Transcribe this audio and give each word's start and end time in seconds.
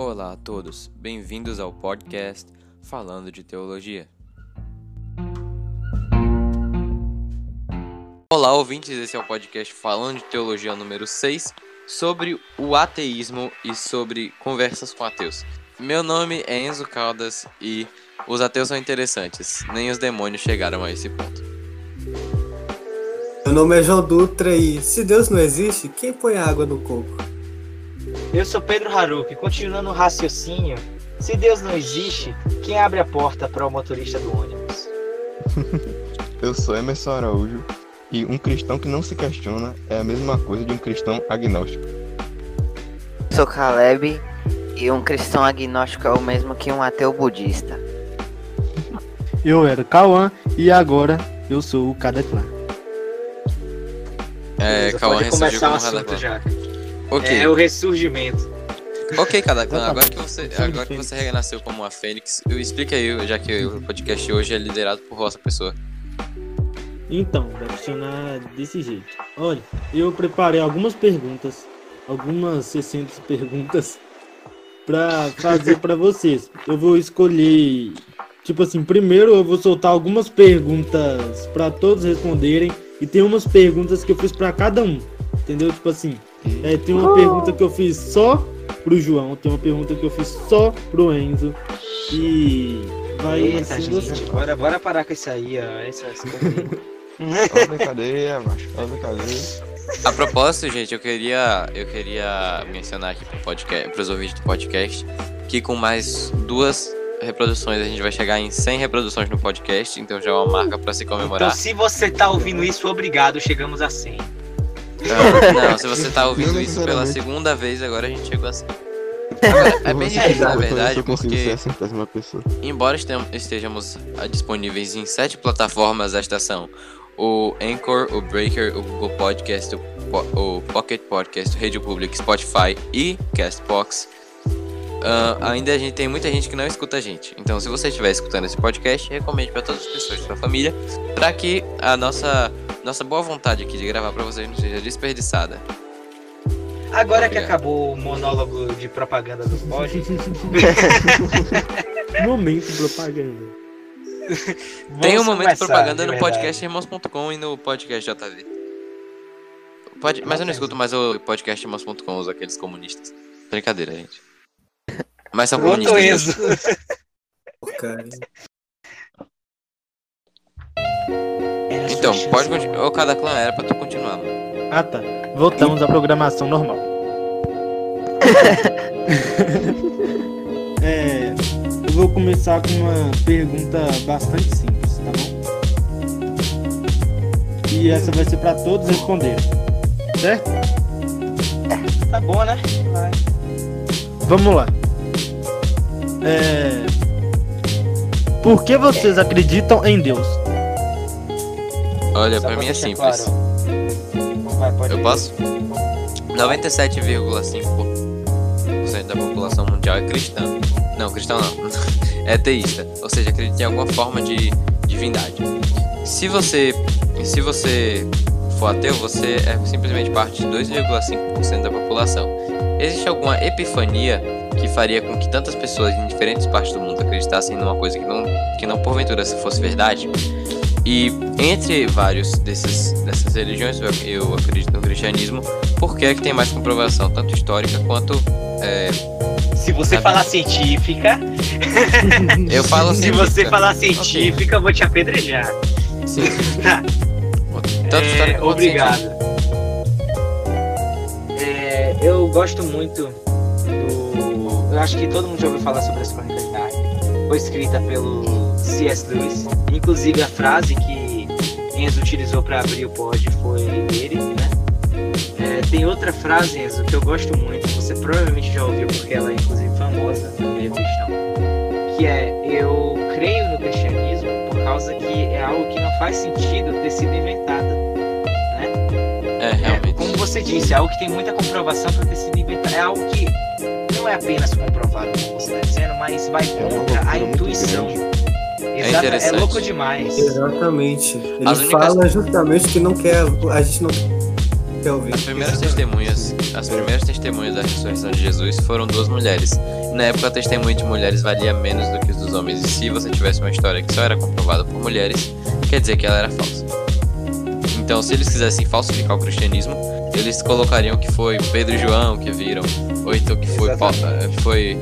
Olá 0.00 0.34
a 0.34 0.36
todos, 0.36 0.88
bem-vindos 0.94 1.58
ao 1.58 1.72
podcast 1.72 2.46
Falando 2.80 3.32
de 3.32 3.42
Teologia. 3.42 4.08
Olá, 8.32 8.52
ouvintes, 8.52 8.90
esse 8.90 9.16
é 9.16 9.18
o 9.18 9.24
podcast 9.24 9.74
Falando 9.74 10.18
de 10.18 10.24
Teologia 10.26 10.76
número 10.76 11.04
6 11.04 11.52
sobre 11.84 12.40
o 12.56 12.76
ateísmo 12.76 13.50
e 13.64 13.74
sobre 13.74 14.32
conversas 14.38 14.94
com 14.94 15.02
ateus. 15.02 15.44
Meu 15.80 16.04
nome 16.04 16.44
é 16.46 16.64
Enzo 16.64 16.86
Caldas 16.86 17.48
e 17.60 17.84
os 18.28 18.40
ateus 18.40 18.68
são 18.68 18.76
interessantes, 18.76 19.64
nem 19.74 19.90
os 19.90 19.98
demônios 19.98 20.42
chegaram 20.42 20.84
a 20.84 20.92
esse 20.92 21.10
ponto. 21.10 21.42
Meu 23.44 23.52
nome 23.52 23.80
é 23.80 23.82
João 23.82 24.06
Dutra 24.06 24.54
e 24.54 24.80
se 24.80 25.02
Deus 25.02 25.28
não 25.28 25.40
existe, 25.40 25.88
quem 25.88 26.12
põe 26.12 26.36
água 26.36 26.64
no 26.64 26.80
coco? 26.82 27.27
Eu 28.38 28.44
sou 28.44 28.60
Pedro 28.60 28.96
Haruki, 28.96 29.34
continuando 29.34 29.90
o 29.90 29.92
raciocínio. 29.92 30.78
Se 31.18 31.36
Deus 31.36 31.60
não 31.60 31.76
existe, 31.76 32.32
quem 32.62 32.78
abre 32.78 33.00
a 33.00 33.04
porta 33.04 33.48
para 33.48 33.66
o 33.66 33.70
motorista 33.70 34.20
do 34.20 34.30
ônibus? 34.30 34.88
Eu 36.40 36.54
sou 36.54 36.76
Emerson 36.76 37.10
Araújo 37.10 37.64
e 38.12 38.24
um 38.24 38.38
cristão 38.38 38.78
que 38.78 38.86
não 38.86 39.02
se 39.02 39.16
questiona 39.16 39.74
é 39.90 39.98
a 39.98 40.04
mesma 40.04 40.38
coisa 40.38 40.64
de 40.64 40.72
um 40.72 40.78
cristão 40.78 41.20
agnóstico. 41.28 41.82
Sou 43.32 43.44
Caleb 43.44 44.20
e 44.76 44.88
um 44.88 45.02
cristão 45.02 45.42
agnóstico 45.42 46.06
é 46.06 46.12
o 46.12 46.20
mesmo 46.20 46.54
que 46.54 46.70
um 46.70 46.80
ateu 46.80 47.12
budista. 47.12 47.76
Eu 49.44 49.66
era 49.66 49.82
Cauã 49.82 50.30
e 50.56 50.70
agora 50.70 51.18
eu 51.50 51.60
sou 51.60 51.90
o 51.90 51.94
Cadeclã. 51.96 52.44
É, 54.60 54.92
Cauã 54.92 55.18
ressurgiu 55.18 55.58
o 55.58 55.60
como 55.60 55.76
Radaclã. 55.76 56.16
já. 56.16 56.40
Ok, 57.10 57.28
É 57.30 57.48
o 57.48 57.54
ressurgimento. 57.54 58.50
ok, 59.16 59.40
Cadaclã, 59.42 59.78
Exatamente. 59.78 59.90
agora 59.90 60.08
que 60.10 60.16
você, 60.30 60.50
agora 60.62 60.86
que 60.86 60.96
você 60.96 61.14
renasceu 61.16 61.60
como 61.60 61.82
uma 61.82 61.90
fênix, 61.90 62.42
eu- 62.48 62.58
explica 62.60 62.94
aí, 62.96 63.26
já 63.26 63.38
que 63.38 63.64
o 63.64 63.80
podcast 63.80 64.30
hoje 64.32 64.54
é 64.54 64.58
liderado 64.58 65.00
por 65.02 65.16
vossa 65.16 65.38
pessoa. 65.38 65.74
Então, 67.10 67.48
vai 67.50 67.66
funcionar 67.68 68.38
desse 68.54 68.82
jeito. 68.82 69.06
Olha, 69.38 69.62
eu 69.94 70.12
preparei 70.12 70.60
algumas 70.60 70.94
perguntas, 70.94 71.66
algumas 72.06 72.66
60 72.66 73.22
perguntas 73.26 73.98
pra 74.86 75.30
fazer 75.38 75.78
pra 75.78 75.94
vocês. 75.94 76.50
Eu 76.66 76.76
vou 76.76 76.98
escolher, 76.98 77.92
tipo 78.44 78.62
assim, 78.62 78.84
primeiro 78.84 79.34
eu 79.34 79.42
vou 79.42 79.56
soltar 79.56 79.90
algumas 79.90 80.28
perguntas 80.28 81.46
pra 81.54 81.70
todos 81.70 82.04
responderem 82.04 82.70
e 83.00 83.06
tem 83.06 83.22
umas 83.22 83.46
perguntas 83.46 84.04
que 84.04 84.12
eu 84.12 84.16
fiz 84.16 84.30
pra 84.32 84.52
cada 84.52 84.82
um. 84.82 84.98
Entendeu? 85.40 85.72
Tipo 85.72 85.88
assim, 85.88 86.18
é, 86.62 86.76
tem 86.76 86.94
uma 86.94 87.14
pergunta 87.14 87.52
que 87.52 87.62
eu 87.62 87.70
fiz 87.70 87.96
só 87.96 88.36
pro 88.84 89.00
João, 89.00 89.36
tem 89.36 89.50
uma 89.50 89.58
pergunta 89.58 89.94
que 89.94 90.04
eu 90.04 90.10
fiz 90.10 90.28
só 90.48 90.72
pro 90.90 91.12
Enzo 91.12 91.54
e 92.12 92.80
vai 93.22 93.40
Eita, 93.40 93.74
assim 93.74 93.82
gente, 93.82 93.94
você. 93.94 94.24
bora, 94.26 94.56
bora 94.56 94.80
parar 94.80 95.04
com 95.04 95.12
isso 95.12 95.28
aí, 95.30 95.58
ó. 95.58 95.80
Essa, 95.80 96.06
essa 96.06 96.26
brincadeira, 97.66 98.40
macho. 98.40 98.68
Brincadeira. 98.88 99.68
A 100.04 100.12
propósito, 100.12 100.70
gente, 100.70 100.92
eu 100.92 101.00
queria, 101.00 101.68
eu 101.74 101.86
queria 101.86 102.64
mencionar 102.70 103.12
aqui 103.12 103.24
pro 103.24 103.38
podcast, 103.38 103.88
pros 103.90 104.10
ouvintes 104.10 104.34
do 104.34 104.42
podcast, 104.42 105.04
que 105.48 105.60
com 105.60 105.74
mais 105.74 106.30
duas 106.46 106.94
reproduções 107.20 107.80
a 107.80 107.84
gente 107.84 108.00
vai 108.00 108.12
chegar 108.12 108.38
em 108.38 108.50
100 108.50 108.78
reproduções 108.78 109.28
no 109.28 109.38
podcast, 109.38 109.98
então 110.00 110.20
já 110.20 110.30
é 110.30 110.32
uma 110.32 110.46
marca 110.46 110.78
pra 110.78 110.92
se 110.92 111.04
então, 111.04 111.16
comemorar. 111.16 111.52
se 111.54 111.72
você 111.72 112.10
tá 112.10 112.30
ouvindo 112.30 112.62
isso, 112.62 112.86
obrigado, 112.86 113.40
chegamos 113.40 113.82
a 113.82 113.90
100. 113.90 114.18
Não, 115.00 115.70
não, 115.70 115.78
se 115.78 115.86
você 115.86 116.10
tá 116.10 116.26
ouvindo 116.28 116.60
isso 116.60 116.82
pela 116.84 117.06
segunda 117.06 117.54
vez, 117.54 117.82
agora 117.82 118.06
a 118.06 118.10
gente 118.10 118.26
chegou 118.28 118.48
a 118.48 118.52
100. 118.52 118.66
Agora, 119.42 119.80
é 119.84 119.94
bem 119.94 120.08
difícil, 120.08 120.44
na 120.44 120.56
verdade, 120.56 120.94
ser 120.94 121.02
porque 121.04 121.28
embora 122.62 122.96
estejamos 123.32 123.96
disponíveis 124.30 124.94
em 124.96 125.06
sete 125.06 125.36
plataformas 125.38 126.12
da 126.12 126.20
estação, 126.20 126.68
o 127.16 127.54
Anchor, 127.60 128.08
o 128.12 128.20
Breaker, 128.20 128.76
o 128.76 128.82
Google 128.82 129.10
Podcast, 129.10 129.74
o, 129.76 129.78
Po- 130.10 130.26
o 130.40 130.62
Pocket 130.62 131.00
Podcast, 131.02 131.56
o 131.56 131.60
Radio 131.60 131.80
Public, 131.80 132.16
Spotify 132.16 132.76
e 132.92 133.16
Castbox, 133.36 134.08
ah, 135.02 135.52
ainda 135.52 135.72
a 135.72 135.78
gente 135.78 135.94
tem 135.94 136.08
muita 136.08 136.30
gente 136.30 136.48
que 136.48 136.56
não 136.56 136.66
escuta 136.66 136.96
a 136.96 137.00
gente. 137.00 137.34
Então, 137.38 137.60
se 137.60 137.68
você 137.68 137.88
estiver 137.88 138.10
escutando 138.10 138.44
esse 138.44 138.56
podcast, 138.56 139.08
recomende 139.10 139.52
para 139.52 139.62
todas 139.62 139.82
as 139.82 139.86
pessoas 139.86 140.20
da 140.20 140.26
sua 140.26 140.36
família, 140.36 140.74
para 141.14 141.32
que 141.32 141.62
a 141.78 141.96
nossa 141.96 142.52
nossa 142.84 143.04
boa 143.04 143.20
vontade 143.20 143.62
aqui 143.62 143.76
de 143.76 143.86
gravar 143.86 144.12
para 144.12 144.24
vocês 144.24 144.48
não 144.48 144.56
seja 144.56 144.80
desperdiçada. 144.80 145.60
Agora 146.92 147.28
que 147.28 147.36
acabou 147.36 147.92
o 147.92 147.96
monólogo 147.96 148.72
de 148.74 148.88
propaganda 148.88 149.44
do 149.44 149.58
pod, 149.68 149.92
Momento 152.24 152.76
propaganda. 152.76 153.46
Tem 155.00 155.18
um 155.18 155.24
momento 155.24 155.50
de 155.50 155.58
propaganda 155.58 156.06
de 156.06 156.12
no 156.12 156.18
podcast 156.18 156.64
irmãos.com 156.64 157.32
e 157.32 157.36
no 157.36 157.58
podcast 157.58 158.10
JV. 158.10 158.46
Pode, 160.00 160.24
mas 160.24 160.40
eu 160.40 160.46
não 160.46 160.52
escuto 160.52 160.74
mais 160.74 160.92
o 160.92 161.20
podcast 161.20 161.64
irmãos.com, 161.64 162.18
os 162.18 162.28
aqueles 162.28 162.56
comunistas. 162.56 163.14
Brincadeira, 163.50 163.92
gente. 163.92 164.27
Mas 165.32 165.50
são 165.50 165.60
comunistas. 165.60 166.04
Enzo. 166.04 166.34
Então, 171.90 172.14
pode 172.30 172.48
continuar. 172.48 172.84
Ô, 172.84 172.90
cada 172.90 173.14
clã 173.14 173.38
era 173.38 173.52
pra 173.52 173.64
tu 173.64 173.74
continuar, 173.74 174.16
mano. 174.16 174.30
Ah 174.70 174.82
tá. 174.82 175.00
Voltamos 175.36 175.82
à 175.82 175.86
programação 175.86 176.48
normal. 176.48 176.76
é, 180.82 181.34
eu 181.86 181.92
vou 181.92 182.08
começar 182.10 182.60
com 182.62 182.70
uma 182.74 183.10
pergunta 183.24 183.78
bastante 184.04 184.54
simples, 184.56 184.98
tá 184.98 185.12
bom? 185.16 185.38
E 187.70 187.90
essa 187.90 188.10
vai 188.12 188.24
ser 188.24 188.36
pra 188.38 188.54
todos 188.54 188.88
responderem. 188.88 189.36
Certo? 190.20 190.50
Tá 192.10 192.20
bom, 192.20 192.44
né? 192.44 192.56
Vai. 192.92 193.10
Vamos 194.26 194.54
lá. 194.54 194.66
É, 196.22 196.84
Por 198.42 198.64
que 198.64 198.76
vocês 198.76 199.16
acreditam 199.18 199.84
em 199.86 200.00
Deus? 200.00 200.26
Olha, 202.14 202.40
pra 202.40 202.56
mim 202.56 202.66
é 202.66 202.74
simples. 202.74 202.98
claro. 202.98 203.22
Eu 204.90 204.98
posso? 205.00 205.32
97,5% 206.36 209.06
da 209.06 209.14
população 209.16 209.64
mundial 209.66 209.98
é 209.98 210.02
cristã. 210.02 210.42
Não, 210.98 211.10
cristão 211.10 211.40
não. 211.40 211.48
É 212.26 212.36
teísta. 212.36 212.86
Ou 213.02 213.08
seja, 213.08 213.30
acredita 213.30 213.62
em 213.62 213.64
alguma 213.64 213.86
forma 213.86 214.20
de 214.20 214.50
divindade. 214.86 215.32
Se 216.04 216.28
você, 216.28 216.74
se 217.24 217.40
você 217.40 218.06
for 218.58 218.76
ateu, 218.76 218.92
você 218.96 219.36
é 219.46 219.58
simplesmente 219.64 220.10
parte 220.10 220.42
de 220.42 220.48
2,5% 220.48 221.62
da 221.62 221.70
população. 221.70 222.28
Existe 222.78 223.08
alguma 223.08 223.36
epifania 223.42 224.22
que 224.58 224.68
faria 224.68 225.00
com 225.02 225.16
que 225.18 225.28
tantas 225.28 225.54
pessoas 225.54 225.94
em 225.94 226.06
diferentes 226.06 226.46
partes 226.46 226.72
do 226.72 226.80
mundo 226.80 227.00
acreditassem 227.00 227.56
numa 227.56 227.74
coisa 227.74 227.98
que 227.98 228.04
não, 228.04 228.24
que 228.58 228.66
não 228.66 228.78
porventura 228.78 229.24
se 229.24 229.36
fosse 229.42 229.60
verdade? 229.60 230.08
E 230.84 231.12
entre 231.38 231.86
vários 231.86 232.32
desses, 232.38 232.92
dessas 233.02 233.34
religiões, 233.34 233.78
eu, 233.80 233.90
eu 234.06 234.34
acredito 234.34 234.72
no 234.72 234.80
cristianismo, 234.80 235.42
porque 235.76 236.06
é 236.06 236.14
que 236.14 236.22
tem 236.22 236.32
mais 236.32 236.50
comprovação, 236.50 237.10
tanto 237.10 237.34
histórica 237.34 237.78
quanto. 237.80 238.14
é, 238.62 238.90
Se 239.54 239.72
você 239.72 239.90
Sabe? 239.96 240.02
falar 240.02 240.24
científica, 240.24 241.18
eu 242.50 242.64
falo 242.64 242.94
se 242.94 243.02
científica. 243.02 243.26
você 243.30 243.44
falar 243.46 243.74
científica, 243.74 244.56
eu 244.56 244.62
vou 244.62 244.72
te 244.72 244.82
apedrejar. 244.82 245.52
Sim, 246.06 246.22
sim. 246.26 246.62
Tanto 247.90 248.04
É, 248.06 248.38
obrigado. 248.42 249.17
Eu 252.00 252.28
gosto 252.28 252.62
muito 252.62 253.08
do. 253.64 254.72
Eu 254.72 254.78
acho 254.78 254.96
que 254.96 255.08
todo 255.08 255.26
mundo 255.26 255.40
já 255.40 255.48
ouviu 255.48 255.62
falar 255.62 255.82
sobre 255.82 256.00
as 256.00 256.12
Crônicas 256.12 256.42
de. 256.52 257.28
Foi 257.28 257.36
escrita 257.36 257.80
pelo 257.80 258.56
C.S. 258.56 259.06
Lewis. 259.12 259.46
Inclusive 259.72 260.22
a 260.22 260.28
frase 260.28 260.74
que 260.76 261.28
Enzo 261.76 262.00
utilizou 262.00 262.42
para 262.42 262.60
abrir 262.60 262.86
o 262.86 262.90
pod 262.90 263.28
foi 263.42 263.62
dele, 263.88 264.16
né? 264.16 264.50
É, 265.38 265.60
tem 265.70 265.84
outra 265.84 266.12
frase, 266.12 266.58
Enzo, 266.58 266.84
que 266.84 266.94
eu 266.94 267.00
gosto 267.00 267.36
muito. 267.36 267.66
Você 267.68 267.94
provavelmente 267.94 268.52
já 268.52 268.64
ouviu, 268.64 268.86
porque 268.86 269.14
ela 269.14 269.30
é 269.30 269.34
inclusive 269.34 269.76
famosa 269.76 270.32
no 270.38 270.54
meio 270.54 270.70
cristão. 270.70 271.08
Que 271.96 272.06
é: 272.06 272.30
Eu 272.44 272.94
creio 273.14 273.48
no 273.52 273.58
cristianismo 273.58 274.28
por 274.50 274.62
causa 274.62 274.94
que 274.94 275.04
é 275.04 275.42
algo 275.42 275.68
que 275.68 275.80
não 275.80 275.90
faz 275.98 276.16
sentido 276.16 276.72
ter 276.82 276.90
sido 276.90 277.12
inventado. 277.12 277.87
Você 280.44 280.52
disse, 280.60 280.72
é 280.72 280.76
algo 280.76 280.90
que 280.92 280.98
tem 280.98 281.08
muita 281.08 281.32
comprovação 281.32 281.92
para 281.92 282.06
ter 282.06 282.16
sido 282.16 282.38
inventado. 282.38 282.74
É 282.74 282.80
algo 282.80 283.04
que 283.10 283.26
não 283.96 284.08
é 284.08 284.14
apenas 284.14 284.54
comprovado, 284.54 285.08
como 285.20 285.40
você 285.40 285.52
está 285.54 285.66
dizendo, 285.66 285.94
mas 285.98 286.28
vai 286.28 286.42
É 286.42 286.46
contra 286.46 287.00
a 287.00 287.02
loucura 287.02 287.18
muito 287.20 287.34
intuição. 287.34 287.88
Exato, 287.88 289.04
é 289.04 289.08
interessante. 289.08 289.38
louco 289.38 289.60
demais. 289.60 290.18
exatamente. 290.18 291.16
Ele 291.16 291.38
As 291.48 291.58
únicas- 291.58 291.86
fala 291.86 292.08
justamente 292.08 292.68
que 292.68 292.78
não 292.80 292.94
quer. 292.94 293.22
A 293.50 293.62
gente 293.62 293.82
não. 293.82 293.90
Até 294.80 294.92
ouvir. 294.92 295.12
As 295.14 295.22
primeiras 295.22 295.58
testemunhas, 295.58 296.34
as 296.54 296.68
primeiras 296.68 297.02
testemunhas 297.02 297.54
da 297.56 297.62
ressurreição 297.62 298.10
de 298.12 298.20
Jesus 298.20 298.56
foram 298.60 298.86
duas 298.86 299.08
mulheres. 299.08 299.58
Na 299.94 300.04
época, 300.04 300.28
o 300.28 300.30
testemunho 300.30 300.76
de 300.76 300.84
mulheres 300.84 301.22
valia 301.22 301.52
menos 301.52 301.88
do 301.88 301.98
que 302.06 302.12
os 302.12 302.16
dos 302.18 302.32
homens. 302.34 302.62
E 302.64 302.68
se 302.68 302.88
você 302.88 303.10
tivesse 303.10 303.40
uma 303.40 303.50
história 303.50 303.82
que 303.82 303.92
só 303.92 304.02
era 304.04 304.16
comprovada 304.16 304.64
por 304.64 304.74
mulheres, 304.80 305.34
quer 305.68 305.80
dizer 305.80 305.96
que 305.96 306.06
ela 306.06 306.18
era 306.18 306.30
falsa. 306.30 306.64
Então, 307.80 308.00
se 308.02 308.14
eles 308.14 308.28
quisessem 308.28 308.64
falsificar 308.66 309.16
o 309.16 309.18
cristianismo, 309.20 309.74
eles 310.18 310.42
colocariam 310.42 310.96
que 310.96 311.10
foi 311.12 311.38
Pedro 311.52 311.74
e 311.74 311.78
João 311.78 312.16
que 312.16 312.30
viram, 312.30 312.62
ou 313.04 313.14
então 313.14 313.36
que 313.36 313.46
foi 313.48 313.70
Exatamente. 313.72 314.36
que 314.36 314.42
foi 314.42 314.78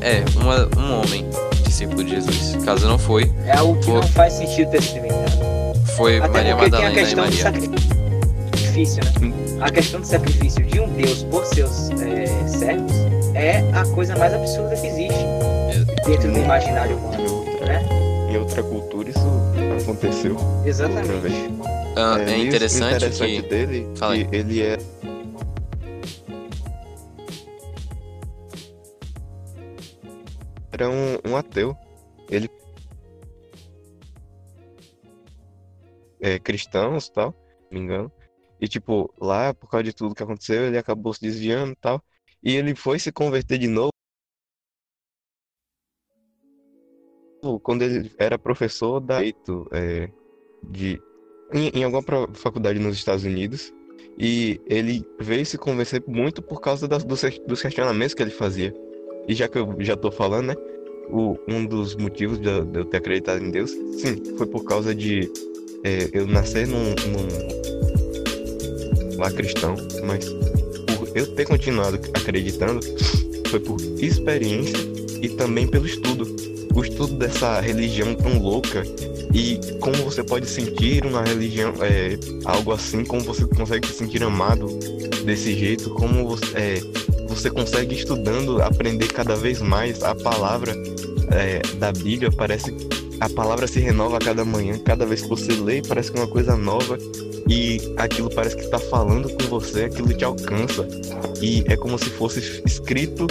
é 0.00 0.24
uma, 0.40 0.68
um 0.78 1.00
homem 1.00 1.26
discípulo 1.64 2.02
de 2.04 2.10
Jesus. 2.10 2.56
Caso 2.64 2.86
não 2.88 2.98
foi, 2.98 3.30
É 3.46 3.56
algo 3.56 3.78
que 3.80 3.86
Pô. 3.86 3.94
não 3.94 4.02
faz 4.02 4.34
sentido 4.34 4.70
ter 4.70 4.82
sido 4.82 4.98
inventado. 5.06 5.76
foi 5.96 6.18
Até 6.18 6.28
Maria 6.28 6.56
porque 6.56 6.70
tem 6.70 6.80
a 6.80 6.82
Madalena 6.90 7.08
e 7.08 7.14
do 7.14 7.20
Maria. 7.22 7.42
sacrifício, 7.42 9.04
né? 9.04 9.32
A 9.60 9.70
questão 9.70 10.00
do 10.00 10.06
sacrifício 10.06 10.64
de 10.64 10.80
um 10.80 10.88
Deus 10.88 11.22
por 11.24 11.44
seus 11.46 11.90
é, 12.00 12.26
servos 12.48 12.92
é 13.34 13.62
a 13.72 13.84
coisa 13.94 14.16
mais 14.16 14.34
absurda 14.34 14.74
que 14.76 14.86
existe 14.86 15.24
dentro 16.06 16.32
do 16.32 16.38
imaginário 16.38 16.96
humano, 16.96 17.22
Em 17.22 17.28
outra, 17.30 17.66
né? 17.66 17.82
em 18.30 18.36
outra 18.38 18.62
cultura 18.62 19.08
isso 19.10 19.20
aconteceu 19.80 20.32
outra 20.36 20.68
Exatamente. 20.68 21.52
Ah, 21.96 22.18
É, 22.18 22.32
é 22.32 22.36
o 22.38 22.46
interessante 22.46 22.96
interessante 22.96 23.42
que 23.42 23.48
dele 23.48 23.86
Fala 23.96 24.14
aí. 24.14 24.24
que 24.26 24.36
ele 24.36 24.62
é 24.62 24.76
era 30.72 30.88
um, 30.88 31.30
um 31.30 31.36
ateu. 31.36 31.76
Ele 32.30 32.48
é 36.20 36.38
cristão 36.38 36.96
e 36.96 37.12
tal, 37.12 37.34
não 37.70 37.78
me 37.78 37.84
engano. 37.84 38.12
E 38.60 38.66
tipo, 38.66 39.12
lá, 39.20 39.52
por 39.52 39.68
causa 39.68 39.84
de 39.84 39.92
tudo 39.92 40.14
que 40.14 40.22
aconteceu, 40.22 40.64
ele 40.64 40.78
acabou 40.78 41.12
se 41.12 41.20
desviando 41.20 41.72
e 41.72 41.76
tal. 41.76 42.02
E 42.42 42.56
ele 42.56 42.74
foi 42.74 42.98
se 42.98 43.12
converter 43.12 43.58
de 43.58 43.68
novo 43.68 43.90
quando 47.62 47.82
ele 47.82 48.10
era 48.18 48.38
professor 48.38 49.00
da 49.00 49.20
é, 49.24 50.08
de 50.62 51.00
em, 51.52 51.68
em 51.74 51.84
alguma 51.84 52.02
faculdade 52.34 52.78
nos 52.78 52.96
Estados 52.96 53.24
Unidos 53.24 53.72
e 54.18 54.60
ele 54.66 55.04
veio 55.18 55.44
se 55.44 55.56
convencer 55.58 56.02
muito 56.06 56.42
por 56.42 56.60
causa 56.60 56.86
das, 56.86 57.04
dos, 57.04 57.22
dos 57.46 57.62
questionamentos 57.62 58.14
que 58.14 58.22
ele 58.22 58.30
fazia. 58.30 58.74
E 59.28 59.34
já 59.34 59.48
que 59.48 59.58
eu 59.58 59.74
já 59.80 59.96
tô 59.96 60.10
falando, 60.10 60.46
né? 60.48 60.54
O, 61.10 61.36
um 61.48 61.64
dos 61.66 61.94
motivos 61.96 62.38
de, 62.38 62.64
de 62.64 62.78
eu 62.78 62.84
ter 62.84 62.98
acreditado 62.98 63.44
em 63.44 63.50
Deus, 63.50 63.70
sim, 63.98 64.22
foi 64.36 64.46
por 64.46 64.64
causa 64.64 64.94
de 64.94 65.30
é, 65.84 66.08
eu 66.12 66.26
nascer 66.26 66.66
num, 66.66 66.94
num 67.08 67.26
lá 69.18 69.30
cristão, 69.30 69.74
mas 70.04 70.28
por 70.96 71.08
eu 71.14 71.26
ter 71.34 71.46
continuado 71.46 72.00
acreditando, 72.14 72.80
foi 73.48 73.60
por 73.60 73.80
experiência 74.00 74.78
e 75.20 75.28
também 75.28 75.66
pelo 75.66 75.86
estudo. 75.86 76.24
O 76.74 76.82
estudo 76.82 77.16
dessa 77.16 77.60
religião 77.60 78.14
tão 78.14 78.38
louca 78.38 78.82
e 79.32 79.58
como 79.80 79.96
você 80.04 80.22
pode 80.22 80.46
sentir 80.46 81.06
uma 81.06 81.22
religião, 81.22 81.72
é, 81.80 82.18
algo 82.44 82.72
assim, 82.72 83.04
como 83.04 83.22
você 83.22 83.46
consegue 83.46 83.86
se 83.88 83.94
sentir 83.94 84.22
amado 84.22 84.66
desse 85.24 85.54
jeito, 85.54 85.90
como 85.90 86.28
você, 86.28 86.44
é, 86.54 86.80
você 87.28 87.50
consegue 87.50 87.94
estudando 87.94 88.60
aprender 88.60 89.08
cada 89.08 89.34
vez 89.34 89.60
mais 89.60 90.02
a 90.02 90.14
palavra 90.14 90.74
é, 91.30 91.62
da 91.78 91.92
Bíblia, 91.92 92.30
parece 92.30 92.74
a 93.20 93.28
palavra 93.30 93.66
se 93.66 93.78
renova 93.78 94.16
a 94.16 94.20
cada 94.20 94.44
manhã, 94.44 94.78
cada 94.78 95.06
vez 95.06 95.22
que 95.22 95.28
você 95.28 95.52
lê 95.52 95.80
parece 95.80 96.10
que 96.10 96.18
é 96.18 96.22
uma 96.22 96.28
coisa 96.28 96.56
nova 96.56 96.98
e 97.48 97.80
aquilo 97.96 98.28
parece 98.28 98.56
que 98.56 98.62
está 98.62 98.78
falando 98.78 99.30
com 99.30 99.48
você, 99.48 99.84
aquilo 99.84 100.12
te 100.12 100.24
alcança 100.24 100.86
e 101.40 101.64
é 101.68 101.76
como 101.76 101.98
se 101.98 102.10
fosse 102.10 102.62
escrito 102.66 103.26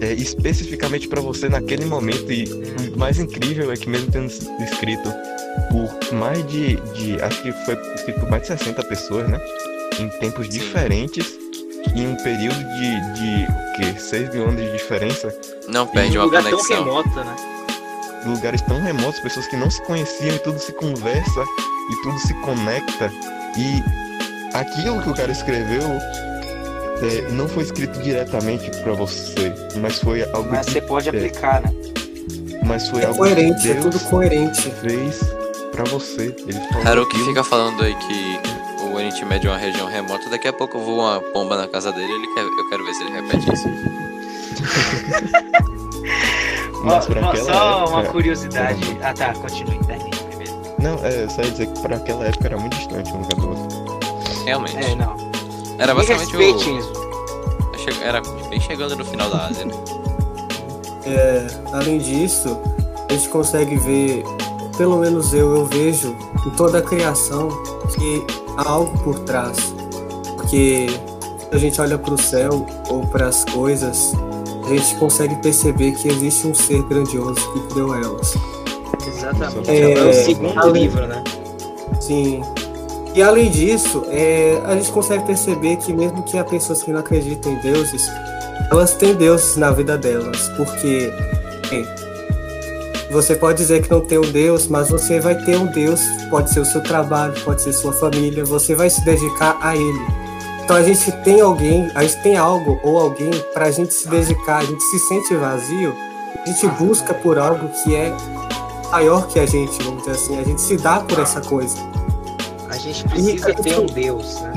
é, 0.00 0.12
especificamente 0.12 1.08
para 1.08 1.20
você 1.20 1.48
naquele 1.48 1.84
momento 1.84 2.30
e 2.30 2.44
o 2.92 2.98
mais 2.98 3.18
incrível 3.18 3.72
é 3.72 3.76
que 3.76 3.88
mesmo 3.88 4.10
tendo 4.10 4.26
escrito 4.26 5.35
por 5.70 6.14
mais 6.14 6.46
de, 6.46 6.76
de 6.92 7.20
acho 7.22 7.42
que 7.42 7.52
foi 7.64 7.74
escrito 7.94 8.20
por 8.20 8.30
mais 8.30 8.42
de 8.42 8.48
60 8.48 8.82
pessoas, 8.84 9.28
né? 9.28 9.40
Em 9.98 10.08
tempos 10.20 10.48
diferentes, 10.48 11.26
em 11.94 12.06
um 12.08 12.16
período 12.16 12.56
de, 12.58 13.12
de 13.14 13.44
o 13.44 13.72
quê? 13.94 13.98
6 13.98 14.30
mil 14.34 14.48
anos 14.48 14.60
de 14.64 14.72
diferença, 14.72 15.34
não 15.68 15.86
perde 15.86 16.16
Em 16.16 16.18
um 16.18 16.20
uma 16.20 16.24
lugar 16.26 16.42
tão 16.42 16.58
conexão. 16.58 16.84
remoto, 16.84 17.24
né? 17.24 17.36
lugares 18.26 18.60
tão 18.62 18.80
remotos, 18.80 19.20
pessoas 19.20 19.46
que 19.46 19.56
não 19.56 19.70
se 19.70 19.80
conheciam 19.84 20.34
e 20.34 20.38
tudo 20.40 20.58
se 20.58 20.72
conversa 20.72 21.44
e 21.90 22.02
tudo 22.02 22.18
se 22.18 22.34
conecta. 22.40 23.10
E 23.56 23.82
aquilo 24.56 25.00
que 25.02 25.10
o 25.10 25.14
cara 25.14 25.30
escreveu 25.30 25.82
é, 27.02 27.30
não 27.30 27.48
foi 27.48 27.62
escrito 27.62 28.00
diretamente 28.00 28.70
para 28.82 28.92
você, 28.94 29.54
mas 29.80 29.98
foi 30.00 30.22
algo 30.32 30.50
Mas 30.50 30.66
que, 30.66 30.72
você 30.72 30.80
pode 30.80 31.08
é. 31.08 31.10
aplicar, 31.10 31.62
né? 31.62 31.72
mas 32.64 32.88
foi 32.88 33.02
É 33.02 33.06
algo 33.06 33.18
coerente, 33.18 33.62
que 33.62 33.70
é 33.70 33.74
Deus 33.74 33.84
tudo 33.84 34.00
coerente. 34.10 34.70
fez 34.82 35.20
para 35.76 35.84
você. 35.90 36.34
Ele 36.46 36.60
falou 36.72 36.86
Haruki 36.86 37.10
aquilo. 37.16 37.28
fica 37.28 37.44
falando 37.44 37.82
aí 37.82 37.94
que 37.94 38.40
o 38.84 38.94
Oriente 38.94 39.24
Médio 39.24 39.48
é 39.48 39.52
uma 39.52 39.58
região 39.58 39.86
remota, 39.88 40.28
daqui 40.30 40.48
a 40.48 40.52
pouco 40.52 40.78
eu 40.78 40.84
vou 40.84 40.98
uma 41.00 41.20
pomba 41.20 41.56
na 41.56 41.66
casa 41.68 41.92
dele 41.92 42.12
ele 42.12 42.26
quer, 42.34 42.40
eu 42.42 42.68
quero 42.68 42.84
ver 42.84 42.94
se 42.94 43.02
ele 43.04 43.12
repete 43.12 43.52
isso. 43.52 43.68
Mas 46.84 47.06
pra 47.06 47.30
aquela 47.30 47.52
só 47.52 47.86
uma 47.88 47.98
época- 48.00 48.12
curiosidade. 48.12 48.98
Ah 49.02 49.12
tá, 49.12 49.32
continue, 49.34 49.78
termine 49.86 50.10
primeiro. 50.28 50.52
Não, 50.78 50.94
é, 51.04 51.28
só 51.28 51.42
ia 51.42 51.50
dizer 51.50 51.66
que 51.66 51.80
para 51.80 51.96
aquela 51.96 52.24
época 52.26 52.46
era 52.46 52.56
muito 52.58 52.76
distante 52.76 53.12
um 53.12 53.22
lugar 53.22 53.36
do 53.40 53.48
outro. 53.48 54.44
Realmente. 54.44 54.76
É, 54.76 54.94
não. 54.94 55.16
Era 55.78 55.94
Me 55.94 56.00
basicamente 56.06 56.36
o. 56.68 56.78
isso. 56.78 56.92
che- 57.84 58.02
Era 58.04 58.20
bem 58.48 58.60
chegando 58.60 58.96
no 58.96 59.04
final 59.04 59.28
da 59.30 59.46
Ásia, 59.46 59.64
né? 59.64 59.74
É, 61.06 61.46
além 61.72 61.98
disso, 61.98 62.58
a 63.08 63.12
gente 63.12 63.28
consegue 63.28 63.76
ver, 63.76 64.22
pelo 64.76 64.98
menos 64.98 65.32
eu, 65.32 65.54
eu 65.56 65.64
vejo 65.66 66.14
em 66.46 66.50
toda 66.50 66.78
a 66.78 66.82
criação 66.82 67.48
que 67.94 68.24
há 68.56 68.68
algo 68.68 68.96
por 69.00 69.18
trás. 69.20 69.56
Porque 70.36 70.86
a 71.52 71.58
gente 71.58 71.80
olha 71.80 71.98
para 71.98 72.14
o 72.14 72.18
céu 72.20 72.66
ou 72.88 73.00
para 73.06 73.28
as 73.28 73.44
coisas, 73.44 74.12
a 74.64 74.68
gente 74.68 74.94
consegue 74.96 75.34
perceber 75.36 75.92
que 75.92 76.08
existe 76.08 76.46
um 76.46 76.54
ser 76.54 76.82
grandioso 76.84 77.40
que 77.52 77.60
criou 77.72 77.94
elas. 77.94 78.34
Exatamente. 79.06 79.70
É, 79.70 79.92
É, 79.92 80.04
o 80.04 80.12
segundo 80.12 80.58
além- 80.58 80.82
livro, 80.82 81.06
né? 81.06 81.22
Sim. 82.00 82.42
E 83.14 83.22
além 83.22 83.50
disso, 83.50 84.04
é, 84.08 84.60
a 84.66 84.74
gente 84.76 84.92
consegue 84.92 85.24
perceber 85.24 85.76
que 85.76 85.92
mesmo 85.92 86.22
que 86.22 86.36
há 86.36 86.44
pessoas 86.44 86.82
que 86.82 86.92
não 86.92 87.00
acreditam 87.00 87.52
em 87.52 87.56
deuses, 87.60 88.10
elas 88.70 88.92
têm 88.94 89.14
deuses 89.14 89.56
na 89.56 89.70
vida 89.70 89.96
delas. 89.96 90.48
Porque 90.56 91.10
bem, 91.70 91.86
você 93.10 93.34
pode 93.36 93.58
dizer 93.58 93.82
que 93.82 93.90
não 93.90 94.00
tem 94.00 94.18
um 94.18 94.22
Deus, 94.32 94.66
mas 94.66 94.88
você 94.90 95.20
vai 95.20 95.34
ter 95.44 95.56
um 95.56 95.66
Deus, 95.66 96.00
pode 96.30 96.50
ser 96.52 96.60
o 96.60 96.64
seu 96.64 96.82
trabalho, 96.82 97.34
pode 97.44 97.62
ser 97.62 97.72
sua 97.72 97.92
família, 97.92 98.44
você 98.44 98.74
vai 98.74 98.90
se 98.90 99.04
dedicar 99.04 99.56
a 99.60 99.76
ele. 99.76 100.06
Então 100.64 100.76
a 100.76 100.82
gente 100.82 101.12
tem 101.22 101.40
alguém, 101.40 101.88
a 101.94 102.02
gente 102.02 102.20
tem 102.22 102.36
algo 102.36 102.80
ou 102.82 102.98
alguém 102.98 103.30
para 103.54 103.66
a 103.66 103.70
gente 103.70 103.94
se 103.94 104.08
dedicar, 104.08 104.58
a 104.58 104.64
gente 104.64 104.82
se 104.82 104.98
sente 104.98 105.34
vazio, 105.34 105.94
a 106.44 106.48
gente 106.48 106.66
busca 106.68 107.14
por 107.14 107.38
algo 107.38 107.68
que 107.84 107.94
é 107.94 108.12
maior 108.90 109.28
que 109.28 109.38
a 109.38 109.46
gente, 109.46 109.80
vamos 109.82 110.00
dizer 110.00 110.12
assim, 110.16 110.38
a 110.38 110.42
gente 110.42 110.60
se 110.60 110.76
dá 110.76 110.98
por 111.00 111.18
essa 111.20 111.40
coisa. 111.40 111.76
A 112.68 112.76
gente 112.76 113.04
precisa 113.04 113.50
E- 113.52 113.54
ter 113.54 113.78
um 113.78 113.86
Deus, 113.86 114.40
né? 114.40 114.52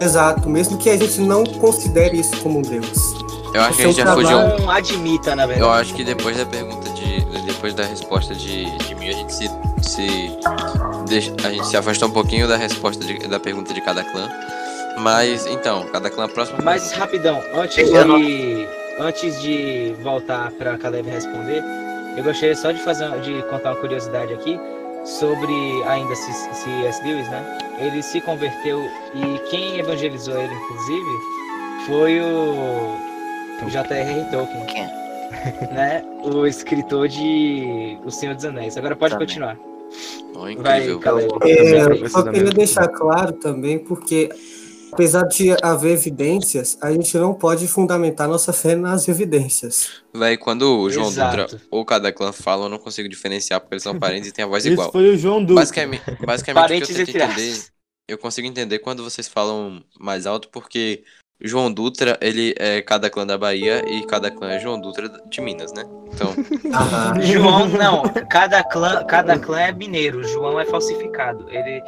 Exato, 0.00 0.48
mesmo 0.48 0.76
que 0.78 0.90
a 0.90 0.96
gente 0.96 1.20
não 1.20 1.44
considere 1.44 2.18
isso 2.18 2.36
como 2.42 2.58
um 2.58 2.62
Deus. 2.62 3.14
Eu 3.54 3.62
acho 3.62 3.76
que 3.76 3.82
a 3.82 3.84
Seu 3.84 3.92
gente 3.92 3.96
já 3.96 4.04
trabalho- 4.04 4.50
fugiu. 4.50 4.58
Não 4.66 4.70
admita, 4.70 5.34
na 5.36 5.46
verdade. 5.46 5.60
Eu 5.68 5.70
acho 5.72 5.94
que 5.94 6.04
depois 6.04 6.36
da 6.36 6.44
pergunta. 6.46 6.87
Depois 7.58 7.74
da 7.74 7.82
resposta 7.84 8.36
de, 8.36 8.66
de 8.86 8.94
mim, 8.94 9.08
a 9.08 9.12
gente 9.12 9.34
se. 9.34 9.50
se 9.82 10.38
deixa- 11.08 11.34
a 11.44 11.50
gente 11.50 11.66
se 11.66 11.76
afastou 11.76 12.08
um 12.08 12.12
pouquinho 12.12 12.46
da 12.46 12.56
resposta 12.56 13.04
de- 13.04 13.26
da 13.26 13.40
pergunta 13.40 13.74
de 13.74 13.80
cada 13.80 14.04
clã. 14.04 14.28
Mas 15.00 15.44
então, 15.46 15.84
cada 15.88 16.08
clã 16.08 16.28
próxima. 16.28 16.60
Mas 16.62 16.92
rapidão, 16.92 17.42
antes 17.54 17.74
de, 17.90 18.68
antes 19.00 19.42
de 19.42 19.92
voltar 20.04 20.52
para 20.52 20.78
Caleb 20.78 21.10
responder, 21.10 21.64
eu 22.16 22.22
gostaria 22.22 22.54
só 22.54 22.70
de 22.70 22.80
fazer 22.84 23.10
de 23.22 23.42
contar 23.50 23.70
uma 23.72 23.80
curiosidade 23.80 24.32
aqui 24.34 24.56
sobre 25.04 25.52
ainda 25.88 26.14
C- 26.14 26.32
C.S. 26.54 27.02
Lewis, 27.04 27.28
né? 27.28 27.58
Ele 27.80 28.00
se 28.04 28.20
converteu 28.20 28.80
e 29.16 29.38
quem 29.50 29.80
evangelizou 29.80 30.38
ele, 30.38 30.54
inclusive, 30.54 31.10
foi 31.88 32.20
o 32.20 32.96
J.R.R. 33.68 34.30
Tolkien, 34.30 34.64
Quem? 34.66 35.07
né? 35.72 36.02
O 36.24 36.46
escritor 36.46 37.08
de 37.08 37.98
O 38.04 38.10
Senhor 38.10 38.34
dos 38.34 38.44
Anéis. 38.44 38.76
Agora 38.76 38.96
pode 38.96 39.12
Também. 39.12 39.26
continuar. 39.26 39.58
Oh, 40.34 40.40
Vai, 40.40 40.52
incrível. 40.90 41.00
É, 41.42 42.02
eu 42.04 42.08
só 42.10 42.22
queria 42.22 42.50
deixar 42.50 42.88
claro 42.88 43.32
também, 43.32 43.78
porque 43.78 44.28
apesar 44.92 45.22
de 45.22 45.54
haver 45.62 45.92
evidências, 45.92 46.76
a 46.80 46.92
gente 46.92 47.16
não 47.16 47.34
pode 47.34 47.66
fundamentar 47.66 48.28
nossa 48.28 48.52
fé 48.52 48.74
nas 48.74 49.08
evidências. 49.08 50.02
Véi, 50.14 50.36
quando 50.36 50.80
o 50.80 50.90
João 50.90 51.08
Exato. 51.08 51.36
Dutra 51.36 51.60
ou 51.70 51.84
cada 51.84 52.12
clã 52.12 52.32
fala, 52.32 52.66
eu 52.66 52.68
não 52.68 52.78
consigo 52.78 53.08
diferenciar 53.08 53.60
porque 53.60 53.74
eles 53.74 53.82
são 53.82 53.98
parentes 53.98 54.28
e 54.28 54.32
têm 54.32 54.44
a 54.44 54.48
voz 54.48 54.64
Esse 54.64 54.72
igual. 54.72 54.92
foi 54.92 55.10
o 55.10 55.16
João 55.16 55.40
Dutra. 55.40 55.56
Basicamente, 55.56 56.02
basicamente 56.24 56.64
o 56.82 56.86
que 56.86 56.92
eu 56.92 57.06
tento 57.06 57.16
entender. 57.16 57.64
eu 58.08 58.18
consigo 58.18 58.46
entender 58.46 58.78
quando 58.80 59.02
vocês 59.02 59.28
falam 59.28 59.82
mais 59.98 60.26
alto, 60.26 60.48
porque 60.50 61.04
João 61.40 61.72
Dutra, 61.72 62.18
ele 62.20 62.52
é 62.58 62.82
cada 62.82 63.08
clã 63.08 63.24
da 63.24 63.38
Bahia 63.38 63.84
e 63.88 64.04
cada 64.06 64.28
clã 64.28 64.50
é 64.50 64.58
João 64.58 64.80
Dutra 64.80 65.08
de 65.30 65.40
Minas, 65.40 65.72
né? 65.72 65.84
Então, 66.12 66.34
Aham. 66.74 67.20
João, 67.22 67.68
não. 67.68 68.02
Cada 68.28 68.64
clã, 68.64 69.04
cada 69.04 69.38
clã 69.38 69.60
é 69.60 69.72
mineiro. 69.72 70.26
João 70.26 70.58
é 70.58 70.64
falsificado. 70.64 71.46
Ele, 71.48 71.80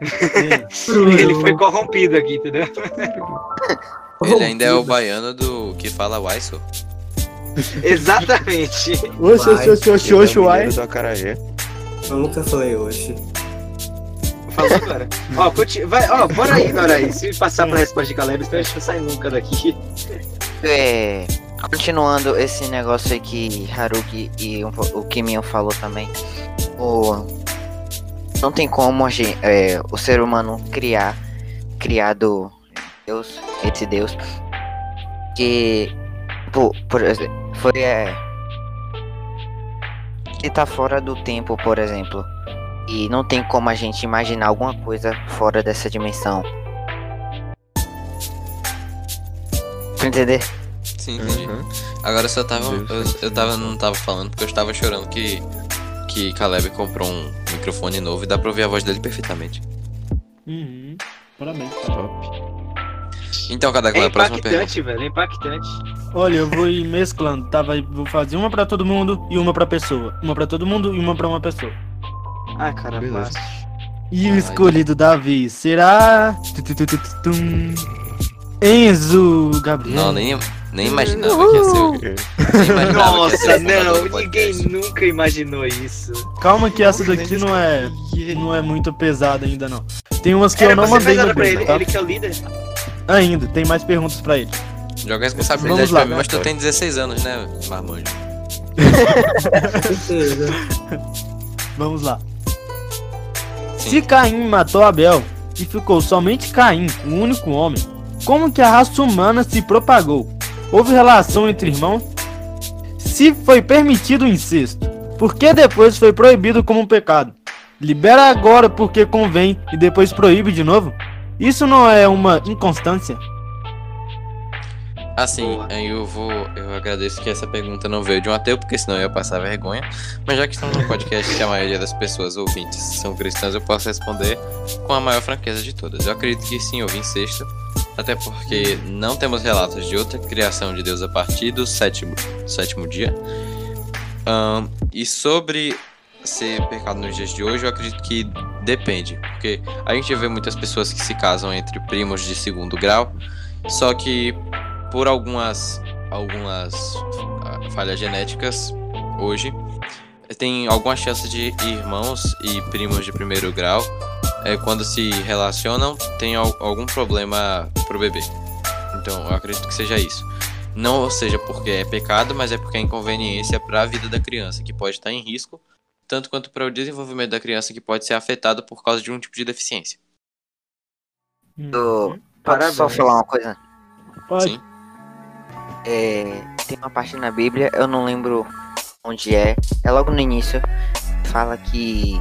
ele 1.20 1.34
foi 1.36 1.56
corrompido 1.56 2.16
aqui, 2.16 2.34
entendeu? 2.34 2.66
ele 4.24 4.44
ainda 4.44 4.64
é 4.64 4.72
o 4.72 4.82
baiano 4.82 5.32
do 5.32 5.74
que 5.78 5.88
fala 5.88 6.18
Waiso. 6.18 6.60
Exatamente. 7.84 8.92
Oxe, 9.20 9.48
oxe, 9.48 9.70
oxe, 9.70 9.90
oxe, 9.90 10.38
é 10.38 10.66
oxe, 10.66 10.80
Acarajé. 10.80 11.38
Eu 12.10 12.16
nunca 12.16 12.42
falei 12.42 12.74
hoje. 12.74 13.14
Falou 14.56 14.74
agora. 14.74 15.08
Ó, 15.36 15.50
conti- 15.50 15.84
vai, 15.84 16.08
ó, 16.10 16.26
bora 16.26 16.54
aí, 16.54 16.72
bora 16.72 16.94
aí. 16.94 17.12
Se 17.12 17.32
passar 17.38 17.66
pra 17.68 17.78
resposta 17.78 18.08
de 18.08 18.14
Caleb, 18.14 18.42
então 18.44 18.58
a 18.58 18.62
gente 18.62 18.74
não 18.74 18.80
sai 18.80 18.98
nunca 19.00 19.30
daqui. 19.30 19.76
É, 20.64 21.26
continuando 21.70 22.36
esse 22.38 22.66
negócio 22.68 23.12
aí 23.12 23.20
que 23.20 23.68
Haruki 23.70 24.30
e 24.38 24.64
o, 24.64 24.68
o 24.94 25.04
Kiminho 25.04 25.42
falou 25.42 25.72
também. 25.80 26.08
O, 26.78 27.26
não 28.40 28.50
tem 28.50 28.66
como 28.66 29.06
é, 29.42 29.80
o 29.92 29.96
ser 29.98 30.20
humano 30.20 30.58
criar, 30.70 31.14
criado 31.78 32.50
Deus, 33.06 33.38
esse 33.62 33.84
Deus, 33.86 34.16
que, 35.36 35.94
por, 36.52 36.72
por 36.88 37.02
exemplo, 37.02 37.52
foi, 37.56 37.72
é, 37.78 38.14
ele 40.42 40.50
tá 40.50 40.64
fora 40.66 41.00
do 41.00 41.14
tempo, 41.22 41.56
por 41.62 41.78
exemplo, 41.78 42.24
e 42.88 43.08
não 43.08 43.24
tem 43.24 43.42
como 43.44 43.68
a 43.68 43.74
gente 43.74 44.02
imaginar 44.02 44.46
alguma 44.48 44.74
coisa 44.74 45.14
fora 45.28 45.62
dessa 45.62 45.88
dimensão. 45.90 46.42
Pra 49.98 50.08
entender? 50.08 50.42
Sim, 50.84 51.16
entendi. 51.16 51.46
Uhum. 51.46 51.68
Agora 52.02 52.24
eu 52.24 52.28
só 52.28 52.44
tava. 52.44 52.66
Eu, 52.74 53.04
eu 53.22 53.30
tava, 53.30 53.56
não 53.56 53.76
tava 53.76 53.94
falando 53.94 54.30
porque 54.30 54.44
eu 54.44 54.48
estava 54.48 54.72
chorando 54.74 55.08
que. 55.08 55.42
Que 56.08 56.32
Caleb 56.32 56.70
comprou 56.70 57.06
um 57.06 57.30
microfone 57.52 58.00
novo 58.00 58.24
e 58.24 58.26
dá 58.26 58.38
pra 58.38 58.48
ouvir 58.48 58.62
a 58.62 58.68
voz 58.68 58.82
dele 58.82 59.00
perfeitamente. 59.00 59.60
Uhum. 60.46 60.96
Parabéns, 61.38 61.70
cara. 61.86 61.92
Top. 62.02 62.46
Então, 63.50 63.70
cada 63.72 63.90
É 63.90 64.06
a 64.06 64.10
próxima 64.10 64.38
pergunta. 64.38 64.48
impactante, 64.56 64.82
velho. 64.82 65.02
É 65.02 65.06
impactante. 65.06 65.68
Olha, 66.14 66.36
eu 66.36 66.48
vou 66.48 66.66
ir 66.68 66.86
mesclando, 66.86 67.50
tá? 67.50 67.60
Vai- 67.60 67.82
Vou 67.82 68.06
fazer 68.06 68.36
uma 68.36 68.48
pra 68.48 68.64
todo 68.64 68.84
mundo 68.84 69.26
e 69.30 69.36
uma 69.36 69.52
pra 69.52 69.66
pessoa. 69.66 70.18
Uma 70.22 70.34
pra 70.34 70.46
todo 70.46 70.64
mundo 70.66 70.94
e 70.94 70.98
uma 70.98 71.14
pra 71.14 71.28
uma 71.28 71.40
pessoa. 71.40 71.70
Ah, 72.58 72.72
cara, 72.72 73.00
Beleza. 73.00 73.24
fácil. 73.26 73.40
E 74.12 74.30
o 74.30 74.36
escolhido 74.36 74.94
da 74.94 75.16
vez 75.16 75.52
será. 75.52 76.36
Enzo 78.62 79.50
Gabriel. 79.62 79.96
Não, 79.96 80.12
nem, 80.12 80.38
nem 80.72 80.86
imaginava 80.86 81.36
que 81.36 81.56
ia 81.56 81.64
ser. 81.64 81.70
o- 81.76 81.90
Nem 81.92 82.68
imaginava 82.68 83.28
que 83.28 83.32
ia 83.32 83.38
ser 83.38 83.58
Nossa, 83.58 83.58
não, 83.58 84.20
ninguém 84.20 84.52
nunca 84.70 85.04
imaginou 85.04 85.66
isso. 85.66 86.12
Calma 86.40 86.70
que 86.70 86.82
essa 86.82 87.04
daqui 87.04 87.36
não 87.36 87.54
é, 87.56 87.90
não 88.36 88.54
é 88.54 88.62
muito 88.62 88.92
pesada 88.92 89.44
ainda 89.44 89.68
não. 89.68 89.84
Tem 90.22 90.34
umas 90.34 90.54
que 90.54 90.64
Era 90.64 90.72
eu 90.72 90.76
não 90.76 90.88
mandei 90.88 91.14
no 91.16 91.22
pra 91.22 91.32
grupo, 91.34 91.42
ele, 91.42 91.64
tá? 91.66 91.74
ele 91.74 91.84
que 91.84 91.96
é 91.96 92.00
o 92.00 92.04
líder. 92.04 92.34
Ainda, 93.08 93.46
tem 93.48 93.64
mais 93.66 93.84
perguntas 93.84 94.20
pra 94.20 94.38
ele. 94.38 94.50
Joga 94.96 95.24
a 95.24 95.28
responsabilidade 95.28 95.76
Vamos 95.78 95.90
lá, 95.92 96.00
pra 96.00 96.08
mim, 96.08 96.14
mas 96.16 96.26
tu 96.26 96.38
tem 96.40 96.56
16 96.56 96.98
anos, 96.98 97.22
né, 97.22 97.46
Marmanjo? 97.68 98.04
Certeza. 100.06 100.52
Vamos 101.78 102.02
lá. 102.02 102.18
Se 103.88 104.02
Caim 104.02 104.48
matou 104.48 104.82
Abel 104.82 105.22
e 105.56 105.64
ficou 105.64 106.00
somente 106.00 106.50
Caim, 106.50 106.88
o 107.06 107.14
único 107.14 107.50
homem, 107.50 107.80
como 108.24 108.50
que 108.50 108.60
a 108.60 108.68
raça 108.68 109.00
humana 109.00 109.44
se 109.44 109.62
propagou? 109.62 110.28
Houve 110.72 110.92
relação 110.92 111.48
entre 111.48 111.70
irmãos? 111.70 112.02
Se 112.98 113.32
foi 113.32 113.62
permitido 113.62 114.24
o 114.24 114.28
incesto, 114.28 114.84
por 115.16 115.36
que 115.36 115.54
depois 115.54 115.96
foi 115.96 116.12
proibido 116.12 116.64
como 116.64 116.80
um 116.80 116.86
pecado? 116.86 117.32
Libera 117.80 118.28
agora 118.28 118.68
porque 118.68 119.06
convém 119.06 119.56
e 119.72 119.76
depois 119.76 120.12
proíbe 120.12 120.50
de 120.50 120.64
novo? 120.64 120.92
Isso 121.38 121.64
não 121.64 121.88
é 121.88 122.08
uma 122.08 122.42
inconstância? 122.44 123.16
Assim, 125.16 125.58
eu 125.70 126.04
vou. 126.04 126.30
Eu 126.30 126.74
agradeço 126.74 127.22
que 127.22 127.30
essa 127.30 127.46
pergunta 127.46 127.88
não 127.88 128.02
veio 128.02 128.20
de 128.20 128.28
um 128.28 128.34
ateu, 128.34 128.58
porque 128.58 128.76
senão 128.76 128.96
eu 128.96 129.02
ia 129.02 129.10
passar 129.10 129.38
vergonha. 129.38 129.88
Mas 130.26 130.36
já 130.36 130.46
que 130.46 130.54
estamos 130.54 130.76
num 130.76 130.86
podcast 130.86 131.34
que 131.34 131.42
a 131.42 131.46
maioria 131.46 131.78
das 131.78 131.94
pessoas 131.94 132.36
ouvintes 132.36 132.78
são 132.78 133.16
cristãs, 133.16 133.54
eu 133.54 133.60
posso 133.62 133.88
responder 133.88 134.38
com 134.86 134.92
a 134.92 135.00
maior 135.00 135.22
franqueza 135.22 135.62
de 135.62 135.74
todas. 135.74 136.06
Eu 136.06 136.12
acredito 136.12 136.46
que 136.46 136.60
sim, 136.60 136.82
houve 136.82 136.98
incesto. 136.98 137.46
Até 137.96 138.14
porque 138.14 138.78
não 138.84 139.16
temos 139.16 139.42
relatos 139.42 139.88
de 139.88 139.96
outra 139.96 140.18
criação 140.18 140.74
de 140.74 140.82
Deus 140.82 141.00
a 141.00 141.08
partir 141.08 141.50
do 141.50 141.66
sétimo, 141.66 142.14
sétimo 142.46 142.86
dia. 142.86 143.14
Ahn, 144.26 144.68
e 144.92 145.06
sobre 145.06 145.74
ser 146.24 146.60
pecado 146.66 147.00
nos 147.00 147.16
dias 147.16 147.32
de 147.32 147.42
hoje, 147.42 147.64
eu 147.64 147.70
acredito 147.70 148.02
que 148.02 148.24
depende. 148.64 149.18
Porque 149.32 149.62
a 149.86 149.94
gente 149.94 150.14
vê 150.14 150.28
muitas 150.28 150.54
pessoas 150.54 150.92
que 150.92 151.00
se 151.00 151.14
casam 151.14 151.54
entre 151.54 151.80
primos 151.80 152.22
de 152.22 152.34
segundo 152.34 152.76
grau, 152.76 153.14
só 153.66 153.94
que 153.94 154.34
por 154.90 155.06
algumas 155.08 155.80
algumas 156.10 156.74
ah, 157.44 157.70
falhas 157.72 157.98
genéticas 157.98 158.72
hoje 159.18 159.52
tem 160.38 160.66
alguma 160.66 160.96
chance 160.96 161.28
de 161.28 161.52
irmãos 161.64 162.34
e 162.42 162.60
primos 162.70 163.04
de 163.04 163.12
primeiro 163.12 163.52
grau 163.52 163.82
eh, 164.44 164.56
quando 164.58 164.84
se 164.84 165.10
relacionam 165.22 165.96
tem 166.18 166.34
al- 166.36 166.56
algum 166.60 166.86
problema 166.86 167.70
pro 167.86 167.98
bebê 167.98 168.20
então 169.00 169.22
eu 169.28 169.34
acredito 169.34 169.66
que 169.66 169.74
seja 169.74 169.96
isso 169.98 170.24
não 170.74 171.08
seja 171.10 171.38
porque 171.38 171.70
é 171.70 171.84
pecado 171.84 172.34
mas 172.34 172.52
é 172.52 172.58
porque 172.58 172.76
é 172.76 172.80
inconveniência 172.80 173.58
para 173.58 173.82
a 173.82 173.86
vida 173.86 174.08
da 174.08 174.20
criança 174.20 174.62
que 174.62 174.72
pode 174.72 174.96
estar 174.96 175.10
em 175.12 175.20
risco 175.22 175.60
tanto 176.08 176.28
quanto 176.30 176.50
para 176.50 176.64
o 176.66 176.70
desenvolvimento 176.70 177.30
da 177.30 177.40
criança 177.40 177.72
que 177.72 177.80
pode 177.80 178.04
ser 178.06 178.14
afetado 178.14 178.62
por 178.62 178.82
causa 178.82 179.00
de 179.02 179.10
um 179.10 179.18
tipo 179.18 179.34
de 179.34 179.44
deficiência 179.44 179.98
Do- 181.56 182.18
Posso 182.44 182.72
só 182.74 182.84
Parabéns. 182.84 182.96
falar 182.96 183.14
uma 183.14 183.24
coisa? 183.24 183.56
Pode. 184.28 184.44
sim 184.44 184.60
É, 185.86 186.42
tem 186.66 186.76
uma 186.78 186.90
parte 186.90 187.16
na 187.16 187.30
Bíblia, 187.30 187.70
eu 187.72 187.86
não 187.86 188.04
lembro 188.04 188.44
onde 189.04 189.34
é, 189.34 189.54
é 189.84 189.90
logo 189.90 190.10
no 190.10 190.20
início, 190.20 190.60
fala 191.26 191.56
que 191.56 192.20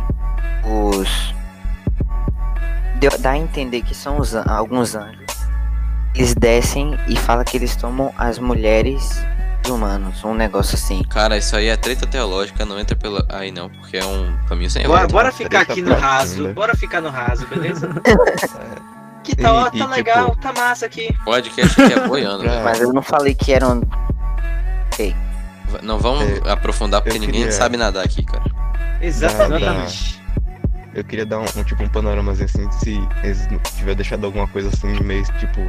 os. 0.63 1.33
Deu, 2.99 3.11
dá 3.19 3.31
a 3.31 3.37
entender 3.37 3.81
que 3.81 3.95
são 3.95 4.19
os, 4.19 4.35
alguns 4.35 4.95
anjos. 4.95 5.25
Eles 6.13 6.35
descem 6.35 6.97
e 7.07 7.17
fala 7.17 7.43
que 7.43 7.57
eles 7.57 7.75
tomam 7.75 8.13
as 8.17 8.39
mulheres 8.39 9.25
dos 9.63 9.71
humanos, 9.71 10.23
um 10.23 10.33
negócio 10.33 10.75
assim. 10.75 11.03
Cara, 11.03 11.35
isso 11.37 11.55
aí 11.55 11.67
é 11.67 11.75
treta 11.75 12.05
teológica, 12.05 12.63
não 12.65 12.79
entra 12.79 12.95
pela. 12.95 13.25
Aí 13.29 13.51
não, 13.51 13.69
porque 13.69 13.97
é 13.97 14.05
um 14.05 14.37
caminho 14.47 14.69
sem 14.69 14.83
Bora, 14.83 14.99
volta. 14.99 15.13
bora 15.13 15.31
ficar 15.31 15.65
Treta 15.65 15.71
aqui 15.73 15.81
no 15.81 15.95
raso. 15.95 16.53
Bora 16.53 16.77
ficar 16.77 17.01
no 17.01 17.09
raso, 17.09 17.45
beleza? 17.47 17.89
Que 19.25 19.31
E- 19.31 19.35
tal? 19.35 19.61
e, 19.61 19.63
tá 19.65 19.71
tipo, 19.71 19.87
legal, 19.87 20.35
tá 20.35 20.53
massa 20.53 20.85
aqui. 20.85 21.13
Podcast 21.25 21.81
aqui 21.81 21.93
é 21.93 21.99
boiando, 22.07 22.43
velho. 22.43 22.63
Mas 22.63 22.79
eu 22.79 22.93
não 22.93 23.01
falei 23.01 23.33
que 23.33 23.51
eram. 23.53 23.81
Não 25.81 25.99
vamos 25.99 26.23
É, 26.45 26.51
aprofundar 26.51 27.01
porque 27.01 27.19
ninguém 27.19 27.35
queria- 27.41 27.51
sabe 27.51 27.75
nadar 27.75 28.05
aqui, 28.05 28.23
cara. 28.23 28.43
Exatamente. 29.01 30.21
Eu 30.93 31.03
queria 31.03 31.25
dar 31.25 31.39
um, 31.39 31.43
um, 31.57 31.63
tipo 31.63 31.83
um 31.83 31.89
panorama 31.89 32.31
assim, 32.31 32.71
se 32.71 32.97
eles 33.23 33.45
tiver 33.77 33.95
deixado 33.95 34.25
alguma 34.25 34.47
coisa 34.47 34.69
assim 34.69 34.97
meio 35.03 35.23
tipo 35.39 35.59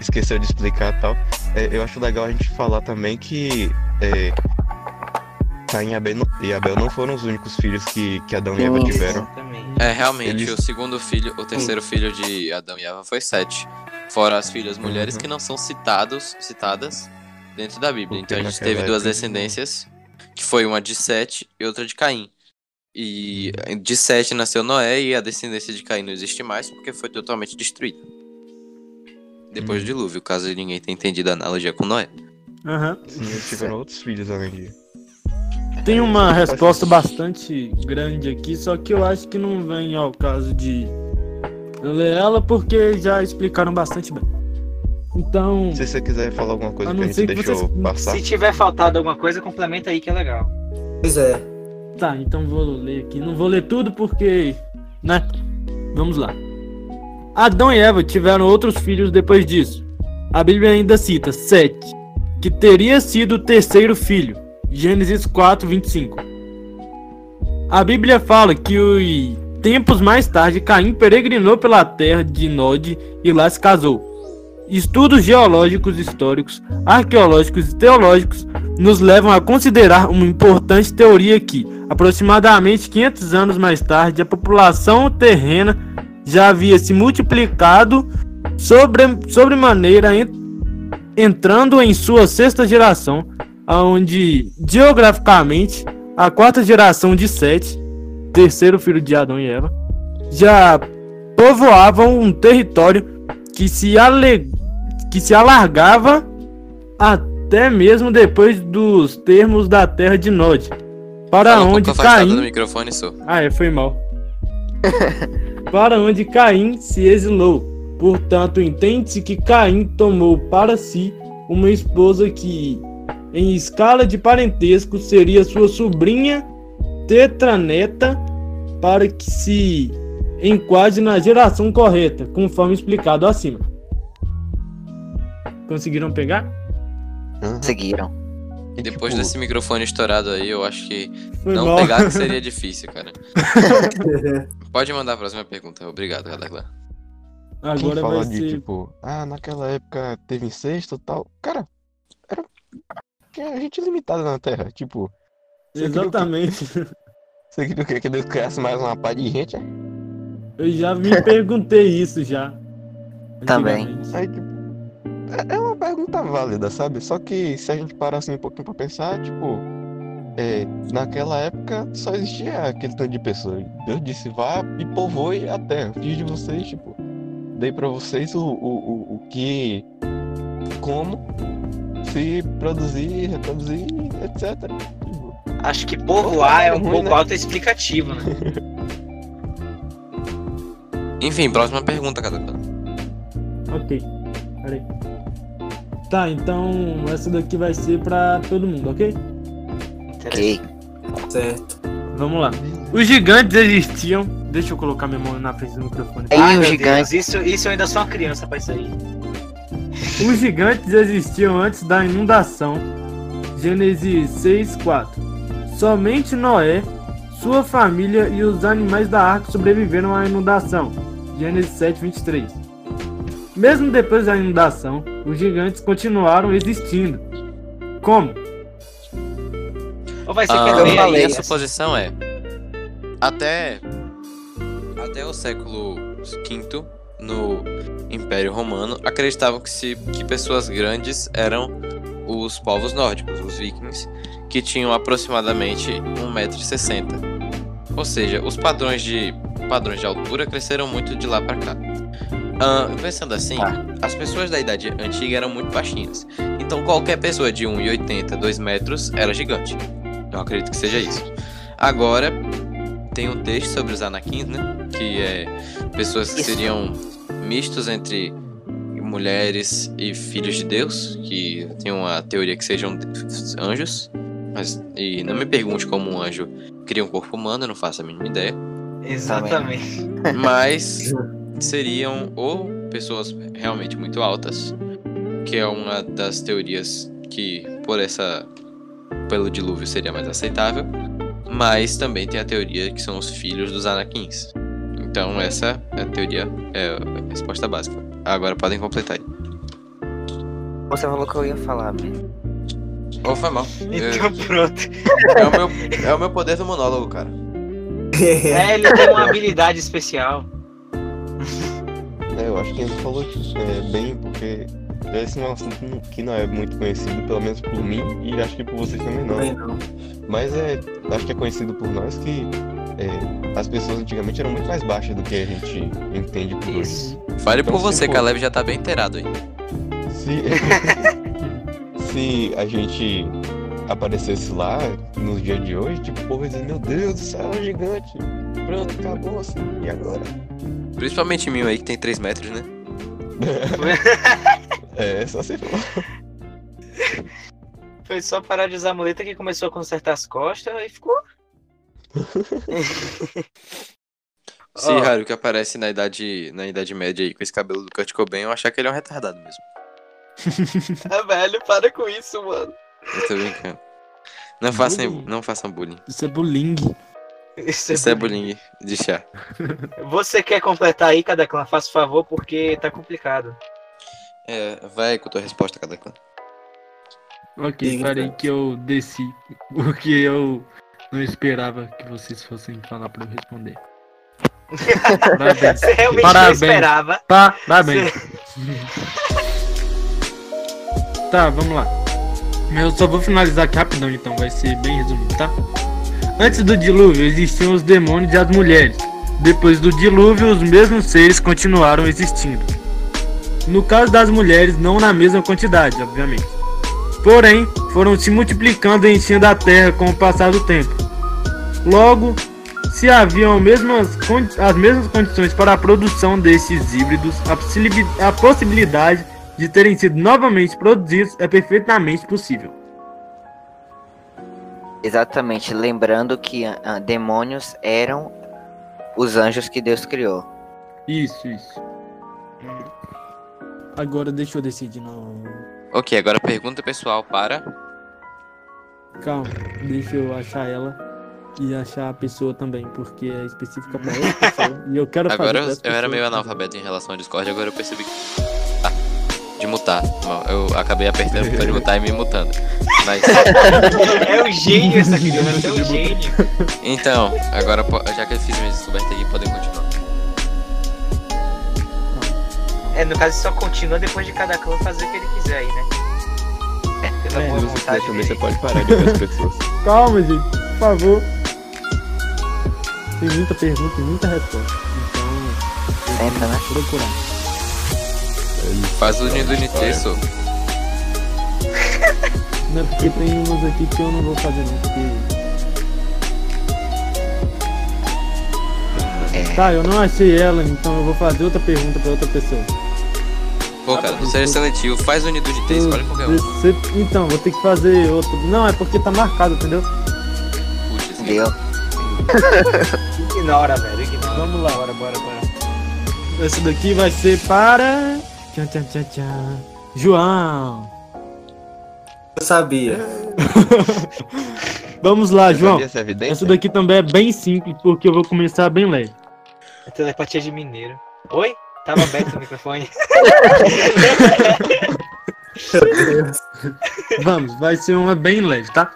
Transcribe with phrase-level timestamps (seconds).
[0.00, 1.16] esqueceu de explicar e tal.
[1.54, 3.70] É, eu acho legal a gente falar também que
[4.00, 4.32] é,
[5.68, 8.64] Caim e Abel, não- e Abel não foram os únicos filhos que, que Adão e
[8.64, 8.84] Eva Sim.
[8.86, 9.22] tiveram.
[9.22, 9.55] Exatamente.
[9.78, 13.66] É, realmente, Eles- o segundo filho, o terceiro filho de Adão e Eva foi Sete.
[14.10, 15.20] Fora as filhas mulheres Uhum.
[15.20, 17.08] que não são citados, citadas
[17.56, 18.20] dentro da Bíblia.
[18.20, 19.86] Porque Então a gente teve duas época- descendências,
[20.34, 22.30] que foi uma de Sete e outra de Caim.
[22.94, 23.52] E
[23.82, 27.54] de Sete nasceu Noé e a descendência de Caim não existe mais porque foi totalmente
[27.54, 27.98] destruída.
[29.52, 29.96] Depois do Uhum.
[29.98, 32.08] dilúvio, caso ninguém tenha entendido a analogia com Noé.
[32.64, 32.98] Aham.
[33.06, 34.70] Sim, eles tiveram outros filhos além de.
[35.86, 40.52] Tem uma resposta bastante grande aqui, só que eu acho que não vem ao caso
[40.52, 40.84] de
[41.82, 44.22] eu ler ela porque já explicaram bastante bem.
[45.16, 48.10] Então, Se você quiser falar alguma coisa A que a gente deixou vocês- passar.
[48.10, 50.50] Se tiver faltado alguma coisa, complementa aí que é legal.
[51.00, 51.40] Pois é.
[51.98, 53.18] tá, então vou ler aqui.
[53.20, 54.54] Não vou ler tudo porque,
[55.02, 55.26] né?
[55.94, 56.34] Vamos lá.
[57.34, 59.82] Adão e Eva tiveram outros filhos depois disso.
[60.32, 61.86] A Bíblia ainda cita Sete,
[62.42, 64.36] que teria sido o terceiro filho.
[64.76, 66.18] Gênesis 4, 25.
[67.70, 73.32] A Bíblia fala que os tempos mais tarde Caim peregrinou pela terra de Nod e
[73.32, 74.04] lá se casou.
[74.68, 78.46] Estudos geológicos, históricos, arqueológicos e teológicos
[78.78, 85.10] nos levam a considerar uma importante teoria que, aproximadamente 500 anos mais tarde, a população
[85.10, 85.78] terrena
[86.22, 88.06] já havia se multiplicado
[88.58, 90.10] sobre, sobremaneira,
[91.16, 93.24] entrando em sua sexta geração,
[93.68, 95.84] onde geograficamente
[96.16, 97.78] a quarta geração de Sete,
[98.32, 99.72] terceiro filho de Adão e Eva,
[100.30, 100.78] já
[101.36, 103.04] povoavam um território
[103.54, 104.50] que se, ale...
[105.10, 106.24] que se alargava
[106.98, 110.68] até mesmo depois dos termos da terra de Nod,
[111.30, 113.14] para Fala um onde Caim do microfone, sou.
[113.26, 113.96] ah, é, foi mal.
[115.70, 117.74] para onde Caim se exilou.
[117.98, 121.12] Portanto, entende-se que Caim tomou para si
[121.48, 122.80] uma esposa que,
[123.32, 126.44] em escala de parentesco, seria sua sobrinha
[127.08, 128.16] tetraneta,
[128.80, 129.90] para que se
[130.42, 133.58] enquadre na geração correta, conforme explicado acima.
[135.68, 136.44] Conseguiram pegar?
[137.42, 137.62] Aham.
[137.62, 138.10] Seguiram.
[138.76, 141.10] E depois Tipo- desse microfone estourado aí, eu acho que
[141.42, 141.76] Foi não mal.
[141.78, 143.10] pegar que seria difícil, cara.
[144.70, 145.88] Pode mandar a próxima pergunta.
[145.88, 146.24] Obrigado.
[146.24, 146.38] Quem
[147.62, 148.48] Agora fala vai de ser.
[148.48, 151.26] tipo, ah, naquela época teve incesto e tal.
[151.40, 151.66] Cara.
[153.36, 154.70] Tinha gente limitada na Terra.
[154.72, 155.12] Tipo?
[155.74, 156.64] Exatamente.
[157.50, 158.00] você queria o quê?
[158.00, 159.56] Que Deus criasse mais uma pá de gente?
[159.56, 159.60] é?
[160.56, 162.54] Eu já me perguntei isso já.
[163.44, 163.88] Também.
[163.88, 164.16] Antigamente.
[164.16, 164.46] Aí, tipo.
[165.28, 166.98] É é uma pergunta válida, sabe?
[166.98, 169.58] Só que se a gente parar assim um pouquinho pra pensar, tipo.
[170.38, 173.64] É, naquela época só existia aquele tanto de pessoas.
[173.86, 175.92] Deus disse, vá e povoe a terra.
[175.92, 176.96] Fiz de vocês, tipo.
[177.58, 179.84] Dei pra vocês o, o, o, o que.
[180.80, 181.18] Como
[182.16, 183.86] se produzir, reproduzir,
[184.24, 184.56] etc.
[185.62, 187.14] Acho que povoar é um Ruim, pouco né?
[187.14, 188.22] autoexplicativo, né?
[191.20, 192.42] Enfim, próxima pergunta, cara.
[193.70, 194.02] Ok.
[194.62, 194.82] Peraí.
[196.08, 199.14] Tá, então essa daqui vai ser pra todo mundo, ok?
[200.26, 200.60] Ok.
[201.28, 201.80] certo.
[202.16, 202.50] Vamos lá.
[202.92, 204.24] Os gigantes existiam.
[204.50, 206.28] Deixa eu colocar minha mão na frente do microfone.
[206.30, 207.10] Ai, o meu gigante.
[207.10, 208.90] Deus, isso, isso eu ainda sou uma criança pra isso aí.
[210.18, 212.80] Os gigantes existiam antes da inundação.
[213.58, 215.22] Gênesis 6, 4.
[215.78, 216.82] Somente Noé,
[217.40, 220.90] sua família e os animais da arca sobreviveram à inundação.
[221.38, 222.50] Gênesis 7, 23.
[223.54, 227.20] Mesmo depois da inundação, os gigantes continuaram existindo.
[228.00, 228.32] Como?
[230.26, 232.10] Ou vai ser Ah, que eu falei aí, suposição é
[233.20, 233.80] até
[235.02, 236.84] até o século V
[237.18, 237.62] no
[238.10, 241.70] Império Romano acreditavam que se que pessoas grandes eram
[242.26, 244.08] os povos nórdicos, os vikings,
[244.48, 247.36] que tinham aproximadamente 1,60m.
[247.96, 249.32] Ou seja, os padrões de
[249.68, 251.76] padrões de altura cresceram muito de lá para cá.
[252.60, 253.84] Ah, pensando assim, Tá.
[254.02, 256.26] as pessoas da idade antiga eram muito baixinhas.
[256.60, 259.76] Então qualquer pessoa de 1,80, 2 metros era gigante.
[260.32, 261.22] Eu acredito que seja isso.
[261.78, 262.32] Agora,
[263.14, 264.88] tem um texto sobre os Anakins, né?
[264.92, 265.46] Que é
[265.94, 266.50] pessoas que Isso.
[266.50, 266.92] seriam
[267.46, 268.32] mistos entre
[269.00, 272.98] mulheres e filhos de Deus, que tem uma teoria que sejam
[273.58, 274.10] anjos.
[274.54, 276.48] Mas, e não me pergunte como um anjo
[276.86, 278.54] cria um corpo humano, eu não faço a mínima ideia.
[279.04, 280.06] Exatamente.
[280.36, 281.12] Mas
[281.60, 284.74] seriam ou pessoas realmente muito altas,
[285.44, 288.46] que é uma das teorias que por essa
[289.28, 290.84] pelo dilúvio seria mais aceitável,
[291.50, 294.52] mas também tem a teoria que são os filhos dos Anakins.
[295.16, 297.96] Então essa é a teoria, é a resposta básica.
[298.22, 299.24] Agora podem completar aí.
[300.90, 302.30] Você falou que eu ia falar, velho.
[303.24, 303.66] Oh, foi mal.
[303.80, 304.82] Então pronto.
[305.38, 307.30] É, o meu, é o meu poder do monólogo, cara.
[308.20, 310.44] É, ele tem uma habilidade especial.
[312.38, 314.66] É, eu acho que ele falou é, bem, porque
[315.14, 318.38] esse não é um assunto que não é muito conhecido, pelo menos por mim, e
[318.38, 319.36] acho que por vocês também não.
[319.36, 319.78] Também não.
[320.28, 320.78] Mas é,
[321.10, 322.46] acho que é conhecido por nós que
[322.98, 326.80] é, as pessoas antigamente eram muito mais baixas do que a gente entende por hoje.
[326.82, 327.20] Isso.
[327.38, 329.24] Fale Então, por você, for- Caleb já tá bem inteirado aí.
[330.12, 330.42] Se,
[332.12, 333.24] se a gente
[333.88, 334.78] aparecesse lá
[335.16, 337.64] nos dias de hoje, tipo, o povo ia dizer, meu Deus do céu, é um
[337.64, 338.12] gigante.
[338.66, 339.54] Pronto, acabou assim.
[339.82, 340.20] E agora?
[340.96, 342.62] Principalmente mim aí que tem 3 metros, né?
[344.96, 345.68] É, só se for.
[348.04, 351.12] Foi só parar de usar a muleta que começou a consertar as costas e ficou.
[354.76, 354.98] Se Ó.
[355.02, 358.52] Haruki aparece na idade, na idade média aí com esse cabelo do Kurt Cobain, eu
[358.52, 359.62] achar que ele é um retardado mesmo.
[361.10, 362.74] Ah, velho, para com isso, mano.
[363.14, 363.78] Eu tô brincando.
[364.60, 365.24] Não façam, Bullying.
[365.26, 365.98] não façam bullying.
[366.06, 366.74] Isso é bullying.
[367.56, 369.24] Isso, Isso é bullying de chá.
[370.10, 371.64] Você quer completar aí, cada clã?
[371.64, 373.56] Faça favor, porque tá complicado.
[374.46, 376.12] É, vai com a tua resposta, cada clã.
[377.58, 378.36] Ok, parei então.
[378.36, 379.22] que eu desci.
[379.74, 380.62] Porque eu
[381.12, 383.74] não esperava que vocês fossem falar pra eu responder.
[385.20, 385.80] Parabéns.
[385.80, 386.60] Você realmente Parabéns.
[386.60, 387.20] não esperava.
[387.28, 388.12] Parabéns.
[391.30, 391.84] Tá, vamos lá.
[392.80, 395.50] Eu só vou finalizar aqui rapidão, então, vai ser bem resumido, tá?
[396.38, 398.96] Antes do dilúvio existiam os demônios e as mulheres.
[399.40, 402.64] Depois do dilúvio, os mesmos seres continuaram existindo.
[403.66, 406.46] No caso das mulheres, não na mesma quantidade, obviamente.
[407.26, 410.94] Porém, foram se multiplicando e enchendo a terra com o passar do tempo.
[411.84, 412.36] Logo,
[412.92, 414.16] se haviam mesmas
[414.56, 419.26] as mesmas condições para a produção desses híbridos, a, possibi- a possibilidade
[419.58, 422.72] de terem sido novamente produzidos é perfeitamente possível.
[425.02, 428.30] Exatamente, lembrando que ah, demônios eram
[429.16, 430.46] os anjos que Deus criou.
[431.08, 431.82] Isso, isso.
[433.96, 435.00] Agora deixa eu decidir.
[435.00, 435.42] Não.
[435.96, 437.64] Ok, agora pergunta pessoal para.
[439.22, 439.48] Calma,
[439.82, 440.94] deixa eu achar ela
[441.58, 444.84] e achar a pessoa também, porque é específica para outra pessoa.
[444.92, 446.38] E eu quero Agora fazer eu, eu era meio também.
[446.38, 448.10] analfabeto em relação ao Discord, agora eu percebi que.
[448.84, 448.92] Ah,
[449.58, 450.02] de mutar.
[450.22, 452.50] Não, Eu acabei apertando o botão de mutar e me mutando.
[453.06, 453.22] Mas.
[454.28, 456.30] É um gênio essa criança, é um gênio.
[456.82, 457.82] Então, agora
[458.14, 459.85] já que eu fiz minha descoberta aqui, podem continuar.
[462.96, 465.66] É, no caso, só continua depois de cada clã fazer o que ele quiser aí,
[465.66, 465.84] né?
[467.28, 469.54] Pela É, boa Se vontade também, você pode parar de ver as pessoas.
[469.84, 471.22] Calma, gente, por favor.
[473.20, 474.72] Tem muita pergunta e muita resposta.
[476.14, 476.60] Então, tenho né?
[476.72, 477.12] procurar.
[478.98, 480.16] Faz o Nido Niteso.
[482.72, 485.00] Não é porque tem umas aqui que eu não vou fazer não, porque.
[489.32, 489.42] É.
[489.54, 492.60] Tá, eu não achei ela, então eu vou fazer outra pergunta pra outra pessoa.
[493.86, 496.36] Pô, cara, não seja seletivo, faz o Nido Niteso, escolhe qualquer um.
[496.36, 498.36] Você- Então, vou ter que fazer outro.
[498.48, 499.80] Não, é porque tá marcado, entendeu?
[500.90, 501.46] Putz, Deu.
[503.38, 504.34] Ignora, velho, ignora.
[504.34, 504.70] Vamos lá.
[504.72, 506.44] Bora, bora, bora.
[506.44, 508.18] Essa daqui vai ser para.
[508.54, 509.56] Tchan, tchan, tchan, tchan.
[509.94, 510.90] João.
[512.38, 512.98] Eu sabia.
[515.02, 515.78] Vamos lá, João.
[515.88, 516.24] Sabia essa?
[516.32, 519.12] Essa daqui também é bem simples, porque eu vou começar bem leve.
[519.86, 520.98] É telepatia de mineiro.
[521.30, 521.54] Oi?
[521.86, 522.90] Tava aberto o microfone.
[527.22, 528.92] Vamos, vai ser uma bem leve, tá?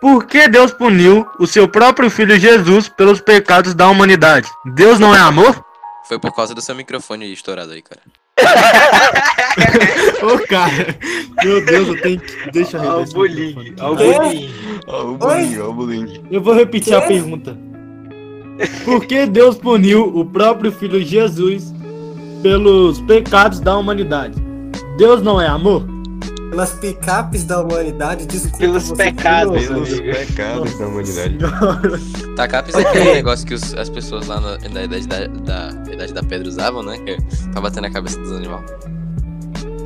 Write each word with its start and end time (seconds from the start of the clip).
Por 0.00 0.26
que 0.26 0.48
Deus 0.48 0.72
puniu 0.72 1.26
o 1.38 1.46
seu 1.46 1.68
próprio 1.68 2.10
filho 2.10 2.38
Jesus 2.38 2.88
pelos 2.88 3.20
pecados 3.20 3.74
da 3.74 3.88
humanidade? 3.88 4.48
Deus 4.74 4.98
não 4.98 5.14
é 5.14 5.20
amor? 5.20 5.64
Foi 6.08 6.18
por 6.18 6.34
causa 6.34 6.54
do 6.54 6.60
seu 6.60 6.74
microfone 6.74 7.32
estourado 7.32 7.72
aí, 7.72 7.80
cara. 7.80 8.00
Ô, 10.22 10.38
cara, 10.48 10.96
meu 11.44 11.64
Deus, 11.64 11.88
eu 11.88 12.02
tenho 12.02 12.20
que. 12.20 12.50
Deixa 12.50 12.78
eu 12.78 12.82
Ó 12.82 13.02
o 13.02 13.04
bullying, 13.04 13.76
ó 13.80 13.92
o 13.92 13.96
bullying. 13.96 14.52
Ó, 14.88 15.02
o 15.02 15.16
bullying, 15.16 15.58
ó, 15.60 15.68
o 15.68 15.72
bullying. 15.72 16.26
Eu 16.30 16.42
vou 16.42 16.54
repetir 16.54 16.94
a 16.94 17.02
Quê? 17.02 17.08
pergunta. 17.08 17.56
Por 18.84 19.04
que 19.06 19.26
Deus 19.26 19.56
puniu 19.56 20.04
o 20.16 20.24
próprio 20.24 20.70
filho 20.72 21.02
Jesus 21.02 21.72
pelos 22.42 23.00
pecados 23.00 23.60
da 23.60 23.76
humanidade? 23.76 24.34
Deus 24.98 25.22
não 25.22 25.40
é 25.40 25.46
amor? 25.46 25.86
Pelas 26.50 26.72
picapes 26.74 27.44
da 27.44 27.62
humanidade, 27.62 28.26
desculpa. 28.26 28.58
Pelos 28.58 28.82
você 28.88 29.04
pecados. 29.04 29.66
Pelos 29.66 30.00
pecados 30.00 30.78
da 30.78 30.86
humanidade. 30.86 31.38
Tacapes 32.36 32.74
é 32.74 32.80
aquele 32.82 33.14
negócio 33.14 33.46
que 33.46 33.54
os- 33.54 33.72
as 33.74 33.88
pessoas 33.88 34.26
lá 34.26 34.38
na, 34.38 34.58
na 34.68 34.84
idade 34.84 35.06
da, 35.08 35.26
da 35.28 35.92
idade 35.92 36.12
da 36.12 36.22
pedra 36.22 36.46
usavam, 36.48 36.82
né? 36.82 36.98
Que 36.98 37.16
pra 37.52 37.62
bater 37.62 37.80
na 37.80 37.90
cabeça 37.90 38.18
dos 38.20 38.32
animais. 38.32 38.70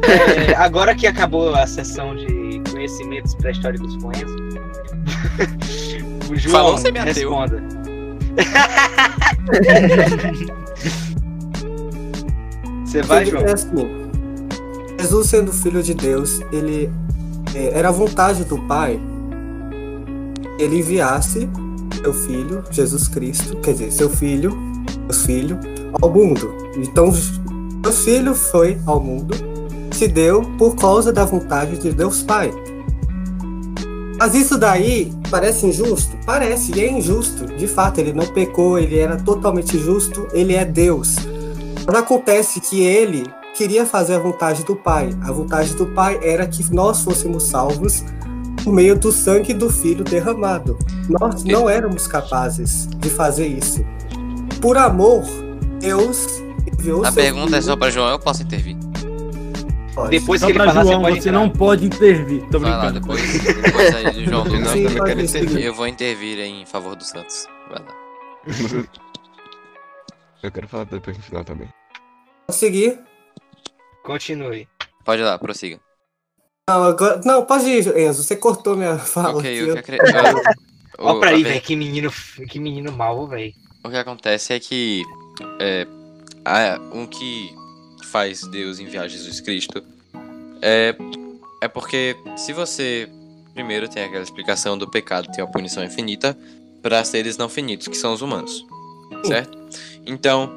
É, 0.03 0.55
agora 0.57 0.95
que 0.95 1.07
acabou 1.07 1.55
a 1.55 1.67
sessão 1.69 2.15
de 2.17 2.61
conhecimentos 2.71 3.35
pré-históricos 3.37 3.97
com 3.99 4.11
Enzo, 4.13 4.37
o 6.31 6.37
João 6.37 6.77
Falou 6.77 6.93
me 6.93 6.99
ateu. 6.99 7.31
Você 12.85 13.03
vai, 13.03 13.27
João? 13.27 13.45
Jesus 14.99 15.29
sendo 15.29 15.53
filho 15.53 15.83
de 15.83 15.95
Deus, 15.95 16.41
ele 16.53 16.91
é, 17.55 17.79
era 17.79 17.89
a 17.89 17.93
vontade 17.93 18.45
do 18.45 18.59
Pai 18.67 19.01
ele 20.59 20.79
enviasse 20.79 21.49
seu 22.03 22.13
filho, 22.13 22.65
Jesus 22.71 23.09
Cristo, 23.09 23.57
quer 23.59 23.73
dizer, 23.73 23.93
seu 23.93 24.09
filho, 24.09 24.53
seu 25.11 25.27
filho, 25.27 25.59
ao 26.01 26.11
mundo. 26.11 26.55
Então, 26.77 27.13
seu 27.13 27.93
filho 27.93 28.35
foi 28.35 28.79
ao 28.87 29.01
mundo, 29.01 29.35
se 29.93 30.09
deu 30.09 30.43
por 30.59 30.77
causa 30.77 31.13
da 31.13 31.25
vontade 31.25 31.79
de 31.79 31.93
Deus 31.93 32.23
Pai. 32.23 32.53
Mas 34.19 34.35
isso 34.35 34.57
daí 34.59 35.13
parece 35.31 35.67
injusto? 35.67 36.17
Parece, 36.25 36.73
e 36.75 36.81
é 36.81 36.91
injusto. 36.91 37.47
De 37.47 37.67
fato, 37.67 37.99
ele 37.99 38.13
não 38.13 38.27
pecou, 38.27 38.79
ele 38.79 38.99
era 38.99 39.17
totalmente 39.17 39.79
justo, 39.79 40.27
ele 40.33 40.55
é 40.55 40.65
Deus. 40.65 41.17
Mas 41.87 41.97
acontece 41.97 42.61
que 42.61 42.81
ele 42.83 43.27
queria 43.55 43.85
fazer 43.87 44.15
a 44.15 44.19
vontade 44.19 44.65
do 44.65 44.75
Pai. 44.75 45.11
A 45.23 45.31
vontade 45.33 45.75
do 45.75 45.87
Pai 45.87 46.19
era 46.23 46.47
que 46.47 46.63
nós 46.75 47.03
fôssemos 47.03 47.45
salvos 47.45 48.03
por 48.65 48.73
meio 48.73 48.99
do 48.99 49.13
sangue 49.13 49.53
do 49.55 49.71
Filho 49.71 50.03
derramado. 50.03 50.79
Nós 51.09 51.45
não 51.45 51.69
éramos 51.69 52.07
capazes 52.07 52.89
de 52.99 53.09
fazer 53.11 53.47
isso. 53.47 53.85
Por 54.61 54.77
amor, 54.77 55.23
Deus 55.79 56.27
enviou 56.67 57.03
A 57.05 57.13
seu 57.13 57.23
pergunta 57.23 57.49
é 57.57 57.61
filho- 57.61 57.63
só 57.63 57.77
pra 57.77 57.91
João, 57.91 58.09
eu 58.11 58.19
posso 58.19 58.43
intervir. 58.43 58.77
Pode. 59.97 60.11
Depois 60.11 60.45
que 60.45 60.51
ele 60.51 60.59
falar, 60.59 60.85
João, 60.85 60.85
você 60.85 61.01
pode 61.01 61.23
você 61.23 61.31
não 61.31 61.49
pode 61.49 61.87
intervir. 61.87 62.47
Tô 62.51 62.61
Vai 62.61 62.71
lá, 62.71 62.91
brincando. 62.91 63.01
depois, 63.01 63.43
depois 63.43 63.95
aí 63.95 64.25
João 64.27 64.45
Sim, 64.45 64.51
também 64.63 64.85
pode 64.85 65.05
quero 65.07 65.21
intervir. 65.23 65.65
Eu 65.65 65.75
vou 65.75 65.87
intervir 65.87 66.39
em 66.41 66.67
favor 66.67 66.95
do 66.95 67.03
Santos. 67.03 67.49
Vai 67.71 67.79
lá. 67.83 67.97
Eu 70.43 70.53
quero 70.53 70.69
falar 70.69 70.85
depois 70.85 71.17
no 71.17 71.23
final 71.23 71.45
também. 71.45 71.69
Pode 72.47 72.59
seguir? 72.59 73.01
Continue. 74.05 74.69
Pode 75.03 75.23
ir 75.23 75.25
lá, 75.25 75.39
prossiga. 75.39 75.81
Não, 76.69 76.85
agora... 76.85 77.23
não, 77.25 77.47
pode 77.47 77.65
ir, 77.65 77.97
Enzo. 77.97 78.23
Você 78.23 78.37
cortou 78.37 78.77
minha 78.77 78.99
fala. 79.01 79.39
ok, 79.39 79.63
eu 79.63 79.73
que 79.73 79.79
acredito. 79.79 80.15
Ó 80.99 81.19
pra 81.19 81.31
aí, 81.31 81.43
velho, 81.43 81.61
que 81.63 81.75
menino, 81.75 82.11
que 82.51 82.59
menino 82.61 82.93
mau, 82.93 83.27
velho. 83.27 83.53
o 83.83 83.89
que 83.89 83.97
acontece 83.97 84.53
é 84.53 84.61
que 84.61 85.03
é, 85.59 85.87
a, 86.45 86.79
um 86.93 87.07
que 87.07 87.55
faz 88.17 88.47
Deus 88.47 88.79
enviar 88.79 89.11
Jesus 89.11 89.43
Cristo 89.43 89.85
é, 90.63 90.97
é 91.61 91.69
porque 91.69 92.17
se 92.35 92.55
você 92.55 93.07
primeiro 93.53 93.91
tem 93.91 94.05
aquela 94.05 94.23
explicação 94.23 94.79
do 94.79 94.89
pecado 94.89 95.31
tem 95.31 95.45
uma 95.45 95.51
punição 95.51 95.85
infinita 95.85 96.35
para 96.81 97.05
seres 97.05 97.37
não 97.37 97.47
finitos, 97.47 97.89
que 97.89 97.97
são 97.97 98.15
os 98.15 98.23
humanos, 98.23 98.65
certo? 99.27 99.59
Então, 100.07 100.51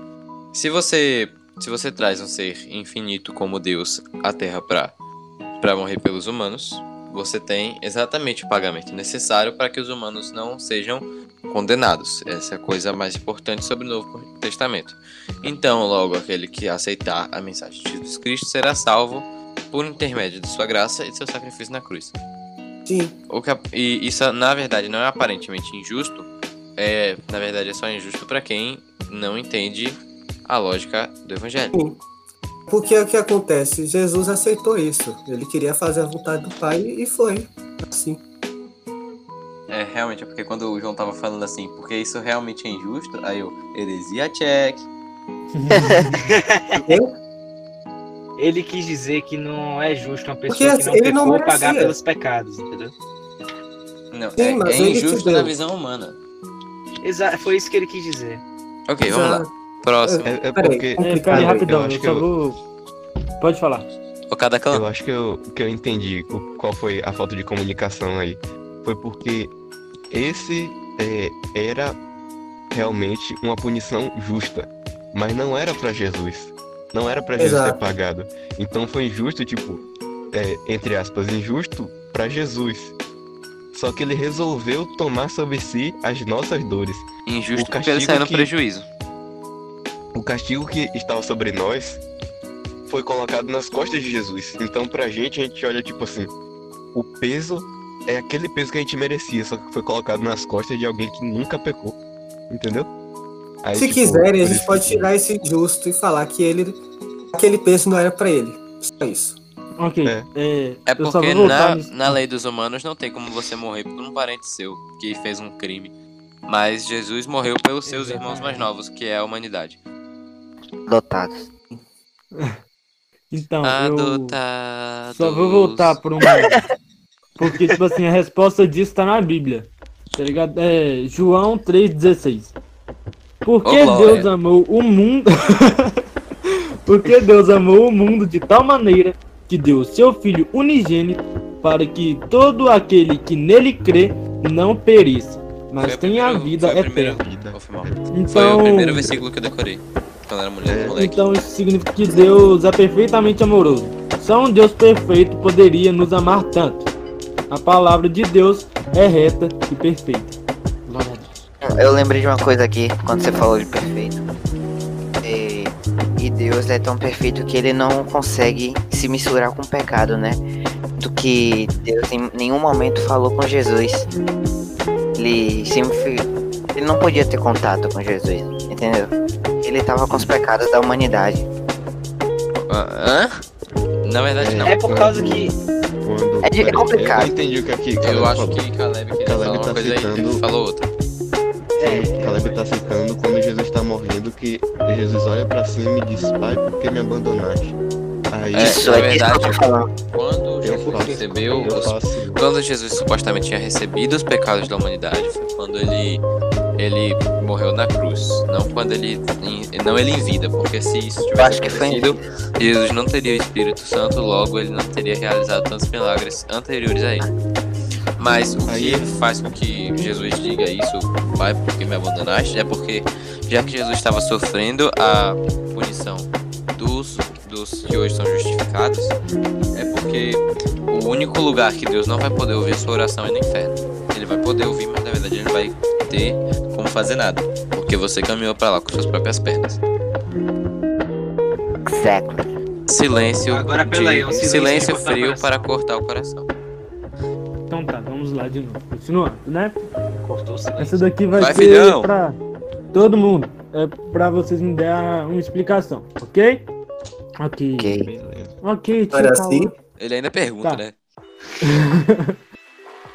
se 0.53 0.69
você 0.69 1.29
se 1.59 1.69
você 1.69 1.91
traz 1.91 2.21
um 2.21 2.27
ser 2.27 2.55
infinito 2.71 3.33
como 3.33 3.59
Deus 3.59 4.01
à 4.23 4.31
Terra 4.31 4.61
para 4.61 4.93
para 5.59 5.75
morrer 5.75 5.99
pelos 5.99 6.27
humanos, 6.27 6.71
você 7.11 7.39
tem 7.39 7.77
exatamente 7.81 8.45
o 8.45 8.49
pagamento 8.49 8.93
necessário 8.93 9.53
para 9.53 9.69
que 9.69 9.79
os 9.79 9.89
humanos 9.89 10.31
não 10.31 10.59
sejam 10.59 10.99
condenados. 11.53 12.21
Essa 12.25 12.55
é 12.55 12.57
a 12.57 12.59
coisa 12.59 12.93
mais 12.93 13.15
importante 13.15 13.65
sobre 13.65 13.87
o 13.87 13.89
Novo 13.89 14.19
Testamento. 14.39 14.95
Então, 15.43 15.87
logo 15.87 16.15
aquele 16.15 16.47
que 16.47 16.67
aceitar 16.67 17.27
a 17.31 17.41
mensagem 17.41 17.81
de 17.83 17.91
Jesus 17.91 18.17
Cristo 18.17 18.45
será 18.45 18.75
salvo 18.75 19.23
por 19.71 19.85
intermédio 19.85 20.39
de 20.39 20.47
sua 20.47 20.65
graça 20.65 21.05
e 21.05 21.11
de 21.11 21.17
seu 21.17 21.27
sacrifício 21.27 21.71
na 21.71 21.81
cruz. 21.81 22.11
Sim. 22.85 23.11
O 23.29 23.41
que, 23.41 23.51
e 23.73 24.07
isso, 24.07 24.31
na 24.33 24.53
verdade, 24.53 24.89
não 24.89 24.99
é 24.99 25.07
aparentemente 25.07 25.75
injusto. 25.75 26.25
É, 26.75 27.17
na 27.31 27.39
verdade, 27.39 27.69
é 27.69 27.73
só 27.73 27.89
injusto 27.89 28.25
para 28.25 28.41
quem 28.41 28.79
não 29.11 29.37
entende 29.37 29.93
a 30.45 30.57
lógica 30.57 31.07
do 31.25 31.33
evangelho. 31.33 31.71
Sim. 31.73 31.97
Porque 32.69 32.97
o 32.97 33.05
que 33.05 33.17
acontece? 33.17 33.87
Jesus 33.87 34.29
aceitou 34.29 34.77
isso. 34.77 35.15
Ele 35.27 35.45
queria 35.45 35.73
fazer 35.73 36.01
a 36.01 36.05
vontade 36.05 36.43
do 36.43 36.55
Pai 36.55 36.79
e 36.79 37.05
foi. 37.05 37.47
Assim. 37.89 38.17
É, 39.67 39.85
realmente, 39.93 40.23
é 40.23 40.25
porque 40.25 40.43
quando 40.43 40.71
o 40.71 40.79
João 40.79 40.95
tava 40.95 41.13
falando 41.13 41.43
assim, 41.43 41.67
porque 41.69 41.95
isso 41.95 42.19
realmente 42.19 42.67
é 42.67 42.71
injusto, 42.71 43.19
aí 43.23 43.39
eu, 43.39 43.53
heresia 43.75 44.27
check. 44.29 44.75
Ele 48.39 48.63
quis 48.63 48.85
dizer 48.85 49.21
que 49.23 49.37
não 49.37 49.81
é 49.81 49.93
justo 49.95 50.25
uma 50.27 50.35
pessoa 50.35 50.71
Porque 50.71 50.83
que 50.83 50.89
não 50.89 50.95
ele 50.95 51.11
não 51.11 51.23
pecou 51.25 51.39
pagar 51.39 51.73
merecia. 51.73 51.81
pelos 51.81 52.01
pecados, 52.01 52.57
entendeu? 52.57 52.89
Não, 54.13 54.31
Sim, 54.31 54.63
é, 54.65 54.71
é 54.71 54.89
injusto 54.91 55.29
na 55.29 55.41
visão 55.43 55.75
humana. 55.75 56.15
Exato, 57.03 57.37
foi 57.39 57.57
isso 57.57 57.69
que 57.69 57.77
ele 57.77 57.87
quis 57.87 58.03
dizer. 58.03 58.39
Ok, 58.89 59.11
vamos 59.11 59.29
lá. 59.29 59.58
Próximo. 59.83 60.23
É, 60.27 60.39
é 60.47 60.51
porque. 60.51 60.95
É, 60.99 61.19
peraí, 61.19 61.43
eu 61.43 61.47
rapidão, 61.47 61.81
acho 61.85 61.95
eu 61.95 61.99
que 61.99 62.05
só 62.05 62.11
eu- 62.13 62.19
vou. 62.19 62.69
Pode 63.41 63.59
falar. 63.59 63.83
O 64.31 64.35
cada 64.35 64.57
Eu 64.57 64.85
acho 64.85 65.03
que 65.03 65.09
eu, 65.11 65.37
que 65.55 65.63
eu 65.63 65.69
entendi 65.69 66.23
o- 66.29 66.55
qual 66.57 66.71
foi 66.73 67.01
a 67.03 67.11
falta 67.11 67.35
de 67.35 67.43
comunicação 67.43 68.19
aí. 68.19 68.37
Foi 68.85 68.95
porque 68.95 69.49
esse 70.11 70.69
é, 70.99 71.29
era 71.55 71.95
realmente 72.71 73.35
uma 73.41 73.55
punição 73.55 74.11
justa, 74.27 74.67
mas 75.15 75.35
não 75.35 75.57
era 75.57 75.73
pra 75.73 75.91
Jesus. 75.91 76.53
Não 76.93 77.09
era 77.09 77.21
pra 77.21 77.37
Jesus 77.37 77.63
ter 77.63 77.73
pagado. 77.73 78.25
Então 78.59 78.87
foi 78.87 79.05
injusto, 79.05 79.43
tipo, 79.45 79.79
é, 80.33 80.57
entre 80.71 80.95
aspas, 80.95 81.27
injusto 81.29 81.89
pra 82.13 82.27
Jesus. 82.27 82.77
Só 83.75 83.91
que 83.91 84.03
ele 84.03 84.13
resolveu 84.15 84.85
tomar 84.97 85.29
sobre 85.29 85.59
si 85.59 85.93
as 86.03 86.19
nossas 86.25 86.63
dores. 86.65 86.95
Injusto 87.27 87.63
o 87.63 87.65
porque 87.71 87.77
ele 87.89 87.99
castigo 87.99 88.05
saiu 88.05 88.19
no 88.19 88.27
que- 88.27 88.33
prejuízo. 88.33 88.83
O 90.15 90.23
castigo 90.23 90.65
que 90.65 90.89
estava 90.95 91.21
sobre 91.21 91.51
nós 91.51 91.99
foi 92.87 93.03
colocado 93.03 93.47
nas 93.47 93.69
costas 93.69 94.01
de 94.01 94.09
Jesus. 94.11 94.55
Então, 94.59 94.85
pra 94.87 95.07
gente, 95.09 95.39
a 95.39 95.43
gente 95.45 95.65
olha 95.65 95.81
tipo 95.81 96.03
assim: 96.03 96.25
o 96.95 97.03
peso 97.19 97.59
é 98.07 98.17
aquele 98.17 98.49
peso 98.49 98.71
que 98.71 98.77
a 98.77 98.81
gente 98.81 98.97
merecia, 98.97 99.43
só 99.45 99.57
que 99.57 99.71
foi 99.73 99.83
colocado 99.83 100.21
nas 100.23 100.45
costas 100.45 100.77
de 100.79 100.85
alguém 100.85 101.11
que 101.11 101.23
nunca 101.25 101.57
pecou. 101.59 101.95
Entendeu? 102.51 102.85
Aí, 103.63 103.75
Se 103.75 103.87
tipo, 103.87 103.99
quiserem, 103.99 104.41
a 104.41 104.45
gente 104.45 104.65
pode 104.65 104.83
que- 104.83 104.89
tirar 104.95 105.13
esse 105.15 105.39
injusto 105.43 105.87
e 105.89 105.93
falar 105.93 106.25
que 106.25 106.41
ele. 106.41 106.73
aquele 107.33 107.57
peso 107.57 107.89
não 107.89 107.97
era 107.97 108.09
pra 108.11 108.29
ele. 108.29 108.53
Só 108.81 109.05
isso. 109.05 109.35
Ok. 109.77 110.05
É. 110.07 110.23
É, 110.35 110.75
É 110.87 110.95
porque 110.95 111.33
na, 111.33 111.75
nisso. 111.75 111.93
na 111.93 112.09
lei 112.09 112.25
dos 112.27 112.43
humanos 112.45 112.83
não 112.83 112.95
tem 112.95 113.11
como 113.11 113.29
você 113.31 113.55
morrer 113.55 113.83
por 113.83 113.93
um 114.01 114.11
parente 114.11 114.47
seu 114.47 114.75
que 114.99 115.13
fez 115.15 115.39
um 115.39 115.51
crime. 115.51 115.91
Mas 116.41 116.87
Jesus 116.87 117.27
morreu 117.27 117.55
pelos 117.61 117.85
seus 117.85 118.09
irmãos 118.09 118.39
mais 118.39 118.57
novos, 118.57 118.89
que 118.89 119.05
é 119.05 119.17
a 119.17 119.23
humanidade. 119.23 119.79
Dotados. 120.89 121.51
Então, 123.31 123.63
eu 123.63 123.69
Adotados. 123.69 125.17
só 125.17 125.29
vou 125.31 125.51
voltar 125.51 125.95
por 126.01 126.13
uma. 126.13 126.21
Porque, 127.37 127.67
tipo 127.67 127.83
assim, 127.83 128.07
a 128.07 128.11
resposta 128.11 128.67
disso 128.67 128.95
tá 128.95 129.05
na 129.05 129.21
Bíblia. 129.21 129.67
Tá 130.17 130.23
ligado? 130.23 130.57
É 130.57 131.03
João 131.05 131.55
3,16. 131.55 132.55
Porque 133.39 133.83
glória. 133.83 134.13
Deus 134.15 134.25
amou 134.25 134.63
o 134.67 134.81
mundo. 134.81 135.29
Porque 136.87 137.21
Deus 137.21 137.49
amou 137.49 137.87
o 137.87 137.91
mundo 137.91 138.25
de 138.25 138.39
tal 138.39 138.63
maneira 138.63 139.13
que 139.47 139.59
deu 139.59 139.77
o 139.77 139.85
seu 139.85 140.11
Filho 140.11 140.47
unigênito 140.51 141.23
para 141.61 141.85
que 141.85 142.17
todo 142.29 142.67
aquele 142.67 143.17
que 143.17 143.35
nele 143.35 143.73
crê 143.73 144.11
não 144.51 144.75
pereça, 144.75 145.38
mas 145.71 145.97
tenha 145.97 146.27
a 146.27 146.33
vida 146.33 146.67
foi 146.69 146.79
o 146.79 146.83
primeiro- 146.83 147.11
eterna. 147.13 147.29
Vida. 147.29 147.53
Então, 148.15 148.27
Foi 148.27 148.53
o 148.53 148.63
primeiro 148.63 148.93
versículo 148.93 149.31
que 149.31 149.39
eu 149.39 149.43
decorei. 149.43 149.79
Quando 150.27 150.41
era 150.41 150.49
mulher, 150.49 150.77
É. 150.77 150.87
moleque. 150.87 151.07
Então 151.13 151.33
isso 151.33 151.49
significa 151.49 151.91
que 151.93 152.05
Deus 152.07 152.63
é 152.63 152.71
perfeitamente 152.71 153.43
amoroso. 153.43 153.87
Só 154.21 154.43
um 154.45 154.51
Deus 154.51 154.71
perfeito 154.71 155.35
poderia 155.37 155.91
nos 155.91 156.13
amar 156.13 156.43
tanto. 156.43 156.85
A 157.49 157.57
palavra 157.57 158.07
de 158.07 158.21
Deus 158.23 158.67
é 158.95 159.07
reta 159.07 159.47
e 159.71 159.75
perfeita. 159.75 160.21
Glória 160.87 161.11
a 161.61 161.67
Deus. 161.67 161.79
Eu 161.79 161.91
lembrei 161.93 162.21
de 162.21 162.27
uma 162.27 162.37
coisa 162.37 162.63
aqui, 162.63 162.89
quando 163.05 163.21
você 163.23 163.31
falou 163.31 163.57
de 163.57 163.65
perfeito. 163.65 164.21
E, 165.23 165.63
e 166.23 166.29
Deus 166.29 166.69
é 166.69 166.77
tão 166.77 166.95
perfeito 166.95 167.43
que 167.45 167.57
ele 167.57 167.73
não 167.73 168.03
consegue 168.03 168.73
se 168.91 169.07
misturar 169.07 169.49
com 169.51 169.63
o 169.63 169.67
pecado, 169.67 170.15
né? 170.15 170.31
Do 170.99 171.09
que 171.11 171.65
Deus 171.83 172.11
em 172.11 172.29
nenhum 172.37 172.59
momento 172.59 173.01
falou 173.07 173.31
com 173.31 173.47
Jesus. 173.47 173.91
Ele 175.19 175.65
sempre. 175.65 176.15
Ele 176.75 176.85
não 176.85 176.97
podia 176.97 177.25
ter 177.25 177.37
contato 177.37 177.89
com 177.93 178.01
Jesus, 178.01 178.41
entendeu? 178.69 179.07
Ele 179.63 179.83
tava 179.83 180.07
com 180.07 180.15
os 180.15 180.23
pecados 180.23 180.71
da 180.71 180.79
humanidade. 180.79 181.45
Ah, 182.69 182.87
Hã? 183.27 183.29
Na 184.11 184.21
verdade, 184.21 184.55
não. 184.55 184.65
É 184.67 184.75
por 184.77 184.95
causa 184.95 185.21
que. 185.21 185.49
Quando- 186.05 186.39
É 186.45 186.49
de- 186.49 186.61
é 186.61 186.71
complicado. 186.71 187.23
Eu 187.23 187.27
entendi 187.27 187.59
o 187.59 187.63
que 187.63 187.71
aqui. 187.71 187.99
Eu 188.01 188.25
acho 188.25 188.47
que 188.47 188.71
Caleb 188.71 189.11
queria 189.11 189.25
Caleb 189.25 189.43
falar 189.45 189.51
uma 189.51 189.59
tá 189.61 189.73
coisa 189.73 189.91
aí, 189.93 189.97
citando- 189.97 190.17
ele 190.29 190.39
falou 190.39 190.65
outra. 190.67 190.89
É, 191.81 192.23
Caleb 192.23 192.49
tá 192.51 192.65
citando 192.65 193.15
quando 193.17 193.41
Jesus 193.41 193.67
está 193.67 193.83
morrendo 193.83 194.31
que 194.31 194.59
Jesus 194.95 195.23
olha 195.27 195.45
pra 195.45 195.65
cima 195.65 195.97
e 195.99 196.05
diz, 196.05 196.21
pai, 196.31 196.55
por 196.55 196.79
que 196.79 196.89
me 196.89 196.99
abandonaste? 196.99 197.75
Aí 198.31 198.55
É, 198.55 198.63
Isso 198.63 198.91
é 198.93 199.01
disso 199.09 199.25
que 199.25 199.31
eu 199.31 199.33
tô 199.33 199.39
verdade, 199.39 199.57
falando. 199.57 199.91
Recebeu 200.97 201.65
eu 201.69 201.77
os 201.77 201.85
Quando 202.37 202.61
Jesus 202.61 202.93
supostamente 202.93 203.47
tinha 203.47 203.59
recebido 203.59 204.15
os 204.15 204.23
pecados 204.23 204.67
da 204.67 204.75
humanidade, 204.77 205.29
foi 205.33 205.45
quando 205.55 205.77
ele 205.77 206.19
ele 206.77 207.13
morreu 207.45 207.73
na 207.73 207.85
cruz, 207.85 208.29
não 208.47 208.61
quando 208.69 208.93
ele 208.93 209.19
em- 209.43 209.83
não 209.83 209.99
ele 209.99 210.11
em 210.11 210.23
vida, 210.23 210.49
porque 210.49 210.81
se 210.81 210.97
isso 210.99 211.21
tivesse 211.27 211.59
acontecido, 211.59 212.17
Jesus 212.57 212.91
não 212.91 213.03
teria 213.03 213.33
o 213.33 213.35
Espírito 213.35 213.81
Santo, 213.81 214.21
logo 214.21 214.57
ele 214.57 214.69
não 214.69 214.85
teria 214.85 215.13
realizado 215.15 215.63
tantos 215.63 215.89
milagres 215.89 216.45
anteriores 216.49 217.03
a 217.03 217.15
ele. 217.15 217.25
Mas 218.17 218.55
o 218.55 218.59
que 218.59 218.95
faz 219.19 219.41
com 219.41 219.51
que 219.51 219.91
Jesus 219.97 220.35
diga 220.41 220.69
isso, 220.69 220.99
pai, 221.37 221.53
por 221.53 221.75
que 221.77 221.83
me 221.83 221.95
abandonaste, 221.95 222.57
é 222.57 222.63
porque 222.63 223.03
já 223.49 223.61
que 223.61 223.71
Jesus 223.71 223.97
estava 223.97 224.21
sofrendo 224.21 224.89
a 224.97 225.35
punição 225.73 226.15
dos 227.49 227.83
que 227.83 227.97
hoje 227.97 228.15
são 228.15 228.25
justificados, 228.25 228.99
é 229.77 229.85
porque 229.93 230.31
o 231.03 231.09
único 231.09 231.39
lugar 231.41 231.73
que 231.73 231.85
Deus 231.85 232.07
não 232.07 232.17
vai 232.17 232.29
poder 232.29 232.53
ouvir 232.53 232.73
a 232.73 232.77
sua 232.77 232.93
oração 232.93 233.25
é 233.25 233.31
no 233.31 233.37
inferno. 233.37 233.75
Ele 234.15 234.25
vai 234.25 234.37
poder 234.37 234.65
ouvir, 234.67 234.87
mas 234.87 235.03
na 235.03 235.11
verdade 235.11 235.35
ele 235.35 235.43
não 235.43 235.51
vai 235.51 235.71
ter 236.09 236.33
como 236.75 236.87
fazer 236.87 237.15
nada. 237.15 237.41
Porque 237.69 237.97
você 237.97 238.21
caminhou 238.21 238.53
pra 238.55 238.69
lá 238.69 238.81
com 238.81 238.91
suas 238.91 239.05
próprias 239.05 239.39
pernas. 239.39 239.79
Século. 242.03 242.37
Silêncio, 242.87 243.55
Agora, 243.55 243.85
pela 243.85 244.11
aí, 244.11 244.19
de, 244.19 244.25
um 244.25 244.31
silêncio 244.31 244.49
silêncio 244.49 244.95
de 244.95 245.01
frio 245.03 245.39
para 245.39 245.59
cortar 245.59 245.97
o 245.97 246.03
coração. 246.03 246.47
Então 247.65 247.85
tá, 247.85 247.99
vamos 247.99 248.31
lá 248.31 248.47
de 248.47 248.61
novo. 248.61 248.79
Continuando, 248.89 249.33
né? 249.45 249.71
cortou 250.27 250.55
o 250.55 250.57
silêncio. 250.57 250.81
Essa 250.81 250.97
daqui 250.97 251.25
vai, 251.25 251.41
Vai, 251.41 251.53
ser 251.53 251.61
filhão. 251.61 252.01
pra 252.01 252.33
todo 252.93 253.15
mundo. 253.15 253.47
É 253.73 253.87
pra 254.11 254.29
vocês 254.31 254.59
me 254.59 254.73
dar 254.73 255.27
uma 255.27 255.39
explicação, 255.39 256.01
ok? 256.19 256.63
Ok. 257.39 257.73
Ok. 257.75 258.03
Beleza. 258.03 258.57
Ok, 258.61 259.05
tio 259.05 259.17
Olha 259.17 259.31
assim. 259.31 259.71
Ele 259.99 260.15
ainda 260.15 260.29
pergunta, 260.31 260.69
Tá. 260.71 260.77
né? 260.77 260.93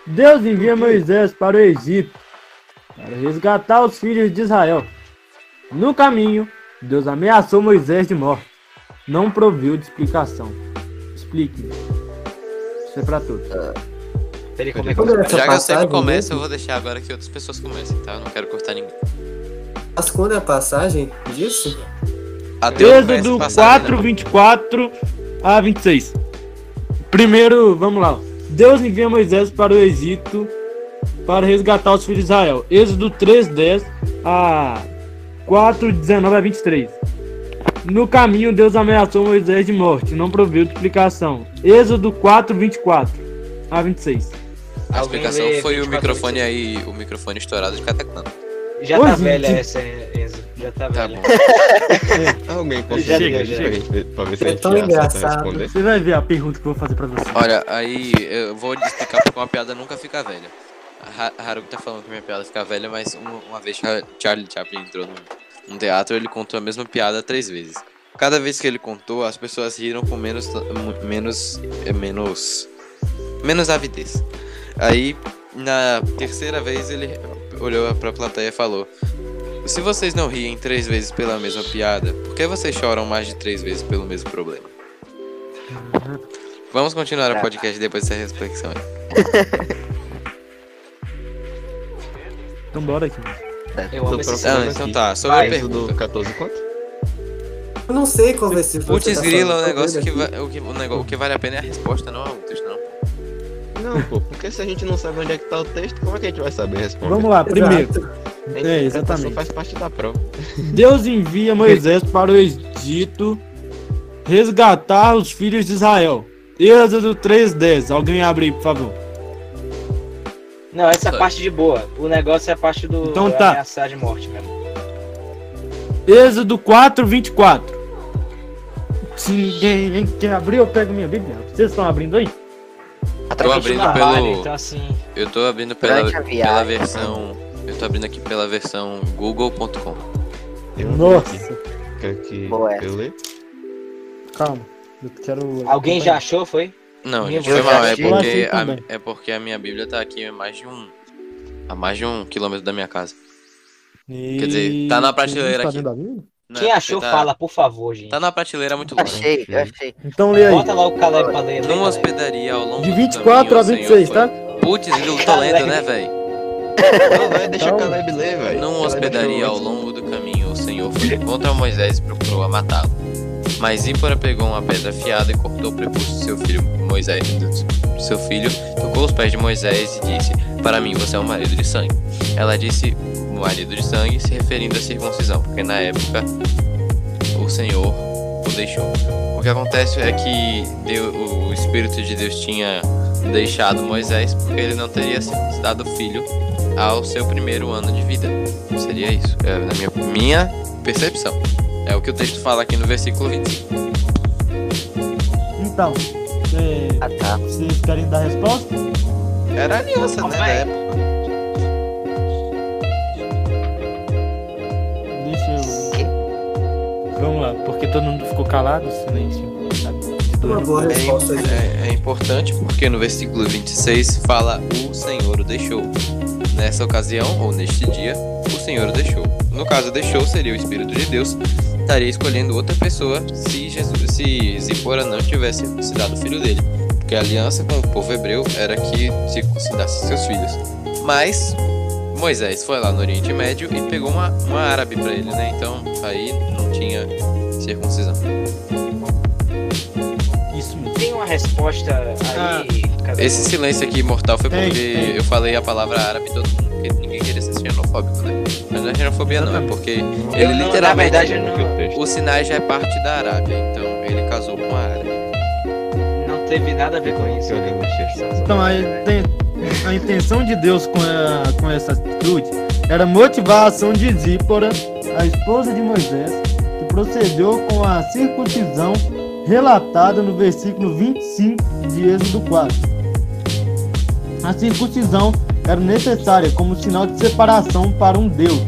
Deus 0.07 0.45
envia 0.45 0.77
Moisés 0.77 1.33
para 1.33 1.57
o 1.57 1.61
Egito 1.61 2.19
para 2.95 3.17
resgatar 3.17 3.85
os 3.85 3.99
filhos 3.99 4.33
de 4.33 4.43
Israel. 4.43 4.85
No 5.73 5.95
caminho, 5.95 6.49
Deus 6.81 7.07
ameaçou 7.07 7.63
Moisés 7.63 8.07
de 8.07 8.15
morte. 8.15 8.45
Não 9.09 9.31
proveu 9.31 9.77
de 9.77 9.85
explicação. 9.85 10.51
Explique. 11.15 11.63
Isso 12.89 13.01
é 13.01 13.03
pra 13.03 13.21
todos. 13.21 13.47
Peraí, 14.57 14.73
como 14.73 14.89
é 14.89 14.95
que 14.95 15.01
Quando 15.01 15.11
eu 15.11 15.21
essa 15.21 15.37
Já 15.37 15.43
que 15.49 15.49
eu 15.49 15.59
sempre 15.59 15.75
passagem 15.75 15.89
começo, 15.89 16.33
eu 16.33 16.39
vou 16.39 16.49
deixar 16.49 16.77
agora 16.77 17.01
que 17.01 17.11
outras 17.11 17.29
pessoas 17.29 17.59
comecem, 17.59 17.97
tá? 18.03 18.15
Eu 18.15 18.21
não 18.21 18.31
quero 18.31 18.47
cortar 18.47 18.75
ninguém. 18.75 18.95
Mas 19.97 20.11
quando 20.11 20.33
é 20.33 20.37
a 20.37 20.41
passagem 20.41 21.11
disso? 21.35 21.79
Até 22.69 22.99
Êxodo 22.99 23.39
passagem, 23.39 23.81
4, 23.81 23.97
né? 23.97 24.03
24 24.03 24.91
a 25.43 25.61
26. 25.61 26.15
Primeiro, 27.11 27.77
vamos 27.77 28.01
lá. 28.03 28.19
Deus 28.51 28.81
envia 28.81 29.09
Moisés 29.09 29.51
para 29.51 29.73
o 29.73 29.77
Egito 29.77 30.47
para 31.27 31.47
resgatar 31.47 31.95
os 31.95 32.05
filhos 32.05 32.21
de 32.21 32.25
Israel. 32.25 32.65
Êxodo 32.71 33.11
3, 33.11 33.49
10 33.49 33.85
a 34.25 34.81
4, 35.47 35.93
19 35.93 36.37
a 36.37 36.41
23. 36.41 36.91
No 37.85 38.09
caminho, 38.09 38.53
Deus 38.53 38.75
ameaçou 38.77 39.27
Moisés 39.27 39.67
de 39.67 39.73
morte, 39.73 40.15
não 40.15 40.31
proveu 40.31 40.65
explicação. 40.65 41.47
Êxodo 41.63 42.11
4, 42.11 42.57
24 42.57 43.13
a 43.71 43.83
26. 43.83 44.31
A 44.91 45.03
explicação 45.03 45.47
foi 45.61 45.75
o 45.81 45.83
24, 45.85 45.91
microfone 45.91 46.41
aí, 46.41 46.79
o 46.87 46.93
microfone 46.93 47.39
estourado 47.39 47.77
de 47.77 47.83
cataclando. 47.83 48.31
Já 48.83 48.99
Ô, 48.99 49.03
tá 49.03 49.11
gente. 49.11 49.23
velha 49.23 49.47
essa. 49.49 49.81
Já 50.65 50.73
tá 50.73 50.89
Tá 50.91 51.07
velha. 51.07 51.21
bom. 51.21 51.23
Alguém 52.59 52.83
consegue 52.85 53.45
já. 53.45 53.55
gente 53.71 53.91
ver- 53.91 54.05
pra 54.07 54.25
ver 54.25 54.37
se 54.39 54.45
É 54.45 54.47
a 54.47 54.51
gente 54.53 54.61
tão 54.63 54.77
engraçado. 54.79 55.35
responder? 55.35 55.69
Você 55.69 55.83
vai 55.83 56.01
ver 56.01 56.13
a 56.15 56.23
pergunta 56.23 56.59
que 56.59 56.67
eu 56.67 56.73
vou 56.73 56.81
fazer 56.81 56.95
pra 56.95 57.07
você. 57.07 57.25
Olha, 57.35 57.63
aí 57.67 58.13
eu 58.31 58.57
vou 58.57 58.73
explicar 58.75 59.23
porque 59.23 59.39
uma 59.39 59.47
piada 59.47 59.75
nunca 59.75 59.97
fica 59.99 60.23
velha. 60.23 60.51
A 61.03 61.27
Ha- 61.27 61.33
a 61.37 61.51
Haruki 61.51 61.69
tá 61.69 61.79
falando 61.79 62.03
que 62.05 62.09
minha 62.09 62.23
piada 62.23 62.45
fica 62.45 62.65
velha, 62.65 62.89
mas 62.89 63.13
uma, 63.15 63.33
uma 63.51 63.61
vez 63.61 63.77
Char- 63.77 64.03
Charlie 64.19 64.47
Chaplin 64.53 64.81
entrou 64.81 65.07
num, 65.07 65.15
num 65.75 65.79
teatro, 65.79 66.17
ele 66.17 66.29
contou 66.29 66.57
a 66.57 66.61
mesma 66.63 66.85
piada 66.87 67.23
três 67.23 67.47
vezes. 67.51 67.75
Cada 68.17 68.41
vez 68.41 68.59
que 68.59 68.67
ele 68.67 68.79
contou, 68.79 69.23
as 69.25 69.37
pessoas 69.37 69.77
riram 69.79 70.01
com 70.03 70.17
menos 70.17 70.49
menos 71.03 71.61
é, 71.85 71.93
menos 71.93 72.67
menos 73.43 73.69
avidez. 73.69 74.23
Aí, 74.79 75.15
na 75.55 76.01
terceira 76.17 76.61
vez, 76.61 76.89
ele 76.91 77.11
olhou 77.61 77.95
pra 77.97 78.13
plateia 78.13 78.49
e 78.49 78.53
falou: 78.53 78.89
Se 79.67 79.81
vocês 79.81 80.15
não 80.15 80.29
riem 80.29 80.57
três 80.57 80.87
vezes 80.87 81.11
pela 81.11 81.39
mesma 81.39 81.63
piada, 81.65 82.13
por 82.13 82.35
que 82.35 82.47
vocês 82.47 82.75
choram 82.75 83.07
mais 83.07 83.27
de 83.27 83.35
três 83.37 83.63
vezes 83.63 83.83
pelo 83.83 84.05
mesmo 84.05 84.31
problema? 84.31 84.67
Vamos 86.73 86.93
continuar 86.93 87.31
o 87.33 87.41
podcast 87.41 87.79
depois 87.79 88.05
dessa 88.05 88.21
reflexão 88.21 88.71
aí. 88.71 89.85
Então 92.71 92.83
bora 92.83 93.07
aqui. 93.07 93.17
Eu 93.93 94.05
amo 94.05 94.21
esse 94.21 94.49
Ah, 94.49 94.67
então 94.69 94.91
tá, 94.91 95.15
sobre 95.15 95.37
Vai, 95.37 95.47
a 95.47 95.51
pergunta. 95.51 95.95
14 95.95 96.33
quanto? 96.35 96.55
Eu 97.87 97.95
não 97.95 98.05
sei 98.05 98.35
qual 98.35 98.51
versículo 98.51 98.89
Putz, 98.95 99.05
você 99.05 99.15
tá 99.15 99.21
grila, 99.21 99.51
falando, 99.53 99.63
o 99.65 99.67
negócio 99.69 100.03
que, 100.03 100.11
va- 100.11 100.25
o, 100.43 100.49
que, 100.51 100.59
o, 100.59 100.73
negócio, 100.73 101.03
o 101.03 101.05
que 101.05 101.15
vale 101.15 101.35
a 101.35 101.39
pena 101.39 101.55
é 101.55 101.59
a 101.61 101.63
resposta, 101.63 102.11
não 102.11 102.27
é 102.27 102.31
o 102.31 102.35
texto, 102.35 102.65
não. 102.65 102.77
Não, 103.85 104.01
pô, 104.03 104.21
porque 104.21 104.51
se 104.51 104.63
a 104.63 104.65
gente 104.65 104.85
não 104.85 104.97
sabe 104.97 105.21
onde 105.21 105.33
é 105.33 105.39
que 105.39 105.45
tá 105.45 105.61
o 105.61 105.65
texto, 105.65 106.01
como 106.01 106.17
é 106.17 106.21
que 106.21 106.27
a 106.27 106.29
gente 106.31 106.41
vai 106.41 106.51
saber 106.51 106.79
responder? 106.79 107.11
Vamos 107.15 107.31
lá, 107.31 107.45
primeiro. 107.45 107.83
Exato. 107.91 108.11
A 108.55 108.59
É, 108.59 108.83
exatamente. 108.85 109.35
faz 109.35 109.53
parte 109.53 109.75
da 109.75 109.91
prova. 109.91 110.19
Deus 110.75 111.07
envia 111.07 111.55
Moisés 111.55 112.03
para 112.05 112.31
o 112.33 112.37
Egito 112.37 113.39
resgatar 114.27 115.15
os 115.15 115.31
filhos 115.31 115.67
de 115.67 115.75
Israel. 115.75 116.25
Êxodo 116.59 117.15
3:10. 117.15 117.91
Alguém 117.91 118.23
abre 118.23 118.47
aí, 118.47 118.53
por 118.53 118.63
favor. 118.63 118.93
Não, 120.73 120.89
essa 120.89 121.11
Só. 121.11 121.19
parte 121.19 121.41
de 121.43 121.51
boa. 121.51 121.89
O 121.99 122.09
negócio 122.09 122.51
é 122.51 122.55
a 122.55 122.57
parte 122.57 122.87
do 122.89 123.05
Então 123.11 123.31
tá. 123.31 123.51
ameaçar 123.51 123.89
de 123.89 123.97
morte 123.97 124.29
mesmo. 124.29 124.49
Êxodo 126.07 126.59
4:24. 126.59 127.63
Se 129.17 129.33
ninguém 129.33 130.07
quer 130.07 130.33
abrir, 130.35 130.57
eu 130.57 130.67
pego 130.67 130.93
minha 130.93 131.07
Bíblia. 131.09 131.37
Vocês 131.53 131.71
estão 131.71 131.85
abrindo 131.85 132.17
aí? 132.17 132.29
Tô 133.27 133.33
Através 133.33 133.59
abrindo 133.59 133.81
de 133.81 133.87
uma 133.87 133.93
pelo- 133.93 134.41
então 134.41 134.53
assim. 134.55 134.81
Eu 135.17 135.31
tô 135.31 135.41
abrindo 135.47 135.75
pela, 135.75 136.11
pela 136.23 136.65
versão. 136.65 137.37
Eu 137.67 137.79
tô 137.79 137.85
abrindo 137.85 138.05
aqui 138.05 138.21
pela 138.21 138.47
versão 138.47 139.01
google.com. 139.17 139.95
Nossa, 140.97 141.59
Quer 142.01 142.21
que 142.23 142.47
Boa 142.49 142.77
eu 142.83 142.97
ler? 142.97 143.15
calma. 144.37 144.61
Eu 145.03 145.11
quero. 145.11 145.69
Alguém 145.69 146.01
já 146.01 146.17
achou, 146.17 146.45
foi? 146.45 146.75
Não, 147.05 147.31
gente, 147.31 147.49
foi 147.51 147.63
mal, 147.63 147.85
é 147.85 147.97
porque, 147.97 148.49
a, 148.51 148.95
é 148.95 148.99
porque 148.99 149.33
a 149.33 149.39
minha 149.41 149.59
Bíblia 149.59 149.87
tá 149.87 150.01
aqui 150.01 150.25
a 150.25 150.33
mais 150.33 150.57
de 150.57 150.67
um. 150.67 150.89
A 151.69 151.75
mais 151.75 151.99
de 151.99 152.05
um 152.05 152.25
quilômetro 152.25 152.65
da 152.65 152.73
minha 152.73 152.89
casa. 152.89 153.15
Quer 154.07 154.47
dizer, 154.47 154.89
tá 154.89 155.01
na 155.01 155.13
prateleira 155.13 155.63
Tá 155.63 155.69
aqui. 155.71 155.79
Quem 156.61 156.71
é 156.71 156.75
achou, 156.75 157.01
tá, 157.01 157.11
fala, 157.11 157.35
por 157.35 157.51
favor, 157.51 157.95
gente. 157.95 158.09
Tá 158.11 158.19
na 158.21 158.31
prateleira 158.33 158.77
muito 158.77 158.95
longe. 158.95 159.15
Achei, 159.17 159.45
eu 159.49 159.59
achei. 159.63 159.95
Então 160.05 160.33
lê 160.33 160.47
aí. 160.47 160.55
Bota 160.55 160.73
lá 160.73 160.87
o 160.87 160.93
Caleb 160.93 161.31
pra 161.31 161.41
ler. 161.41 161.61
Não 161.63 161.69
Caleb. 161.69 161.89
hospedaria 161.89 162.55
ao 162.55 162.65
longo 162.67 162.83
De 162.83 162.91
do 162.91 162.97
24 162.97 163.25
caminho, 163.25 163.57
a 163.57 163.61
o 163.61 163.65
Senhor 163.65 163.79
26, 163.79 164.09
foi- 164.09 164.17
tá? 164.17 164.29
Putz, 164.61 164.89
eu 164.89 165.25
tô 165.27 165.37
lendo, 165.37 165.67
né, 165.67 165.81
velho? 165.83 166.11
Não, 167.21 167.31
vai, 167.31 167.49
deixa 167.49 167.67
Calma. 167.71 167.87
o 167.87 167.91
Caleb 167.91 168.13
ler, 168.13 168.37
velho. 168.39 168.61
Não 168.61 168.71
Caleb 168.73 168.87
hospedaria 168.87 169.47
ao 169.47 169.59
longo 169.59 169.93
do 169.93 170.03
caminho, 170.05 170.49
o 170.51 170.57
Senhor 170.57 170.93
foi 170.93 171.19
contra 171.19 171.53
Moisés 171.55 171.99
e 171.99 172.03
procurou 172.03 172.43
a 172.43 172.49
matá-lo. 172.49 172.91
Mas 173.61 173.83
Zípora 173.83 174.17
pegou 174.17 174.49
uma 174.49 174.61
pedra 174.63 174.91
afiada 174.91 175.31
e 175.33 175.37
cortou 175.37 175.71
o 175.71 175.75
prepúcio 175.75 176.13
do 176.15 176.25
seu 176.25 176.37
filho 176.39 176.63
Moisés. 176.89 177.23
do 177.35 178.01
Seu 178.01 178.19
filho 178.19 178.51
tocou 178.75 179.05
os 179.05 179.13
pés 179.13 179.31
de 179.31 179.37
Moisés 179.39 180.01
e 180.03 180.19
disse: 180.19 180.33
Para 180.63 180.81
mim 180.81 180.95
você 180.95 181.17
é 181.17 181.19
um 181.19 181.25
marido 181.25 181.55
de 181.55 181.65
sangue. 181.65 181.95
Ela 182.37 182.59
disse 182.59 182.97
marido 183.41 183.75
de 183.75 183.85
sangue, 183.85 184.21
se 184.21 184.33
referindo 184.35 184.77
à 184.77 184.81
circuncisão, 184.81 185.43
porque 185.43 185.63
na 185.63 185.81
época 185.81 186.25
o 187.45 187.49
Senhor 187.49 187.87
o 187.87 188.51
deixou. 188.55 188.93
O 189.39 189.43
que 189.43 189.49
acontece 189.49 190.01
é 190.01 190.13
que 190.13 190.65
Deu- 190.87 191.13
o 191.49 191.53
Espírito 191.53 192.01
de 192.03 192.15
Deus 192.17 192.37
tinha 192.41 192.81
deixado 193.33 193.83
Moisés 193.83 194.35
porque 194.35 194.61
ele 194.61 194.75
não 194.75 194.89
teria 194.89 195.21
circuncidado 195.21 195.83
o 195.85 195.97
filho 195.97 196.25
ao 196.77 197.05
seu 197.05 197.25
primeiro 197.27 197.71
ano 197.71 197.91
de 197.93 198.03
vida. 198.03 198.29
Seria 198.79 199.11
isso, 199.13 199.37
é, 199.45 199.59
na 199.59 199.73
minha, 199.75 200.13
minha 200.13 200.53
percepção. 200.83 201.35
É 201.87 201.95
o 201.95 202.01
que 202.01 202.11
o 202.11 202.13
texto 202.15 202.41
fala 202.41 202.63
aqui 202.63 202.77
no 202.77 202.87
versículo 202.87 203.29
25. 203.31 203.75
Então, 205.61 205.93
é, 206.55 206.89
Ah, 207.01 207.09
tá. 207.19 207.37
vocês 207.39 207.81
querem 207.81 208.09
dar 208.09 208.19
a 208.19 208.25
resposta? 208.29 208.75
Era 209.57 209.79
aliança, 209.79 210.23
né? 210.29 210.37
Na 210.39 210.49
época. 210.49 210.84
Vamos 217.25 217.41
lá, 217.41 217.55
porque 217.65 217.87
todo 217.87 218.03
mundo 218.03 218.27
ficou 218.27 218.45
calado, 218.45 218.85
silêncio. 218.91 219.43
Aí. 221.33 221.85
É, 221.87 221.89
é 221.89 221.93
importante 221.93 222.53
porque 222.53 222.87
no 222.91 222.99
versículo 222.99 223.49
26 223.49 224.19
fala 224.27 224.61
o 224.91 224.93
Senhor 224.93 225.41
o 225.41 225.43
deixou. 225.43 225.83
Nessa 226.55 226.85
ocasião, 226.85 227.41
ou 227.41 227.51
neste 227.51 227.91
dia, 227.91 228.15
o 228.47 228.61
Senhor 228.61 228.91
o 228.91 228.93
deixou. 228.93 229.25
No 229.51 229.65
caso, 229.65 229.91
deixou 229.91 230.21
seria 230.27 230.53
o 230.53 230.57
Espírito 230.57 230.95
de 230.95 231.07
Deus, 231.07 231.35
estaria 231.81 232.11
escolhendo 232.11 232.55
outra 232.55 232.77
pessoa 232.77 233.23
se, 233.33 233.71
Jesus, 233.71 234.11
se 234.11 234.61
Zipora 234.61 235.03
não 235.03 235.19
tivesse 235.19 235.61
circuncidado 235.61 236.13
o 236.13 236.17
filho 236.19 236.39
dele. 236.41 236.61
Porque 236.99 237.15
a 237.15 237.21
aliança 237.21 237.65
com 237.65 237.79
o 237.79 237.89
povo 237.89 238.13
hebreu 238.13 238.45
era 238.59 238.77
que 238.77 239.11
circuncidasse 239.33 240.09
seus 240.09 240.27
filhos. 240.27 240.53
Mas 241.05 241.57
Moisés 242.19 242.65
foi 242.65 242.81
lá 242.81 242.93
no 242.93 243.01
Oriente 243.01 243.33
Médio 243.33 243.71
e 243.75 243.89
pegou 243.89 244.11
uma, 244.11 244.29
uma 244.47 244.61
árabe 244.61 244.95
pra 244.95 245.11
ele, 245.11 245.31
né? 245.31 245.55
Então 245.57 245.83
aí 246.03 246.31
não 246.57 246.64
tinha 246.89 247.07
circuncisão. 247.61 248.15
Isso 250.57 250.77
mesmo. 250.77 250.95
Tem 250.95 251.13
uma 251.13 251.27
resposta 251.27 251.95
aí. 251.97 252.83
cada 253.05 253.23
Esse 253.23 253.41
um. 253.43 253.45
silêncio 253.51 253.87
aqui 253.89 254.03
mortal 254.03 254.39
foi 254.39 254.51
Tem, 254.51 254.69
porque 254.69 254.81
tem. 254.95 255.17
eu 255.17 255.25
falei 255.25 255.57
a 255.57 255.63
palavra 255.63 256.01
árabe 256.01 256.27
todo 256.27 256.47
mundo, 256.49 256.65
porque 256.71 256.89
ninguém 257.01 257.21
queria 257.21 257.43
ser 257.43 257.55
xenofóbico, 257.59 258.19
né? 258.23 258.45
Mas 258.71 258.83
não 258.83 258.91
é 258.91 258.95
xenofobia 258.95 259.41
não, 259.41 259.57
é 259.57 259.61
porque 259.67 259.91
Eu 260.33 260.33
ele 260.35 260.55
não- 260.55 260.67
literalmente, 260.67 261.13
Na 261.13 261.19
verdade, 261.25 261.35
não, 261.95 262.01
o 262.01 262.07
Sinai 262.07 262.45
já 262.45 262.55
é 262.55 262.61
parte 262.61 263.03
da 263.03 263.13
Arábia, 263.15 263.57
então 263.71 263.83
ele 264.05 264.29
casou 264.29 264.57
com 264.57 264.75
a 264.75 264.81
árabe. 264.81 265.11
não 266.29 266.47
teve 266.47 266.75
nada 266.75 266.99
a 266.99 267.01
ver 267.01 267.15
com 267.15 267.39
isso. 267.39 267.53
Eu 267.53 267.61
lembro 267.61 267.81
disso. 267.87 268.25
Então, 268.43 268.59
a, 268.61 268.69
a 269.89 269.95
intenção 269.95 270.45
de 270.45 270.55
Deus 270.57 270.87
com, 270.87 270.99
a- 271.01 271.53
com 271.61 271.71
essa 271.71 271.93
atitude 271.93 272.49
era 272.89 273.05
motivar 273.07 273.65
a 273.65 273.67
ação 273.69 273.93
de 273.93 274.13
Zípora, 274.13 274.69
a 275.19 275.25
esposa 275.27 275.73
de 275.73 275.81
Moisés, 275.81 276.31
procedeu 276.95 277.59
com 277.69 277.83
a 277.83 278.05
circuncisão 278.05 278.93
relatada 279.49 280.23
no 280.23 280.37
versículo 280.37 280.97
25 280.97 281.57
de 281.89 282.09
Êxodo 282.09 282.41
4. 282.49 282.77
A 284.45 284.53
circuncisão 284.53 285.33
era 285.67 285.81
necessária 285.81 286.53
como 286.53 286.77
sinal 286.77 287.05
de 287.09 287.19
separação 287.19 287.91
para 287.99 288.17
um 288.17 288.29
Deus 288.29 288.61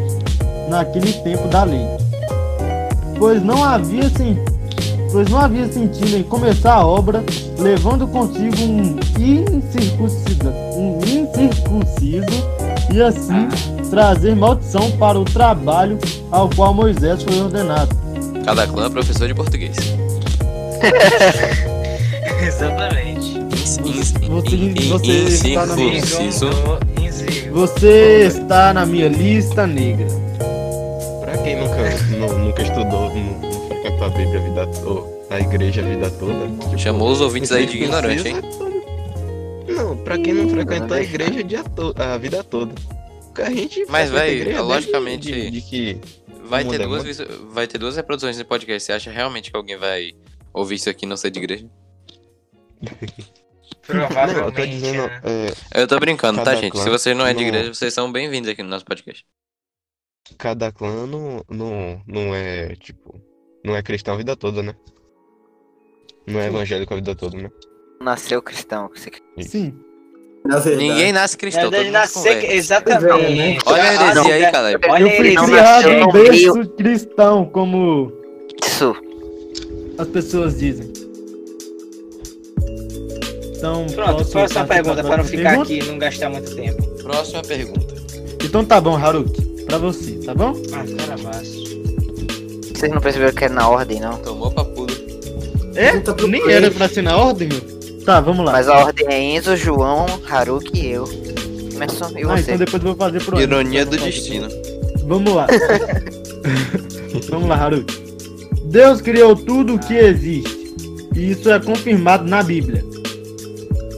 naquele 0.69 1.13
tempo 1.13 1.47
da 1.47 1.63
lei, 1.63 1.87
pois 3.17 3.45
não 3.45 3.63
havia 3.63 4.11
sen- 4.11 4.45
pois 5.13 5.29
não 5.31 5.39
havia 5.39 5.71
sentido 5.71 6.17
em 6.17 6.25
começar 6.25 6.75
a 6.75 6.85
obra 6.85 7.23
levando 7.61 8.09
consigo 8.09 8.57
um 8.61 8.97
incircunciso, 9.21 10.51
um 10.75 10.99
incircunciso 10.99 12.27
e 12.93 13.01
assim 13.01 13.47
trazer 13.89 14.35
maldição 14.35 14.91
para 14.99 15.17
o 15.17 15.25
trabalho 15.25 15.97
ao 16.33 16.51
qual 16.51 16.75
Moisés 16.75 17.23
foi 17.23 17.41
ordenado. 17.41 18.06
Cada 18.47 18.67
clã 18.67 18.87
é 18.87 18.91
professor 18.91 19.27
de 19.29 19.35
português. 19.35 19.77
Exatamente. 22.47 23.37
Você- 27.51 28.27
está 28.27 28.73
na 28.73 28.87
minha 28.87 29.09
lista 29.09 29.67
negra. 29.67 30.07
nu- 32.19 32.39
nunca 32.39 32.63
estudou, 32.63 33.11
nu- 33.15 33.41
não 33.41 33.69
frequentou 33.69 34.07
a 34.07 34.11
Bíblia 34.11 34.39
a 34.39 34.43
vida 34.43 34.67
toda, 34.81 35.09
a 35.31 35.41
igreja 35.41 35.81
a 35.81 35.85
vida 35.85 36.11
toda. 36.11 36.47
Tipo, 36.47 36.79
Chamou 36.79 37.11
os 37.11 37.21
ouvintes 37.21 37.51
aí 37.53 37.67
de 37.67 37.77
ignorante, 37.79 38.29
hein? 38.29 38.37
Não, 39.69 39.97
pra 39.97 40.17
quem 40.19 40.33
não 40.35 40.49
frequentou 40.49 40.97
a 40.97 41.01
igreja 41.03 41.43
a 41.97 42.17
vida 42.19 42.45
toda. 42.45 42.73
Porque 43.25 43.43
A 43.43 43.51
gente 43.51 43.85
Mas, 43.89 44.11
desde 44.11 44.61
logicamente- 44.61 45.33
De, 45.33 45.51
de 45.51 45.61
que. 45.61 46.01
Vai 46.49 46.65
ter, 46.65 46.81
é 46.81 46.85
duas, 46.87 47.05
muito- 47.05 47.47
vai 47.49 47.67
ter 47.67 47.79
duas 47.79 47.97
reproduções 47.97 48.37
de 48.37 48.45
podcast. 48.45 48.85
Você 48.87 48.93
acha 48.93 49.11
realmente 49.11 49.51
que 49.51 49.57
alguém 49.57 49.77
vai 49.77 50.13
ouvir 50.53 50.77
isso 50.77 50.89
aqui 50.91 51.05
e 51.05 51.09
não 51.09 51.17
ser 51.17 51.31
de 51.31 51.39
igreja? 51.39 51.69
Provavelmente. 53.87 54.37
Não, 54.41 54.47
eu 54.47 54.53
tô 54.53 54.67
dizendo. 54.67 55.07
né? 55.07 55.21
é, 55.75 55.83
Eu 55.83 55.87
tô 55.89 55.99
brincando, 56.01 56.43
tá, 56.43 56.55
gente? 56.57 56.77
Se 56.79 56.91
vocês 56.91 57.17
não 57.17 57.27
é 57.27 57.33
de 57.33 57.41
não- 57.41 57.49
igreja, 57.49 57.73
vocês 57.75 57.93
são 57.95 58.11
bem-vindos 58.11 58.51
aqui 58.51 58.63
no 58.63 58.69
nosso 58.69 58.85
podcast. 58.85 59.25
cada 60.39 60.73
clã 60.73 61.07
não, 61.07 61.45
não, 61.49 62.03
não 62.07 62.35
é, 62.35 62.75
tipo. 62.77 63.21
Não 63.65 63.75
é 63.77 63.83
cristão 63.83 64.15
a 64.15 64.17
vida 64.17 64.37
toda, 64.37 64.63
né? 64.63 64.75
Não 66.27 66.41
é 66.41 66.47
evangélico 66.47 66.93
a 66.93 66.97
vida 66.97 67.15
toda, 67.15 67.37
né? 67.37 67.51
Nasceu 68.01 68.43
cristão. 68.43 68.89
você- 68.95 69.11
Sim. 69.41 69.79
Na 70.47 70.59
verdade. 70.59 70.89
Ninguém 70.89 71.13
nasce 71.13 71.35
Na 71.35 71.39
cristão, 71.39 71.71
nascer. 71.91 72.13
converte. 72.15 72.47
Exatamente. 72.53 73.59
Olha 73.67 73.83
a 73.83 73.95
heresia 73.95 74.35
aí, 74.35 74.53
cara. 74.53 74.81
Olha 74.89 75.03
eu 75.03 75.09
a 75.09 75.13
heresia. 75.13 76.01
em 76.01 76.13
berço 76.13 76.69
cristão, 76.77 77.45
como 77.47 78.13
Isso. 78.65 78.95
as 79.99 80.09
pessoas 80.09 80.59
dizem. 80.59 80.93
Então, 83.57 83.87
Pronto, 83.95 84.19
posso 84.19 84.31
próxima 84.33 84.65
pergunta, 84.67 84.97
pra 84.97 85.05
para 85.05 85.17
não 85.19 85.25
ficar 85.25 85.49
pergunta? 85.51 85.73
aqui 85.73 85.79
e 85.83 85.85
não 85.87 85.99
gastar 85.99 86.29
muito 86.31 86.55
tempo. 86.55 86.83
Próxima 87.03 87.43
pergunta. 87.43 87.95
Então 88.45 88.65
tá 88.65 88.81
bom, 88.81 88.97
Haruki. 88.97 89.43
Pra 89.67 89.79
você, 89.79 90.13
tá 90.25 90.35
bom? 90.35 90.53
Ah, 90.73 90.85
carabaço. 90.99 91.67
Vocês 92.75 92.93
não 92.93 93.01
perceberam 93.01 93.33
que 93.33 93.45
era 93.45 93.55
na 93.55 93.69
ordem, 93.69 93.99
não? 94.01 94.19
Tomou 94.19 94.51
papudo. 94.51 94.95
É? 95.75 95.93
Nem 96.29 96.51
era 96.51 96.71
pra 96.71 96.89
ser 96.89 97.03
na 97.03 97.17
ordem, 97.17 97.49
meu. 97.49 97.76
Tá, 98.07 98.21
vamos 98.21 98.47
lá. 98.47 98.53
Mas 98.53 98.69
a 98.69 98.79
ordem 98.79 99.07
é 99.09 99.21
Enzo, 99.21 99.57
João, 99.57 100.07
Haruki 100.31 100.79
e 100.79 100.93
eu. 100.93 101.05
Emerson 101.75 102.13
e 102.17 102.23
Ah, 102.23 102.29
você. 102.29 102.53
então 102.53 102.57
depois 102.59 102.83
eu 102.83 102.95
vou 102.95 102.97
fazer 102.97 103.23
pro 103.23 103.41
Ironia 103.41 103.85
do 103.85 103.97
destino. 103.97 104.49
Vamos 105.05 105.35
lá. 105.35 105.47
Vamos 107.29 107.49
lá, 107.49 107.57
Haruki. 107.57 108.07
Deus 108.67 109.01
criou 109.01 109.35
tudo 109.35 109.75
o 109.75 109.79
que 109.79 109.95
existe. 109.95 110.75
E 111.17 111.33
isso 111.33 111.51
é 111.51 111.59
confirmado 111.59 112.29
na 112.29 112.43
Bíblia. 112.43 112.85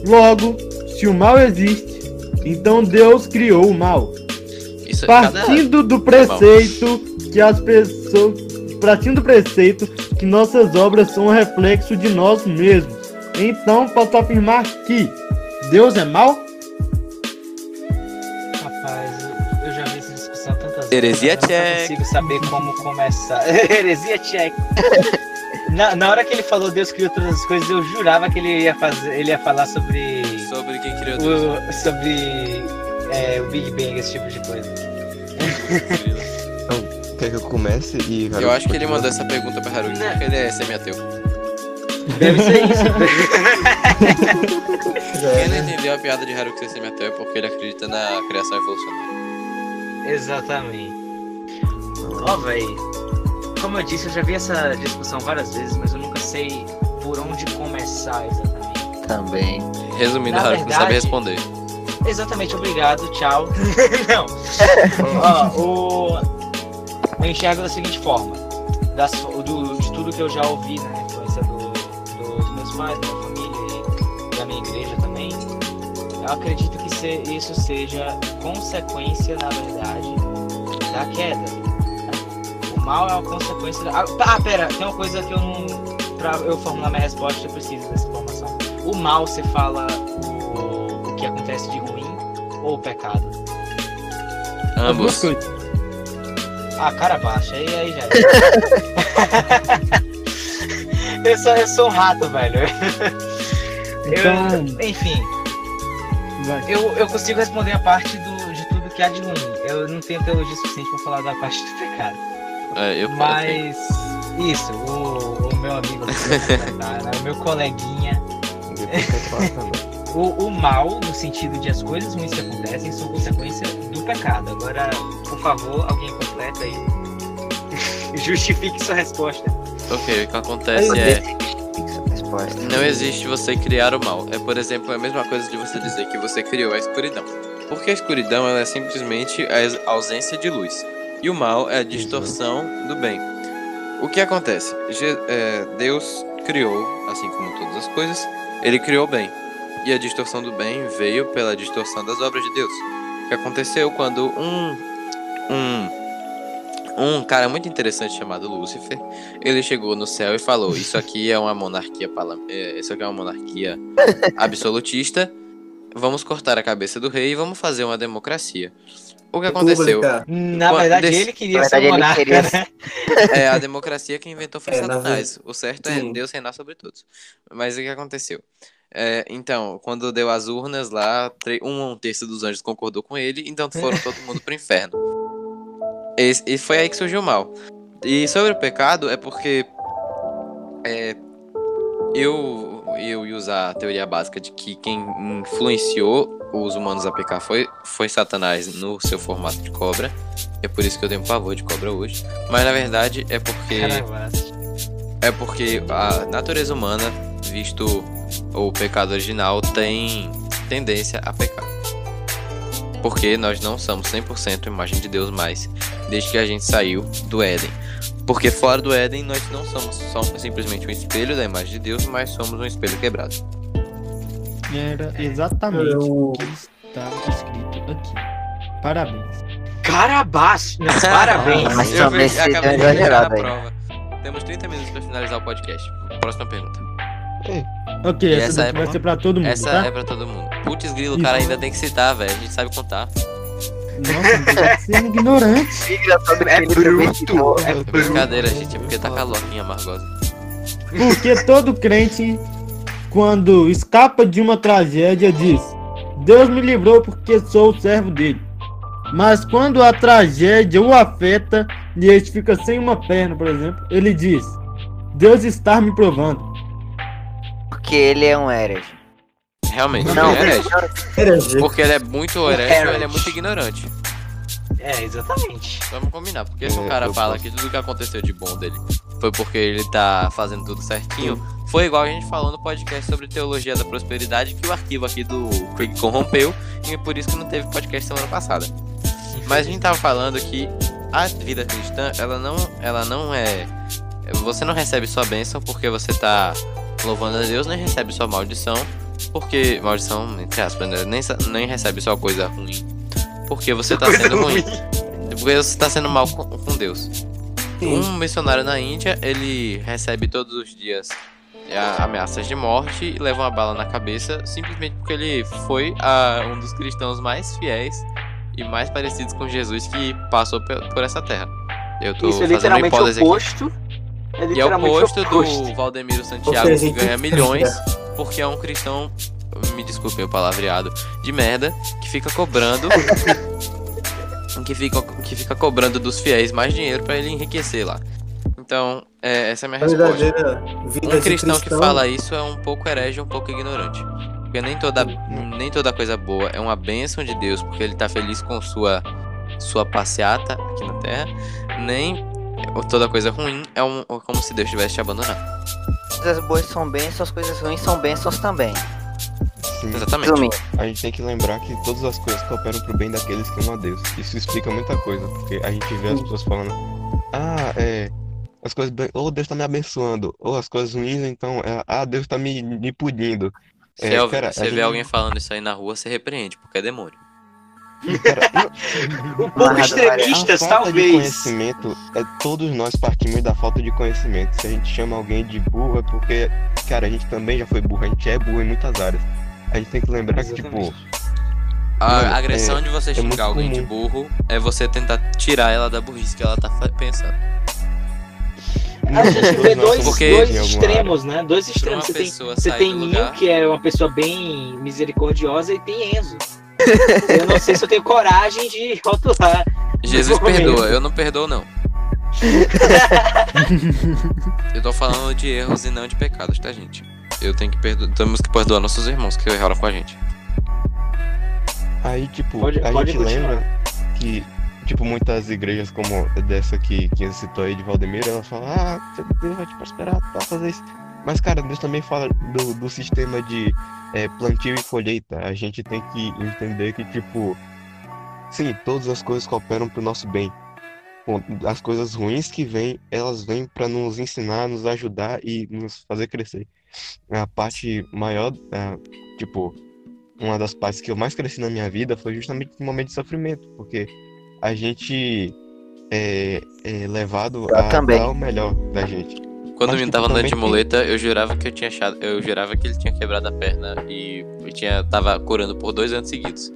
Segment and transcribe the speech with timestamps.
[0.07, 0.57] Logo,
[0.97, 2.11] se o mal existe,
[2.43, 4.11] então Deus criou o mal.
[4.87, 5.41] Isso é cada...
[5.41, 6.99] Partindo do preceito
[7.31, 8.39] que as pessoas.
[8.81, 9.85] Partindo do preceito
[10.17, 12.98] que nossas obras são um reflexo de nós mesmos.
[13.39, 15.09] Então posso afirmar que
[15.71, 16.37] Deus é mal?
[18.63, 20.91] Rapaz, eu- eu já vi essa discussão tantas vezes.
[20.91, 21.69] Heresia mas eu check.
[21.69, 23.41] não consigo saber como começar.
[23.71, 24.53] Heresia check.
[25.71, 28.63] Na, na hora que ele falou Deus criou todas as coisas, eu jurava que ele
[28.63, 31.41] ia fazer, ele ia falar sobre Sobre quem criou Deus.
[31.69, 32.63] o, sobre
[33.11, 34.69] é, o Big Bang, esse tipo de coisa.
[37.19, 38.31] Quer que eu comece e.
[38.33, 40.95] Eu acho que ele mandou essa pergunta pra Haruki porque ele é semi-ateu.
[42.17, 42.83] Deve ser isso.
[43.99, 45.59] É, Quem não né?
[45.73, 50.13] entendeu a piada de Haruki ser semi-ateu é porque ele acredita na criação evolucionária.
[50.13, 50.93] Exatamente.
[52.27, 52.65] Ó, véi.
[53.61, 56.65] Como eu disse, eu já vi essa discussão várias vezes, mas eu nunca sei
[57.03, 59.07] por onde começar exatamente.
[59.07, 59.61] Também.
[59.97, 61.39] Resumindo, Na Haruki não sabe verdade- responder.
[62.05, 63.49] Exatamente, obrigado, tchau.
[64.07, 64.25] Não.
[65.21, 66.19] Ó, o...
[67.23, 68.33] Eu enxergo da seguinte forma.
[68.95, 71.07] Das, do, de tudo que eu já ouvi, né?
[72.79, 73.83] Pais, da minha família
[74.31, 75.29] e da minha igreja também.
[76.25, 80.15] Eu acredito que se- isso seja consequência, na verdade,
[80.93, 81.45] da queda.
[82.77, 83.99] O mal é uma consequência da.
[83.99, 85.65] Ah, ah, pera, tem uma coisa que eu não.
[86.17, 88.57] Pra eu formular minha resposta, eu preciso dessa informação.
[88.85, 89.87] O mal, você fala
[90.23, 92.05] o, o que acontece de ruim
[92.63, 93.29] ou o pecado?
[94.77, 95.21] Ambos.
[96.79, 97.99] Ah, cara baixa, aí, aí já
[100.05, 100.08] é.
[101.25, 102.59] Eu, sou, eu sou um rato, velho.
[104.05, 105.21] Então, Eu, enfim,
[106.45, 106.63] vai.
[106.67, 109.33] eu, eu consigo responder a parte do, de tudo que há de ruim.
[109.67, 112.17] Eu não tenho teologia suficiente pra falar da parte do pecado.
[112.75, 113.77] É, eu Mas,
[114.37, 116.05] isso, o, o meu amigo,
[117.19, 118.21] o meu coleguinha,
[120.15, 124.49] o, o mal, no sentido de as coisas ruins que acontecem, são consequência do pecado.
[124.51, 124.89] Agora,
[125.27, 126.73] por favor, alguém completa aí.
[128.17, 129.58] Justifique sua resposta.
[129.91, 131.21] Ok, o que acontece é.
[132.71, 134.25] Não existe você criar o mal.
[134.31, 137.23] É, por exemplo, a mesma coisa de você dizer que você criou a escuridão.
[137.67, 139.45] Porque a escuridão ela é simplesmente
[139.85, 140.85] a ausência de luz.
[141.21, 143.19] E o mal é a distorção do bem.
[144.01, 144.75] O que acontece?
[144.89, 148.27] Je- é, Deus criou, assim como todas as coisas,
[148.63, 149.29] ele criou o bem.
[149.85, 152.71] E a distorção do bem veio pela distorção das obras de Deus.
[153.25, 154.77] O que aconteceu quando um.
[155.51, 155.98] Um.
[156.99, 158.99] Um cara muito interessante chamado Lúcifer
[159.41, 162.09] ele chegou no céu e falou: Isso aqui é uma monarquia
[162.49, 163.77] é, Isso aqui é uma monarquia
[164.35, 165.31] absolutista.
[165.95, 168.71] Vamos cortar a cabeça do rei e vamos fazer uma democracia.
[169.31, 170.01] O que aconteceu?
[170.01, 170.25] República.
[170.27, 172.67] Na verdade, ele queria ser verdade, ele monarca, queria né?
[173.33, 175.39] É, a democracia que inventou foi É, Satanás.
[175.43, 176.11] O certo é Sim.
[176.11, 177.05] Deus reinar sobre todos.
[177.51, 178.41] Mas o que aconteceu?
[178.91, 181.31] É, então, quando deu as urnas lá,
[181.61, 185.18] um, um terço dos anjos concordou com ele, então foram todo mundo pro inferno.
[186.19, 187.53] E foi aí que surgiu o mal.
[188.03, 189.65] E sobre o pecado, é porque
[190.85, 191.15] é,
[192.13, 194.99] eu, eu ia usar a teoria básica de que quem
[195.39, 200.11] influenciou os humanos a pecar foi, foi Satanás no seu formato de cobra.
[200.61, 202.25] É por isso que eu tenho pavor de cobra hoje.
[202.49, 203.81] Mas na verdade é porque.
[205.21, 207.03] É porque a natureza humana,
[207.43, 208.03] visto
[208.53, 210.29] o pecado original, tem
[210.67, 211.65] tendência a pecar.
[213.01, 215.69] Porque nós não somos 100% imagem de Deus mais,
[216.09, 217.69] desde que a gente saiu do Éden.
[218.27, 222.05] Porque fora do Éden, nós não somos só simplesmente um espelho da imagem de Deus,
[222.05, 223.33] mas somos um espelho quebrado.
[224.73, 226.43] Era exatamente Eu- o que
[226.87, 228.13] estava escrito aqui.
[228.83, 229.37] Parabéns.
[229.83, 230.77] Carabás!
[231.01, 231.73] Parabéns!
[231.75, 233.29] Mas Eu acabei de aí.
[233.29, 233.73] prova.
[234.21, 235.89] Temos 30 minutos pra finalizar o podcast.
[236.21, 236.88] Próxima pergunta.
[238.03, 239.85] Ok, essa, essa é- vai ser pra todo mundo, Essa tá?
[239.85, 240.49] é pra todo mundo.
[240.63, 242.31] Putz, grilo, o cara ainda tem que citar, velho.
[242.31, 243.07] A gente sabe contar.
[243.99, 245.93] Nossa, tem que ser ignorante.
[246.47, 247.55] É bruto!
[247.65, 248.75] É É brincadeira, gente.
[248.75, 250.05] É porque tá calor aqui em Amargosa.
[250.97, 252.39] Porque todo crente,
[253.09, 255.61] quando escapa de uma tragédia, diz:
[256.25, 258.41] Deus me livrou porque sou o servo dele.
[259.13, 264.13] Mas quando a tragédia o afeta e ele fica sem uma perna, por exemplo, ele
[264.13, 264.45] diz:
[265.15, 266.48] Deus está me provando.
[267.69, 268.97] Porque ele é um herege.
[269.71, 270.69] Realmente, Não, ele é herege.
[271.17, 271.59] Herege.
[271.59, 273.85] Porque ele é muito herege ou ele é muito ignorante.
[274.79, 275.79] É, exatamente.
[275.91, 276.45] Vamos combinar.
[276.45, 277.43] Porque se o É, cara fala posso.
[277.43, 278.79] que tudo que aconteceu de bom dele
[279.19, 283.27] foi porque ele tá fazendo tudo certinho, foi igual a gente falou no podcast sobre
[283.27, 286.53] teologia da prosperidade, que o arquivo aqui do Craig corrompeu
[286.87, 288.65] e é por isso que não teve podcast semana passada.
[289.47, 290.69] Mas a gente tava falando que
[291.11, 293.67] a vida cristã, ela não, ela não é.
[294.43, 296.53] Você não recebe sua bênção porque você tá
[297.05, 298.75] louvando a Deus, nem recebe sua maldição,
[299.31, 299.79] porque.
[299.83, 301.03] Maldição, entre aspas, né?
[301.05, 301.21] nem,
[301.51, 302.85] nem recebe sua coisa ruim.
[303.47, 304.61] Porque você tá Coisa sendo ruim.
[304.61, 304.63] ruim.
[305.29, 307.25] Porque você tá sendo mal com, com Deus.
[307.81, 311.07] Um missionário na Índia, ele recebe todos os dias
[311.73, 316.41] a- ameaças de morte e leva uma bala na cabeça simplesmente porque ele foi a,
[316.45, 317.95] um dos cristãos mais fiéis
[318.57, 321.47] e mais parecidos com Jesus que passou por essa terra.
[322.01, 323.27] Eu tô Isso é fazendo literalmente o hipótese aqui.
[324.45, 324.53] Oposto.
[324.53, 325.63] É E é o oposto oposto.
[325.63, 327.69] do Valdemiro Santiago, seja, que ganha milhões
[328.15, 329.11] porque é um cristão,
[329.75, 332.89] me desculpem o palavreado, de merda, que fica cobrando.
[334.65, 337.99] que, fica, que fica cobrando dos fiéis mais dinheiro pra ele enriquecer lá.
[338.57, 340.13] Então, é, essa é a minha resposta.
[340.13, 344.03] verdadeira vida Um de cristão que fala isso é um pouco herege, um pouco ignorante.
[344.43, 348.09] Porque nem toda, nem toda coisa boa é uma bênção de Deus, porque ele tá
[348.09, 349.01] feliz com sua,
[349.59, 351.27] sua passeata aqui na terra,
[351.79, 352.25] nem
[352.89, 355.37] toda coisa ruim é um, é como se Deus tivesse te abandonado.
[356.21, 358.73] Coisas boas são bênçãos, coisas ruins são bênçãos também.
[359.79, 359.95] Sim.
[359.95, 360.29] Exatamente.
[360.29, 363.61] Resumindo, A gente tem que lembrar que todas as coisas cooperam pro bem daqueles que
[363.61, 364.01] amam a Deus.
[364.17, 366.73] Isso explica muita coisa, porque a gente vê as pessoas falando,
[367.33, 368.09] ah, é,
[368.63, 372.03] as coisas bem, ou Deus tá me abençoando, ou as coisas ruins, então, é, ah,
[372.03, 373.53] Deus tá me, me punindo.
[373.95, 376.77] Se É, cara, você vê gente- alguém falando isso aí na rua, você repreende, porque
[376.77, 377.17] é demônio.
[378.23, 378.71] Cara,
[379.39, 381.11] Um pouco extremistas, de talvez.
[381.11, 384.59] conhecimento, é, todos nós partimos da falta de conhecimento.
[384.61, 386.49] Se a gente chama alguém de burro, é porque,
[386.87, 389.21] cara, a gente também já foi burro, a gente é burro em muitas áreas.
[389.71, 391.19] A gente tem que lembrar que, tipo, Exatamente.
[391.99, 394.07] A Mano, agressão é- de você muito xingar alguém de comum.
[394.07, 397.33] burro é você tentar tirar ela da burrice que ela tá pensando.
[399.13, 401.43] A gente vê dois, dois extremos, né?
[401.43, 402.05] Dois extremos.
[402.05, 403.33] Você tem, você tem lugar.
[403.33, 406.37] que é uma pessoa bem misericordiosa, e tem Enzo.
[407.39, 409.63] Eu não sei se eu tenho coragem de rotular.
[410.03, 411.63] Jesus perdoa, eu não perdoo não.
[414.73, 417.03] eu tô falando de erros e não de pecados, tá, gente?
[417.41, 420.17] Eu tenho que perdoar, temos que perdoar nossos irmãos que erraram com a gente.
[422.03, 423.49] Aí, tipo, Pode- a pode gente continuar.
[423.51, 423.79] lembra
[424.19, 424.43] que,
[424.85, 428.99] tipo, muitas igrejas como dessa que, que citou aí de Valdemiro, ela fala, ah,
[429.41, 430.83] Deus vai te prosperar, tá, fazer isso.
[431.25, 433.71] Mas, cara, Deus também fala do, do sistema de
[434.13, 435.39] é, plantio e colheita.
[435.39, 437.55] A gente tem que entender que, tipo,
[438.49, 440.51] sim, todas as coisas cooperam pro nosso bem.
[441.65, 446.27] As coisas ruins que vêm, elas vêm para nos ensinar, nos ajudar e nos fazer
[446.27, 446.67] crescer.
[447.29, 448.97] A parte maior, ah,
[449.37, 449.75] tipo,
[450.41, 453.13] uma das partes que eu mais cresci na minha vida foi justamente no momento de
[453.13, 454.07] sofrimento, porque
[454.61, 455.53] a gente
[456.11, 458.17] é, é levado Eu a também.
[458.17, 459.48] dar o melhor da gente.
[459.79, 462.17] Quando o Mas, menino tava andando de tem- muleta, eu jurava que eu tinha achado.
[462.21, 466.11] Eu jurava que ele tinha quebrado a perna e eu tinha, tava curando por dois
[466.11, 466.69] anos seguidos.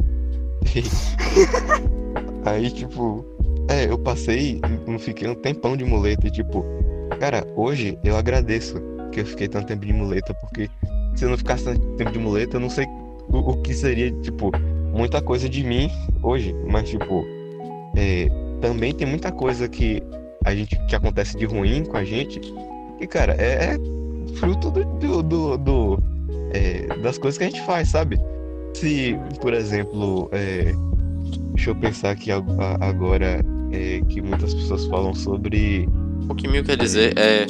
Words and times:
Aí, 2.46 2.70
tipo, 2.72 3.26
é, 3.70 3.90
eu 3.90 3.98
passei, 3.98 4.62
não 4.88 4.98
fiquei 4.98 5.28
um 5.28 5.36
tempão 5.36 5.76
de 5.76 5.84
muleta 5.84 6.28
e, 6.28 6.32
tipo, 6.32 6.64
cara, 7.20 7.46
hoje 7.58 8.00
eu 8.06 8.16
agradeço 8.16 8.76
que 9.12 9.20
eu 9.20 9.26
fiquei 9.26 9.50
tanto 9.50 9.68
tempo 9.68 9.86
de 9.86 9.92
muleta, 9.92 10.34
porque 10.36 10.70
se 11.14 11.26
eu 11.26 11.30
não 11.30 11.38
ficasse 11.38 11.66
tanto 11.66 11.82
tempo 11.98 12.12
de 12.14 12.20
muleta, 12.20 12.56
eu 12.56 12.62
não 12.62 12.70
sei 12.70 12.86
o, 13.28 13.38
o 13.38 13.58
que 13.62 13.74
seria, 13.74 14.12
tipo, 14.22 14.50
muita 14.94 15.22
coisa 15.22 15.50
de 15.50 15.62
mim 15.62 15.92
hoje, 16.24 16.56
mas, 16.70 16.90
tipo, 16.90 17.26
é, 17.98 18.28
também 18.62 18.94
tem 18.94 19.06
muita 19.06 19.30
coisa 19.30 19.68
que 19.68 20.02
a 20.46 20.56
gente, 20.56 20.78
que 20.88 20.96
acontece 20.96 21.38
de 21.38 21.46
ruim 21.46 21.84
com 21.84 21.98
a 21.98 22.04
gente, 22.06 22.40
que, 23.08 23.14
cara, 23.14 23.34
é, 23.34 23.76
é 23.76 23.78
fruto 24.38 24.72
do, 24.72 24.84
do, 24.86 25.24
do- 25.24 25.58
do, 25.58 26.04
é, 26.52 26.88
das 27.02 27.18
coisas 27.18 27.38
que 27.38 27.44
a 27.44 27.48
gente 27.48 27.66
faz, 27.66 27.90
sabe? 27.90 28.20
Se, 28.74 29.16
por 29.42 29.54
exemplo, 29.54 30.30
é, 30.32 30.74
Deixa 31.56 31.70
eu 31.70 31.76
pensar 31.76 32.12
aqui 32.12 32.32
agora 32.32 33.44
é, 33.72 34.02
que 34.10 34.22
muitas 34.22 34.54
pessoas 34.54 34.86
falam 34.88 35.14
sobre. 35.14 35.88
O 36.28 36.36
que 36.36 36.48
Mil 36.48 36.64
quer 36.64 36.76
dizer 36.78 37.18
é: 37.18 37.46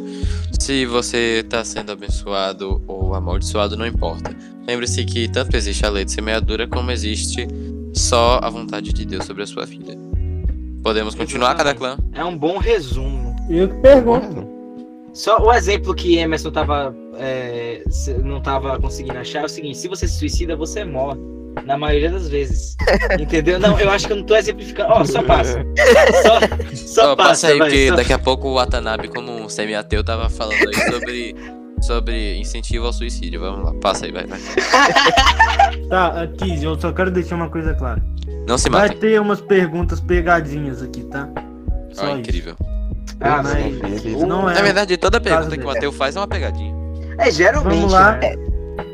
se 0.59 0.85
você 0.85 1.43
tá 1.49 1.63
sendo 1.63 1.91
abençoado 1.91 2.81
ou 2.87 3.13
amaldiçoado, 3.15 3.75
não 3.77 3.87
importa. 3.87 4.35
Lembre-se 4.67 5.03
que 5.05 5.27
tanto 5.29 5.55
existe 5.55 5.85
a 5.85 5.89
lei 5.89 6.05
de 6.05 6.11
semeadura 6.11 6.67
como 6.67 6.91
existe 6.91 7.47
só 7.93 8.39
a 8.43 8.49
vontade 8.49 8.93
de 8.93 9.05
Deus 9.05 9.25
sobre 9.25 9.43
a 9.43 9.47
sua 9.47 9.65
vida. 9.65 9.97
Podemos 10.83 11.15
continuar, 11.15 11.55
cada 11.55 11.73
clã? 11.73 11.97
É 12.13 12.23
um 12.23 12.37
bom 12.37 12.57
resumo. 12.57 13.35
Eu 13.49 13.69
que 13.69 13.75
pergunto. 13.75 14.52
Só 15.13 15.37
o 15.39 15.53
exemplo 15.53 15.93
que 15.93 16.17
Emerson 16.17 16.51
tava, 16.51 16.95
é, 17.19 17.83
não 18.23 18.41
tava 18.41 18.79
conseguindo 18.79 19.17
achar 19.19 19.41
é 19.41 19.45
o 19.45 19.49
seguinte: 19.49 19.77
se 19.77 19.87
você 19.87 20.07
se 20.07 20.17
suicida, 20.17 20.55
você 20.55 20.83
morre. 20.83 21.19
Na 21.67 21.77
maioria 21.77 22.09
das 22.09 22.27
vezes. 22.29 22.75
Entendeu? 23.19 23.59
Não, 23.59 23.79
eu 23.79 23.87
acho 23.91 24.07
que 24.07 24.13
eu 24.13 24.17
não 24.17 24.23
tô 24.23 24.35
exemplificando. 24.35 24.91
Ó, 24.91 25.05
só 25.05 25.21
passa. 25.21 25.63
Só, 26.73 26.75
só 27.03 27.11
Ó, 27.11 27.15
passa, 27.15 27.29
passa 27.29 27.47
aí, 27.49 27.57
vai, 27.59 27.67
porque 27.69 27.87
só- 27.89 27.95
daqui 27.95 28.11
a 28.13 28.17
pouco 28.17 28.47
o 28.47 28.53
Watanabe, 28.55 29.07
como 29.07 29.31
um 29.31 29.47
semi-ateu, 29.47 30.03
tava 30.03 30.29
falando 30.31 30.67
aí 30.67 30.91
sobre, 30.91 31.35
sobre 31.79 32.37
incentivo 32.37 32.87
ao 32.87 32.91
suicídio. 32.91 33.39
Vamos 33.39 33.65
lá, 33.65 33.73
passa 33.79 34.07
aí, 34.07 34.11
vai, 34.11 34.25
vai. 34.25 34.39
Tá, 35.89 36.23
aqui, 36.23 36.63
eu 36.63 36.79
só 36.79 36.91
quero 36.91 37.11
deixar 37.11 37.35
uma 37.35 37.49
coisa 37.49 37.73
clara. 37.75 38.03
Não 38.47 38.57
se 38.57 38.67
Vai 38.69 38.87
matem. 38.87 38.97
ter 38.97 39.21
umas 39.21 39.39
perguntas 39.39 39.99
pegadinhas 39.99 40.81
aqui, 40.81 41.03
tá? 41.03 41.29
Ó, 41.35 41.93
Só 41.93 42.07
isso. 42.09 42.17
incrível. 42.17 42.55
Ah, 43.19 43.41
Mas 43.43 44.03
mas- 44.03 44.03
não 44.23 44.49
é 44.49 44.53
Na 44.53 44.61
verdade, 44.61 44.97
toda 44.97 45.19
pergunta 45.19 45.45
caso 45.45 45.57
que 45.59 45.65
o 45.65 45.69
ateu 45.69 45.91
faz 45.91 46.15
é 46.15 46.19
uma 46.19 46.27
pegadinha. 46.27 46.73
É, 47.17 47.31
geralmente. 47.31 47.75
Vamos 47.77 47.93
lá. 47.93 48.17
né? 48.17 48.35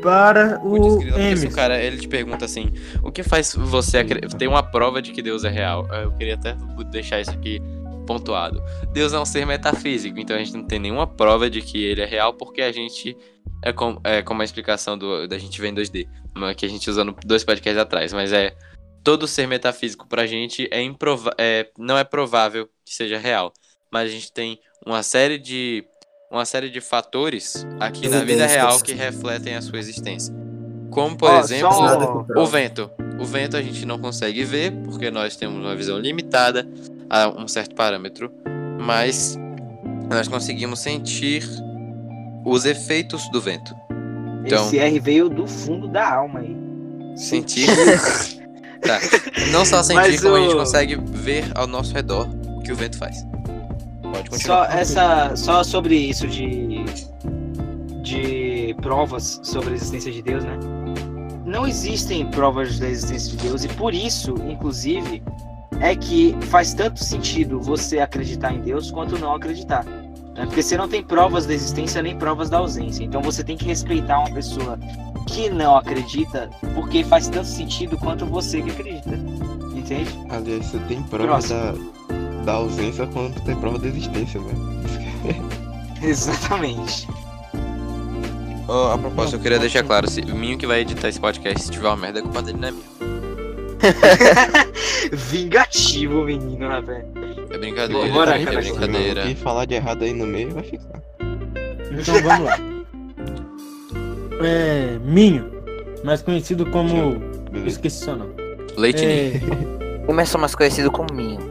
para 0.02 0.60
o 0.62 0.98
porque 0.98 1.36
se 1.36 1.46
o 1.46 1.50
cara, 1.50 1.82
ele 1.82 1.96
te 1.96 2.06
pergunta 2.06 2.44
assim, 2.44 2.70
o 3.02 3.10
que 3.10 3.22
faz 3.22 3.54
você 3.54 3.98
acre- 3.98 4.20
ter 4.38 4.46
uma 4.46 4.62
prova 4.62 5.00
de 5.00 5.10
que 5.10 5.22
Deus 5.22 5.42
é 5.44 5.48
real? 5.48 5.86
Eu 5.92 6.12
queria 6.12 6.34
até 6.34 6.54
deixar 6.90 7.20
isso 7.20 7.30
aqui 7.30 7.60
pontuado. 8.06 8.62
Deus 8.92 9.12
é 9.12 9.18
um 9.18 9.24
ser 9.24 9.46
metafísico, 9.46 10.18
então 10.18 10.36
a 10.36 10.38
gente 10.38 10.52
não 10.54 10.64
tem 10.66 10.78
nenhuma 10.78 11.06
prova 11.06 11.48
de 11.48 11.62
que 11.62 11.82
ele 11.82 12.02
é 12.02 12.06
real, 12.06 12.34
porque 12.34 12.60
a 12.60 12.72
gente 12.72 13.16
é, 13.62 13.72
com, 13.72 13.98
é 14.04 14.20
como 14.22 14.42
a 14.42 14.44
explicação 14.44 14.98
do, 14.98 15.26
da 15.28 15.38
gente 15.38 15.60
vê 15.60 15.68
em 15.68 15.74
2D, 15.74 16.06
uma 16.36 16.54
que 16.54 16.66
a 16.66 16.68
gente 16.68 16.88
usou 16.90 17.04
no 17.04 17.14
dois 17.24 17.44
podcasts 17.44 17.80
atrás, 17.80 18.12
mas 18.12 18.32
é 18.32 18.54
todo 19.04 19.26
ser 19.26 19.46
metafísico 19.46 20.06
pra 20.08 20.26
gente 20.26 20.68
é, 20.70 20.82
improva 20.82 21.32
é 21.38 21.68
não 21.78 21.96
é 21.96 22.04
provável 22.04 22.68
que 22.84 22.94
seja 22.94 23.16
real, 23.18 23.52
mas 23.90 24.08
a 24.10 24.12
gente 24.12 24.32
tem 24.32 24.58
uma 24.84 25.02
série 25.02 25.38
de 25.38 25.84
uma 26.30 26.44
série 26.44 26.70
de 26.70 26.80
fatores 26.80 27.66
aqui 27.80 28.08
na 28.08 28.22
vida 28.22 28.46
real 28.46 28.80
que 28.80 28.92
refletem 28.92 29.56
a 29.56 29.62
sua 29.62 29.78
existência. 29.78 30.32
Como, 30.90 31.16
por 31.16 31.30
Ó, 31.30 31.40
exemplo, 31.40 31.72
só- 31.72 32.24
o 32.36 32.46
vento. 32.46 32.90
O 33.20 33.24
vento 33.24 33.56
a 33.56 33.62
gente 33.62 33.84
não 33.84 33.98
consegue 33.98 34.44
ver, 34.44 34.70
porque 34.84 35.10
nós 35.10 35.34
temos 35.36 35.58
uma 35.58 35.74
visão 35.74 35.98
limitada 35.98 36.66
a 37.08 37.28
um 37.28 37.46
certo 37.48 37.74
parâmetro, 37.74 38.32
mas 38.80 39.36
nós 40.08 40.28
conseguimos 40.28 40.78
sentir 40.80 41.44
os 42.46 42.64
efeitos 42.64 43.28
do 43.30 43.40
vento. 43.40 43.74
Então- 44.46 44.66
Esse 44.66 44.78
R 44.78 44.98
veio 45.00 45.28
do 45.28 45.46
fundo 45.46 45.86
da 45.88 46.14
alma 46.14 46.40
aí. 46.40 46.56
Sentir. 47.16 47.66
tá. 48.82 48.98
Não 49.52 49.64
só 49.64 49.82
sentir, 49.82 49.96
Mas 50.12 50.20
como 50.22 50.36
a 50.36 50.40
gente 50.40 50.54
o- 50.54 50.58
consegue 50.58 50.96
ver 50.96 51.44
ao 51.54 51.66
nosso 51.66 51.92
redor 51.92 52.28
o 52.56 52.60
que 52.62 52.72
o 52.72 52.76
vento 52.76 52.96
faz. 52.98 53.16
Pode 54.12 54.28
Só 54.42 54.64
continuar. 54.64 54.78
essa, 54.78 55.36
só 55.36 55.62
sobre 55.64 55.94
isso 55.96 56.26
de 56.26 56.84
de 58.02 58.74
provas 58.80 59.40
sobre 59.42 59.70
a 59.70 59.74
existência 59.74 60.10
de 60.10 60.22
Deus, 60.22 60.44
né? 60.44 60.58
Não 61.44 61.66
existem 61.66 62.26
provas 62.26 62.78
da 62.78 62.88
existência 62.88 63.36
de 63.36 63.36
Deus 63.48 63.64
e 63.64 63.68
por 63.68 63.92
isso, 63.94 64.34
inclusive, 64.48 65.22
é 65.80 65.94
que 65.96 66.36
faz 66.42 66.72
tanto 66.74 67.02
sentido 67.02 67.60
você 67.60 67.98
acreditar 68.00 68.52
em 68.54 68.60
Deus 68.60 68.90
quanto 68.90 69.18
não 69.18 69.34
acreditar. 69.34 69.84
né? 69.84 70.46
Porque 70.46 70.62
você 70.62 70.76
não 70.76 70.88
tem 70.88 71.02
provas 71.02 71.46
da 71.46 71.54
existência 71.54 72.02
nem 72.02 72.16
provas 72.16 72.48
da 72.50 72.58
ausência. 72.58 73.04
Então 73.04 73.20
você 73.22 73.42
tem 73.44 73.56
que 73.56 73.64
respeitar 73.64 74.18
uma 74.20 74.30
pessoa 74.32 74.78
que 75.26 75.50
não 75.50 75.76
acredita, 75.76 76.48
porque 76.74 77.04
faz 77.04 77.28
tanto 77.28 77.46
sentido 77.48 77.96
quanto 77.98 78.24
você 78.26 78.62
que 78.62 78.70
acredita. 78.70 79.10
Entende? 79.74 80.10
Aliás, 80.30 80.66
você 80.66 80.78
tem 80.80 81.02
prova 81.04 81.26
Próximo. 81.26 81.58
da, 81.58 81.74
da 82.44 82.52
ausência 82.54 83.06
quando 83.06 83.40
tem 83.44 83.56
prova 83.56 83.78
da 83.78 83.88
existência, 83.88 84.40
velho. 84.40 85.50
Exatamente. 86.02 87.08
Ó, 88.68 88.92
a 88.94 88.98
propósito, 88.98 89.36
eu 89.36 89.40
queria 89.40 89.58
deixar 89.58 89.82
claro, 89.82 90.08
se 90.08 90.20
o 90.20 90.36
Minho 90.36 90.56
que 90.56 90.66
vai 90.66 90.80
editar 90.80 91.08
esse 91.08 91.18
podcast, 91.20 91.64
se 91.64 91.70
tiver 91.70 91.88
uma 91.88 91.96
merda, 91.96 92.20
a 92.20 92.22
culpa 92.22 92.40
dele 92.40 92.58
não 92.58 92.68
é 92.68 92.70
minha. 92.70 92.90
Vingativo, 95.12 96.24
menino, 96.24 96.68
né, 96.68 96.80
velho? 96.80 97.06
É 97.50 97.58
brincadeira, 97.58 98.12
Bora, 98.12 98.40
é 98.40 98.44
cara. 98.44 98.60
brincadeira. 98.60 99.22
Quem 99.22 99.34
falar 99.34 99.64
de 99.64 99.74
errado 99.74 100.04
aí 100.04 100.12
no 100.12 100.26
meio 100.26 100.50
vai 100.50 100.62
ficar. 100.62 101.02
Então 101.90 102.22
vamos 102.22 102.44
lá. 102.44 102.56
É. 104.42 104.98
Minho, 105.02 105.50
mais 106.04 106.22
conhecido 106.22 106.64
como. 106.66 107.20
Esqueci 107.66 108.04
seu 108.04 108.16
nome. 108.16 108.34
Leite 108.76 109.04
ninho. 109.04 110.06
É, 110.06 110.10
Emerson 110.10 110.38
mais 110.38 110.54
conhecido 110.54 110.90
como 110.90 111.12
Minho. 111.12 111.49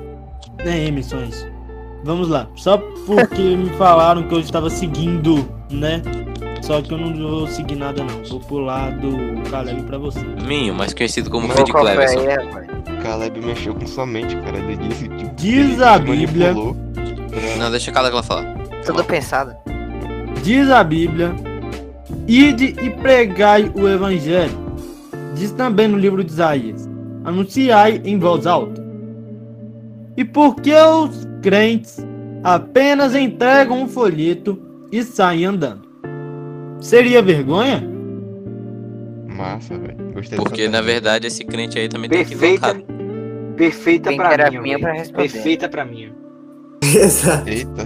É 0.65 0.87
Emerson, 0.87 1.23
isso. 1.23 1.47
Vamos 2.03 2.29
lá. 2.29 2.47
Só 2.55 2.77
porque 3.05 3.55
me 3.55 3.69
falaram 3.71 4.23
que 4.27 4.33
eu 4.33 4.39
estava 4.39 4.69
seguindo, 4.69 5.47
né? 5.69 6.01
Só 6.61 6.81
que 6.81 6.93
eu 6.93 6.97
não 6.97 7.13
vou 7.13 7.47
seguir 7.47 7.75
nada, 7.75 8.03
não. 8.03 8.23
Vou 8.25 8.39
pular 8.39 8.91
do 8.91 9.49
Caleb 9.49 9.83
pra 9.83 9.97
você. 9.97 10.19
Minho, 10.45 10.73
mais 10.73 10.93
conhecido 10.93 11.29
como 11.29 11.47
foi 11.49 11.63
Cleverson. 11.65 12.25
rapaz? 12.25 12.67
Caleb 13.01 13.41
mexeu 13.41 13.73
com 13.73 13.87
sua 13.87 14.05
mente, 14.05 14.35
cara. 14.37 14.57
Ele 14.57 14.77
disse 14.77 15.07
tipo. 15.09 15.35
Diz 15.35 15.73
ele 15.73 15.83
a 15.83 15.97
Bíblia. 15.97 16.53
Não, 17.57 17.71
deixa 17.71 17.91
a 17.91 18.07
ela 18.07 18.23
falar. 18.23 18.55
Tudo 18.85 19.03
pensado. 19.03 19.55
Diz 20.43 20.69
a 20.69 20.83
Bíblia: 20.83 21.33
Ide 22.27 22.75
e 22.81 22.89
pregai 22.91 23.71
o 23.75 23.87
Evangelho. 23.87 24.57
Diz 25.35 25.51
também 25.51 25.87
no 25.87 25.97
livro 25.97 26.23
de 26.23 26.31
Isaías: 26.31 26.87
Anunciai 27.23 28.01
em 28.05 28.17
voz 28.19 28.45
alta. 28.45 28.78
E 30.17 30.25
por 30.25 30.55
que 30.55 30.73
os 30.73 31.27
crentes 31.41 31.97
apenas 32.43 33.15
entregam 33.15 33.81
um 33.81 33.87
folheto 33.87 34.59
e 34.91 35.03
saem 35.03 35.45
andando? 35.45 35.87
Seria 36.79 37.21
vergonha? 37.21 37.87
Massa, 39.27 39.77
velho. 39.77 39.97
Gostei 40.13 40.37
Porque, 40.37 40.67
na 40.67 40.81
verdade, 40.81 41.27
esse 41.27 41.43
crente 41.45 41.77
aí 41.79 41.87
também 41.87 42.09
tem 42.09 42.25
Perfeita. 42.25 42.69
equivocado. 42.71 42.99
Perfeita 43.55 44.09
Tem 44.09 44.17
pra 44.17 44.27
que 44.29 44.33
era 44.33 44.51
mim. 44.51 44.59
minha 44.59 44.79
pra 44.79 44.93
responder. 44.93 45.29
Perfeita 45.29 45.69
pra 45.69 45.85
mim. 45.85 46.11
Exato. 46.81 47.47
Eita. 47.49 47.85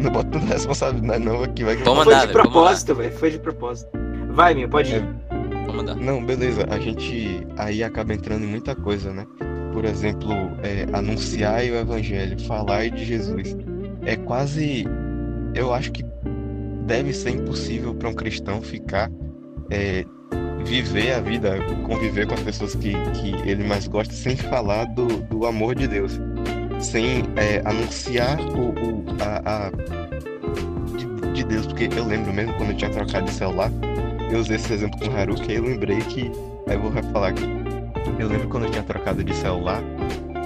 Não 0.00 0.10
bota 0.10 0.28
tanta 0.30 0.52
responsabilidade 0.52 1.24
não 1.24 1.42
aqui, 1.42 1.62
vai 1.64 1.76
que 1.76 1.82
Vamos 1.84 2.04
Foi 2.04 2.12
mandar, 2.12 2.26
de 2.26 2.32
propósito, 2.32 2.94
velho. 2.96 3.12
Foi 3.12 3.30
de 3.30 3.38
propósito. 3.38 3.90
Vai, 4.30 4.54
meu, 4.54 4.68
pode 4.68 4.92
ir. 4.94 5.04
Vamos 5.66 5.76
mandar. 5.76 5.94
Não, 5.96 6.24
beleza. 6.24 6.66
A 6.68 6.78
gente 6.78 7.46
aí 7.56 7.82
acaba 7.82 8.12
entrando 8.12 8.42
em 8.44 8.48
muita 8.48 8.74
coisa, 8.74 9.12
né? 9.12 9.24
Por 9.74 9.84
exemplo, 9.84 10.32
é, 10.62 10.86
anunciar 10.96 11.60
o 11.62 11.74
evangelho, 11.76 12.40
falar 12.46 12.88
de 12.88 13.04
Jesus. 13.04 13.54
É 14.06 14.16
quase. 14.16 14.84
Eu 15.54 15.74
acho 15.74 15.92
que 15.92 16.02
deve 16.86 17.12
ser 17.12 17.30
impossível 17.30 17.94
para 17.94 18.08
um 18.08 18.14
cristão 18.14 18.62
ficar. 18.62 19.10
é, 19.70 20.04
viver 20.64 21.12
a 21.12 21.20
vida, 21.20 21.58
conviver 21.86 22.26
com 22.26 22.32
as 22.34 22.40
pessoas 22.40 22.74
que, 22.74 22.92
que 23.12 23.34
ele 23.46 23.64
mais 23.64 23.86
gosta, 23.86 24.14
sem 24.14 24.34
falar 24.34 24.84
do, 24.86 25.06
do 25.24 25.44
amor 25.44 25.74
de 25.74 25.86
Deus. 25.86 26.18
Sem 26.80 27.22
é, 27.36 27.60
anunciar 27.66 28.40
o, 28.40 28.70
o- 28.70 29.04
a, 29.20 29.66
a- 29.66 29.70
de, 30.96 31.32
de 31.34 31.44
Deus. 31.44 31.66
Porque 31.66 31.88
eu 31.94 32.04
lembro 32.06 32.32
mesmo 32.32 32.54
quando 32.54 32.70
eu 32.70 32.76
tinha 32.76 32.90
trocado 32.90 33.26
de 33.26 33.32
celular 33.32 33.70
eu 34.30 34.40
usei 34.40 34.56
esse 34.56 34.72
exemplo 34.72 34.98
com 34.98 35.08
o 35.08 35.16
Haruki, 35.16 35.50
aí 35.50 35.56
eu 35.58 35.64
lembrei 35.64 35.98
que. 35.98 36.30
Aí 36.66 36.74
eu 36.76 36.80
vou 36.80 36.90
falar 37.12 37.28
aqui. 37.28 37.42
Eu 38.18 38.28
lembro 38.28 38.48
quando 38.48 38.64
eu 38.64 38.70
tinha 38.70 38.82
trocado 38.82 39.22
de 39.22 39.34
celular, 39.34 39.82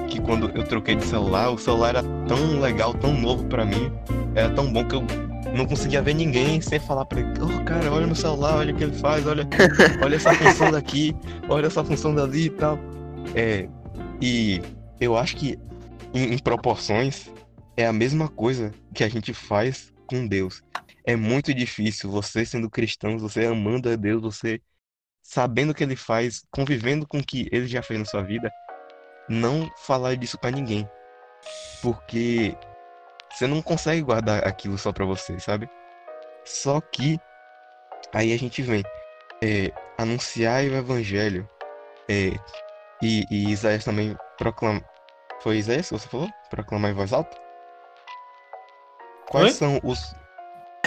que 0.09 0.21
quando 0.21 0.51
eu 0.55 0.65
troquei 0.65 0.95
de 0.95 1.05
celular, 1.05 1.51
o 1.51 1.59
celular 1.59 1.91
era 1.91 2.03
tão 2.27 2.61
legal, 2.61 2.95
tão 2.95 3.13
novo 3.13 3.45
pra 3.45 3.65
mim, 3.65 3.93
era 4.35 4.51
tão 4.51 4.73
bom 4.73 4.85
que 4.85 4.95
eu 4.95 5.03
não 5.55 5.67
conseguia 5.67 6.01
ver 6.03 6.15
ninguém 6.15 6.61
sem 6.61 6.79
falar 6.79 7.05
pra 7.05 7.21
ele, 7.21 7.33
oh 7.41 7.65
cara, 7.65 7.91
olha 7.91 8.07
no 8.07 8.15
celular, 8.15 8.57
olha 8.57 8.73
o 8.73 8.77
que 8.77 8.85
ele 8.85 8.93
faz, 8.93 9.27
olha, 9.27 9.47
olha 10.03 10.17
essa 10.17 10.33
função 10.35 10.71
daqui, 10.71 11.15
olha 11.49 11.67
essa 11.67 11.85
função 11.85 12.15
dali 12.15 12.47
e 12.47 12.51
tal. 12.51 12.79
É, 13.35 13.69
e 14.21 14.61
eu 15.01 15.17
acho 15.17 15.37
que 15.37 15.59
em, 16.15 16.35
em 16.35 16.39
proporções 16.39 17.31
é 17.77 17.87
a 17.87 17.93
mesma 17.93 18.29
coisa 18.29 18.73
que 18.95 19.05
a 19.05 19.09
gente 19.09 19.33
faz 19.33 19.93
com 20.07 20.27
Deus 20.27 20.63
é 21.09 21.17
muito 21.17 21.55
difícil 21.55 22.11
você 22.11 22.45
sendo 22.45 22.69
cristão, 22.69 23.19
você 23.19 23.47
amando 23.47 23.89
a 23.89 23.97
Deus, 23.97 24.21
você 24.21 24.61
sabendo 25.29 25.73
o 25.73 25.75
que 25.75 25.85
ele 25.85 25.95
faz, 25.95 26.43
convivendo 26.51 27.07
com 27.07 27.19
o 27.19 27.25
que 27.25 27.51
ele 27.53 27.67
já 27.67 27.83
fez 27.83 28.01
na 28.01 28.07
sua 28.07 28.23
vida, 28.23 28.51
não 29.29 29.71
falar 29.77 30.17
disso 30.17 30.39
pra 30.39 30.51
ninguém. 30.51 30.89
Porque 31.83 32.57
você 33.31 33.47
não 33.47 33.61
consegue 33.61 34.01
guardar 34.01 34.49
aquilo 34.49 34.79
só 34.79 34.91
pra 34.91 35.05
você, 35.05 35.39
sabe? 35.39 35.69
Só 36.47 36.81
que 36.81 37.21
aí 38.15 38.33
a 38.33 38.39
gente 38.39 38.63
vem 38.63 38.83
é, 39.45 39.71
anunciar 39.99 40.65
o 40.65 40.77
evangelho 40.77 41.47
é, 42.09 42.31
e, 43.03 43.27
e 43.31 43.51
Isaías 43.51 43.85
também 43.85 44.17
proclama. 44.39 44.83
Foi 45.41 45.59
Isaías 45.59 45.91
que 45.91 45.99
você 45.99 46.09
falou? 46.09 46.31
Proclamar 46.49 46.91
em 46.91 46.95
voz 46.95 47.13
alta? 47.13 47.37
Quais 49.29 49.49
Oi? 49.49 49.53
são 49.53 49.79
os. 49.85 50.15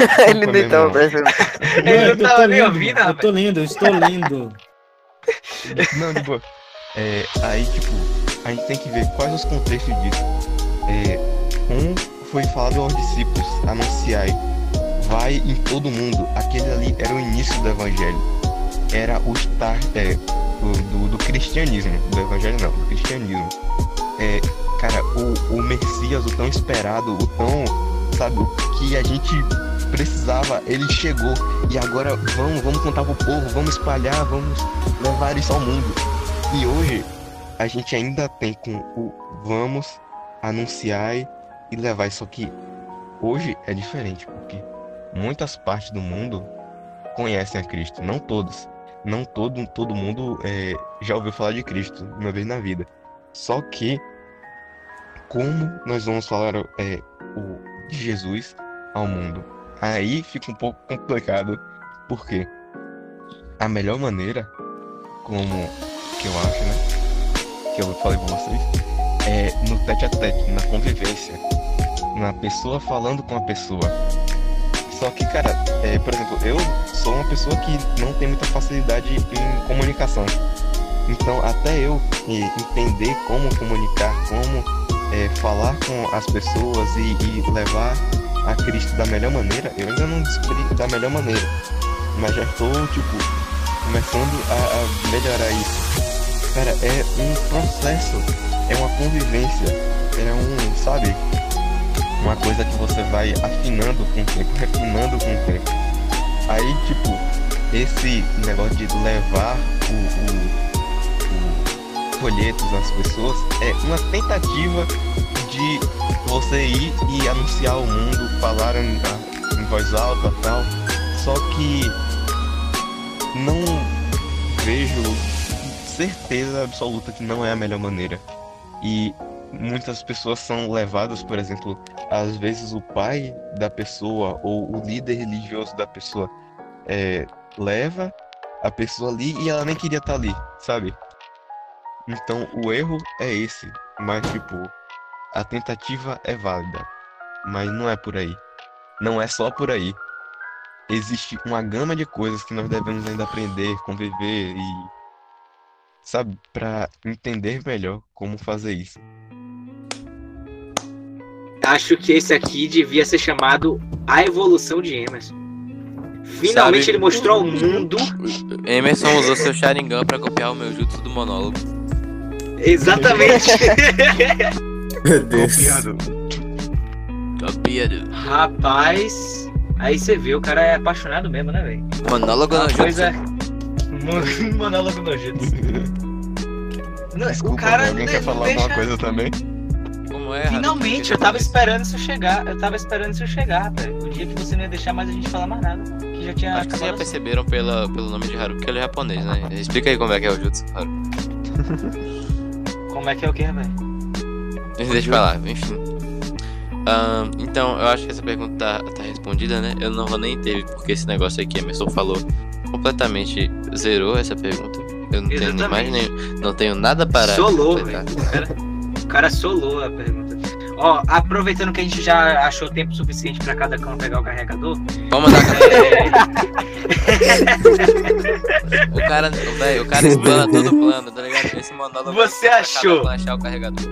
Ele 0.28 0.46
nem 0.48 0.70
tava 0.70 0.90
Desculpa, 0.90 1.00
meu 1.00 1.04
irmão. 1.08 1.24
prestando. 1.30 1.30
Ele 1.86 1.98
não 1.98 2.06
eu 2.06 2.18
tô 2.18 2.24
tava 2.24 2.48
nem 2.48 2.62
ouvindo, 2.62 3.00
Eu 3.00 3.14
tô 3.16 3.30
lendo, 3.32 3.58
eu 3.60 3.64
estou 3.64 3.90
lendo. 3.90 4.54
Não, 5.98 6.14
de 6.14 6.24
boa. 6.24 6.42
É, 6.96 7.26
aí, 7.44 7.66
tipo, 7.66 7.92
a 8.44 8.52
gente 8.52 8.68
tem 8.68 8.78
que 8.78 8.90
ver 8.90 9.06
quais 9.16 9.34
os 9.34 9.46
contextos 9.46 9.96
disso. 10.02 10.22
É, 10.90 11.18
um 11.70 11.96
foi 12.32 12.44
falado 12.48 12.82
aos 12.82 12.96
discípulos, 12.96 13.48
anunciai, 13.68 14.30
vai 15.08 15.36
em 15.36 15.56
todo 15.64 15.90
mundo. 15.90 16.28
Aquele 16.36 16.70
ali 16.72 16.96
era 17.00 17.14
o 17.14 17.20
início 17.20 17.60
do 17.62 17.70
evangelho. 17.70 18.20
Era 18.94 19.20
o 19.22 19.34
start 19.34 19.84
é, 19.96 20.16
do, 20.16 20.72
do, 20.92 21.08
do 21.10 21.18
cristianismo, 21.18 21.98
do 22.10 22.20
evangelho 22.20 22.58
não, 22.62 22.72
do 22.72 22.86
cristianismo. 22.88 23.50
É, 24.20 24.40
cara, 24.80 25.04
o, 25.16 25.56
o 25.56 25.62
Messias, 25.64 26.26
o 26.26 26.36
tão 26.36 26.48
esperado, 26.48 27.14
o 27.14 27.28
tão, 27.28 27.64
sabe, 28.18 28.38
o 28.38 28.46
que 28.78 28.98
a 28.98 29.04
gente 29.04 29.34
precisava, 29.92 30.62
ele 30.66 30.90
chegou. 30.92 31.34
E 31.70 31.78
agora 31.78 32.16
vamos, 32.16 32.62
vamos 32.62 32.82
contar 32.82 33.04
pro 33.04 33.16
povo, 33.16 33.50
vamos 33.50 33.72
espalhar, 33.72 34.26
vamos 34.26 34.60
levar 35.02 35.38
isso 35.38 35.54
ao 35.54 35.60
mundo. 35.60 35.94
E 36.60 36.66
hoje 36.66 37.06
a 37.60 37.68
gente 37.68 37.96
ainda 37.96 38.28
tem 38.28 38.54
com 38.54 38.76
o 38.96 39.14
vamos 39.44 40.00
anunciar 40.42 41.16
e 41.16 41.76
levar 41.76 42.08
isso 42.08 42.24
aqui. 42.24 42.52
Hoje 43.22 43.56
é 43.68 43.74
diferente, 43.74 44.26
porque 44.26 44.64
muitas 45.14 45.56
partes 45.56 45.92
do 45.92 46.02
mundo 46.02 46.44
conhecem 47.16 47.62
a 47.62 47.64
Cristo, 47.64 48.02
não 48.02 48.18
todos. 48.18 48.68
Não 49.04 49.26
todo, 49.26 49.66
todo 49.68 49.96
mundo 49.96 50.40
é, 50.44 50.74
já 51.02 51.16
ouviu 51.16 51.32
falar 51.32 51.54
de 51.54 51.64
Cristo 51.64 52.06
uma 52.20 52.32
vez 52.32 52.46
na 52.46 52.60
vida. 52.60 52.86
Só 53.34 53.60
que 53.62 54.00
como 55.28 55.72
nós 55.86 56.06
vamos 56.06 56.28
falar 56.28 56.56
é, 56.78 57.02
o, 57.36 57.88
de 57.88 57.96
Jesus 57.96 58.56
ao 58.94 59.08
mundo? 59.08 59.44
Aí 59.82 60.22
fica 60.22 60.52
um 60.52 60.56
pouco 60.56 60.80
complicado, 60.88 61.60
porque 62.08 62.48
a 63.60 63.68
melhor 63.68 63.98
maneira, 63.98 64.48
como 65.24 65.70
que 66.20 66.28
eu 66.28 66.40
acho, 66.40 66.64
né? 66.64 67.76
Que 67.76 67.82
eu 67.82 67.94
falei 67.96 68.18
pra 68.20 68.38
vocês, 68.38 68.62
é 69.28 69.52
no 69.70 69.84
tete 69.86 70.06
a 70.06 70.10
tete, 70.10 70.52
na 70.52 70.62
convivência, 70.68 71.34
na 72.18 72.32
pessoa 72.34 72.80
falando 72.80 73.24
com 73.24 73.38
a 73.38 73.42
pessoa. 73.42 73.82
Só 75.00 75.10
que, 75.10 75.26
cara, 75.26 75.50
é, 75.84 75.98
por 75.98 76.14
exemplo, 76.14 76.38
eu 76.46 76.58
sou 76.94 77.16
uma 77.16 77.28
pessoa 77.28 77.56
que 77.58 77.72
não 78.00 78.14
tem 78.14 78.28
muita 78.28 78.46
facilidade 78.46 79.16
em 79.16 79.68
comunicação. 79.68 80.26
Então, 81.10 81.44
até 81.44 81.80
eu 81.80 82.00
entender 82.28 83.16
como 83.28 83.54
comunicar, 83.58 84.14
como 84.30 84.64
é, 85.12 85.28
falar 85.38 85.76
com 85.86 86.16
as 86.16 86.26
pessoas 86.28 86.90
e, 86.96 87.18
e, 87.26 87.52
levar 87.52 87.96
a 88.46 88.56
Cristo 88.56 88.96
da 88.96 89.06
melhor 89.06 89.32
maneira, 89.32 89.72
eu 89.78 89.88
ainda 89.88 90.08
não 90.08 90.22
descobri 90.22 90.76
da 90.76 90.88
melhor 90.88 91.12
maneira. 91.12 91.42
Mas 92.18 92.36
já 92.36 92.44
estou, 92.44 92.72
tipo, 92.88 93.18
começando 93.86 94.44
a, 94.50 94.54
a 94.54 95.12
melhorar 95.12 95.52
isso. 95.52 96.54
Cara, 96.54 96.72
é 96.82 97.06
um 97.20 97.34
processo, 97.50 98.18
é 98.70 98.76
uma 98.76 98.90
convivência, 98.90 99.68
é 99.68 100.34
um, 100.34 100.76
sabe? 100.76 101.16
Uma 102.24 102.36
coisa 102.36 102.64
que 102.64 102.76
você 102.78 103.02
vai 103.04 103.32
afinando 103.32 104.06
com 104.06 104.22
o 104.22 104.26
tempo, 104.26 104.52
refinando 104.60 105.18
com 105.18 105.34
o 105.34 105.46
tempo. 105.46 105.72
Aí, 106.50 106.76
tipo, 106.88 107.18
esse 107.74 108.24
negócio 108.46 108.76
de 108.76 108.86
levar 108.98 109.56
o, 109.90 109.94
o, 109.94 110.71
folhetos 112.22 112.72
às 112.72 112.92
pessoas 112.92 113.36
é 113.62 113.74
uma 113.86 113.98
tentativa 114.12 114.86
de 115.50 115.80
você 116.30 116.68
ir 116.68 116.94
e 117.10 117.28
anunciar 117.28 117.74
ao 117.74 117.86
mundo, 117.86 118.40
falar 118.40 118.76
em, 118.76 118.96
em 119.60 119.66
voz 119.66 119.92
alta 119.94 120.32
tal. 120.44 120.62
Só 121.26 121.34
que 121.56 121.82
não 123.40 123.60
vejo 124.64 125.02
certeza 125.86 126.64
absoluta 126.64 127.12
que 127.12 127.24
não 127.24 127.44
é 127.44 127.52
a 127.52 127.56
melhor 127.56 127.80
maneira. 127.80 128.20
E 128.84 129.14
muitas 129.52 130.04
pessoas 130.04 130.40
são 130.40 130.72
levadas, 130.72 131.24
por 131.24 131.40
exemplo, 131.40 131.78
às 132.12 132.38
vezes 132.38 132.72
o 132.72 132.82
pai 132.82 133.36
da 133.58 133.70
pessoa 133.70 134.40
ou 134.44 134.76
o 134.76 134.86
líder 134.86 135.16
religioso 135.16 135.76
da 135.76 135.88
pessoa 135.88 136.30
é, 136.88 137.26
leva 137.58 138.14
a 138.62 138.70
pessoa 138.70 139.12
ali 139.12 139.36
e 139.42 139.50
ela 139.50 139.66
nem 139.66 139.76
queria 139.76 139.98
estar 139.98 140.14
ali, 140.14 140.34
sabe? 140.60 140.94
Então 142.12 142.48
o 142.64 142.74
erro 142.74 142.98
é 143.20 143.34
esse, 143.34 143.72
mas 144.00 144.22
tipo, 144.32 144.56
a 145.34 145.44
tentativa 145.44 146.20
é 146.26 146.36
válida, 146.36 146.86
mas 147.48 147.72
não 147.72 147.90
é 147.90 147.96
por 147.96 148.18
aí. 148.18 148.36
Não 149.00 149.22
é 149.22 149.28
só 149.28 149.50
por 149.50 149.72
aí. 149.72 149.94
Existe 150.90 151.40
uma 151.46 151.62
gama 151.62 151.96
de 151.96 152.06
coisas 152.06 152.44
que 152.44 152.54
nós 152.54 152.68
devemos 152.68 153.08
ainda 153.08 153.24
aprender, 153.24 153.74
conviver 153.86 154.56
e 154.56 154.62
sabe, 156.04 156.38
para 156.52 156.90
entender 157.06 157.62
melhor 157.66 158.02
como 158.14 158.38
fazer 158.38 158.74
isso. 158.74 159.00
Acho 161.64 161.96
que 161.96 162.12
esse 162.12 162.34
aqui 162.34 162.68
devia 162.68 163.06
ser 163.06 163.20
chamado 163.20 163.80
A 164.06 164.24
Evolução 164.24 164.82
de 164.82 164.96
Emerson. 164.96 165.36
Finalmente 166.24 166.86
Sabe- 166.86 166.92
ele 166.92 166.98
mostrou 166.98 167.38
ao 167.38 167.44
mundo 167.46 167.98
Emerson 168.66 169.16
usou 169.18 169.36
seu 169.36 169.54
Sharingan 169.54 170.06
pra 170.06 170.20
copiar 170.20 170.52
o 170.52 170.56
meu 170.56 170.72
jutsu 170.74 171.02
do 171.02 171.10
monólogo. 171.10 171.58
Exatamente. 172.64 173.48
Meu 175.06 175.24
Deus. 175.24 175.56
Copiado. 175.56 175.98
Copiado. 177.40 178.10
Rapaz, 178.12 179.50
aí 179.80 179.98
você 179.98 180.18
vê, 180.18 180.36
o 180.36 180.42
cara 180.42 180.62
é 180.62 180.76
apaixonado 180.76 181.30
mesmo, 181.30 181.52
né, 181.52 181.62
velho? 181.64 181.84
Monólogo 182.10 182.56
no 182.58 182.74
coisa. 182.74 183.12
Mon- 183.12 184.54
Monólogo 184.58 185.02
no 185.02 185.18
jutsu. 185.18 185.52
Desculpa, 187.16 187.54
o 187.56 187.58
cara 187.58 187.88
alguém 187.90 188.08
quer 188.08 188.22
falar 188.22 188.38
não 188.40 188.46
alguma 188.46 188.68
deixa- 188.68 188.76
coisa 188.76 188.98
também? 188.98 189.32
Como 190.12 190.34
é? 190.34 190.48
Finalmente, 190.48 191.12
eu 191.12 191.18
tava 191.18 191.38
esperando 191.38 191.84
isso 191.84 191.98
chegar. 191.98 192.46
Eu 192.48 192.58
tava 192.58 192.76
esperando 192.76 193.14
isso 193.14 193.26
chegar, 193.28 193.72
velho. 193.72 193.98
O 194.04 194.10
dia 194.10 194.26
que 194.26 194.34
você 194.40 194.56
não 194.56 194.64
ia 194.64 194.70
deixar 194.70 194.94
mais 194.94 195.10
a 195.10 195.12
gente 195.14 195.30
falar 195.30 195.48
mais 195.48 195.62
nada. 195.62 195.84
Que 196.06 196.26
já 196.26 196.34
tinha 196.34 196.56
Acho 196.56 196.68
que 196.70 196.78
vocês 196.78 196.92
já 196.92 196.98
perceberam 196.98 197.44
pela, 197.46 197.90
pelo 197.90 198.10
nome 198.10 198.28
de 198.28 198.38
Haruki 198.38 198.64
que 198.64 198.70
ele 198.70 198.80
é 198.80 198.82
japonês, 198.84 199.26
né? 199.26 199.42
Explica 199.52 199.90
aí 199.90 199.98
como 199.98 200.14
é 200.14 200.20
que 200.20 200.26
é 200.28 200.32
o 200.32 200.36
jutsu, 200.42 200.64
Haruki. 200.76 202.02
Como 202.94 203.10
é 203.10 203.16
que 203.16 203.26
é 203.26 203.30
o 203.30 203.34
que, 203.34 203.44
velho? 203.44 203.92
Deixa 204.78 205.10
eu 205.10 205.14
falar, 205.14 205.38
enfim. 205.48 205.76
Ahn, 206.88 207.30
então, 207.40 207.80
eu 207.80 207.88
acho 207.88 208.06
que 208.06 208.12
essa 208.12 208.24
pergunta 208.24 208.56
tá, 208.58 208.84
tá 208.92 209.04
respondida, 209.04 209.62
né? 209.62 209.76
Eu 209.80 209.92
não 209.92 210.06
vou 210.06 210.18
nem 210.18 210.40
ter, 210.40 210.66
porque 210.66 210.94
esse 210.94 211.06
negócio 211.06 211.44
aqui, 211.44 211.60
Emerson 211.60 211.90
falou, 211.90 212.18
completamente 212.72 213.52
zerou 213.76 214.18
essa 214.18 214.36
pergunta. 214.36 214.80
Eu 215.12 215.22
não 215.22 215.30
tenho 215.30 215.54
nem 215.54 215.68
mais 215.68 215.92
nem, 215.92 216.10
não 216.40 216.54
tenho 216.54 216.74
nada 216.74 217.06
para 217.06 217.36
Solou, 217.36 217.84
velho. 217.84 218.00
O 219.04 219.08
cara 219.08 219.30
solou 219.30 219.84
a 219.84 219.90
pergunta. 219.90 220.38
Ó, 220.78 221.02
aproveitando 221.08 221.72
que 221.72 221.82
a 221.82 221.84
gente 221.84 222.02
já 222.02 222.46
achou 222.48 222.70
tempo 222.70 222.94
suficiente 222.96 223.40
pra 223.40 223.54
cada 223.56 223.78
cão 223.78 223.98
pegar 223.98 224.20
o 224.20 224.24
carregador. 224.24 224.78
Vamos 225.10 225.32
mandar 225.32 225.62
é, 225.72 226.12
o 228.94 229.08
cara, 229.08 229.30
o 229.30 229.58
velho, 229.58 229.84
o 229.84 229.86
cara 229.86 230.08
explana 230.08 230.48
todo 230.52 230.68
o 230.68 230.80
plano, 230.80 231.12
tá 231.12 231.22
ligado? 231.22 231.58
Esse 231.58 231.74
monólogo 231.74 232.14
Você 232.14 232.48
achou? 232.48 233.08
achar 233.08 233.36
o 233.36 233.40
carregador. 233.40 233.86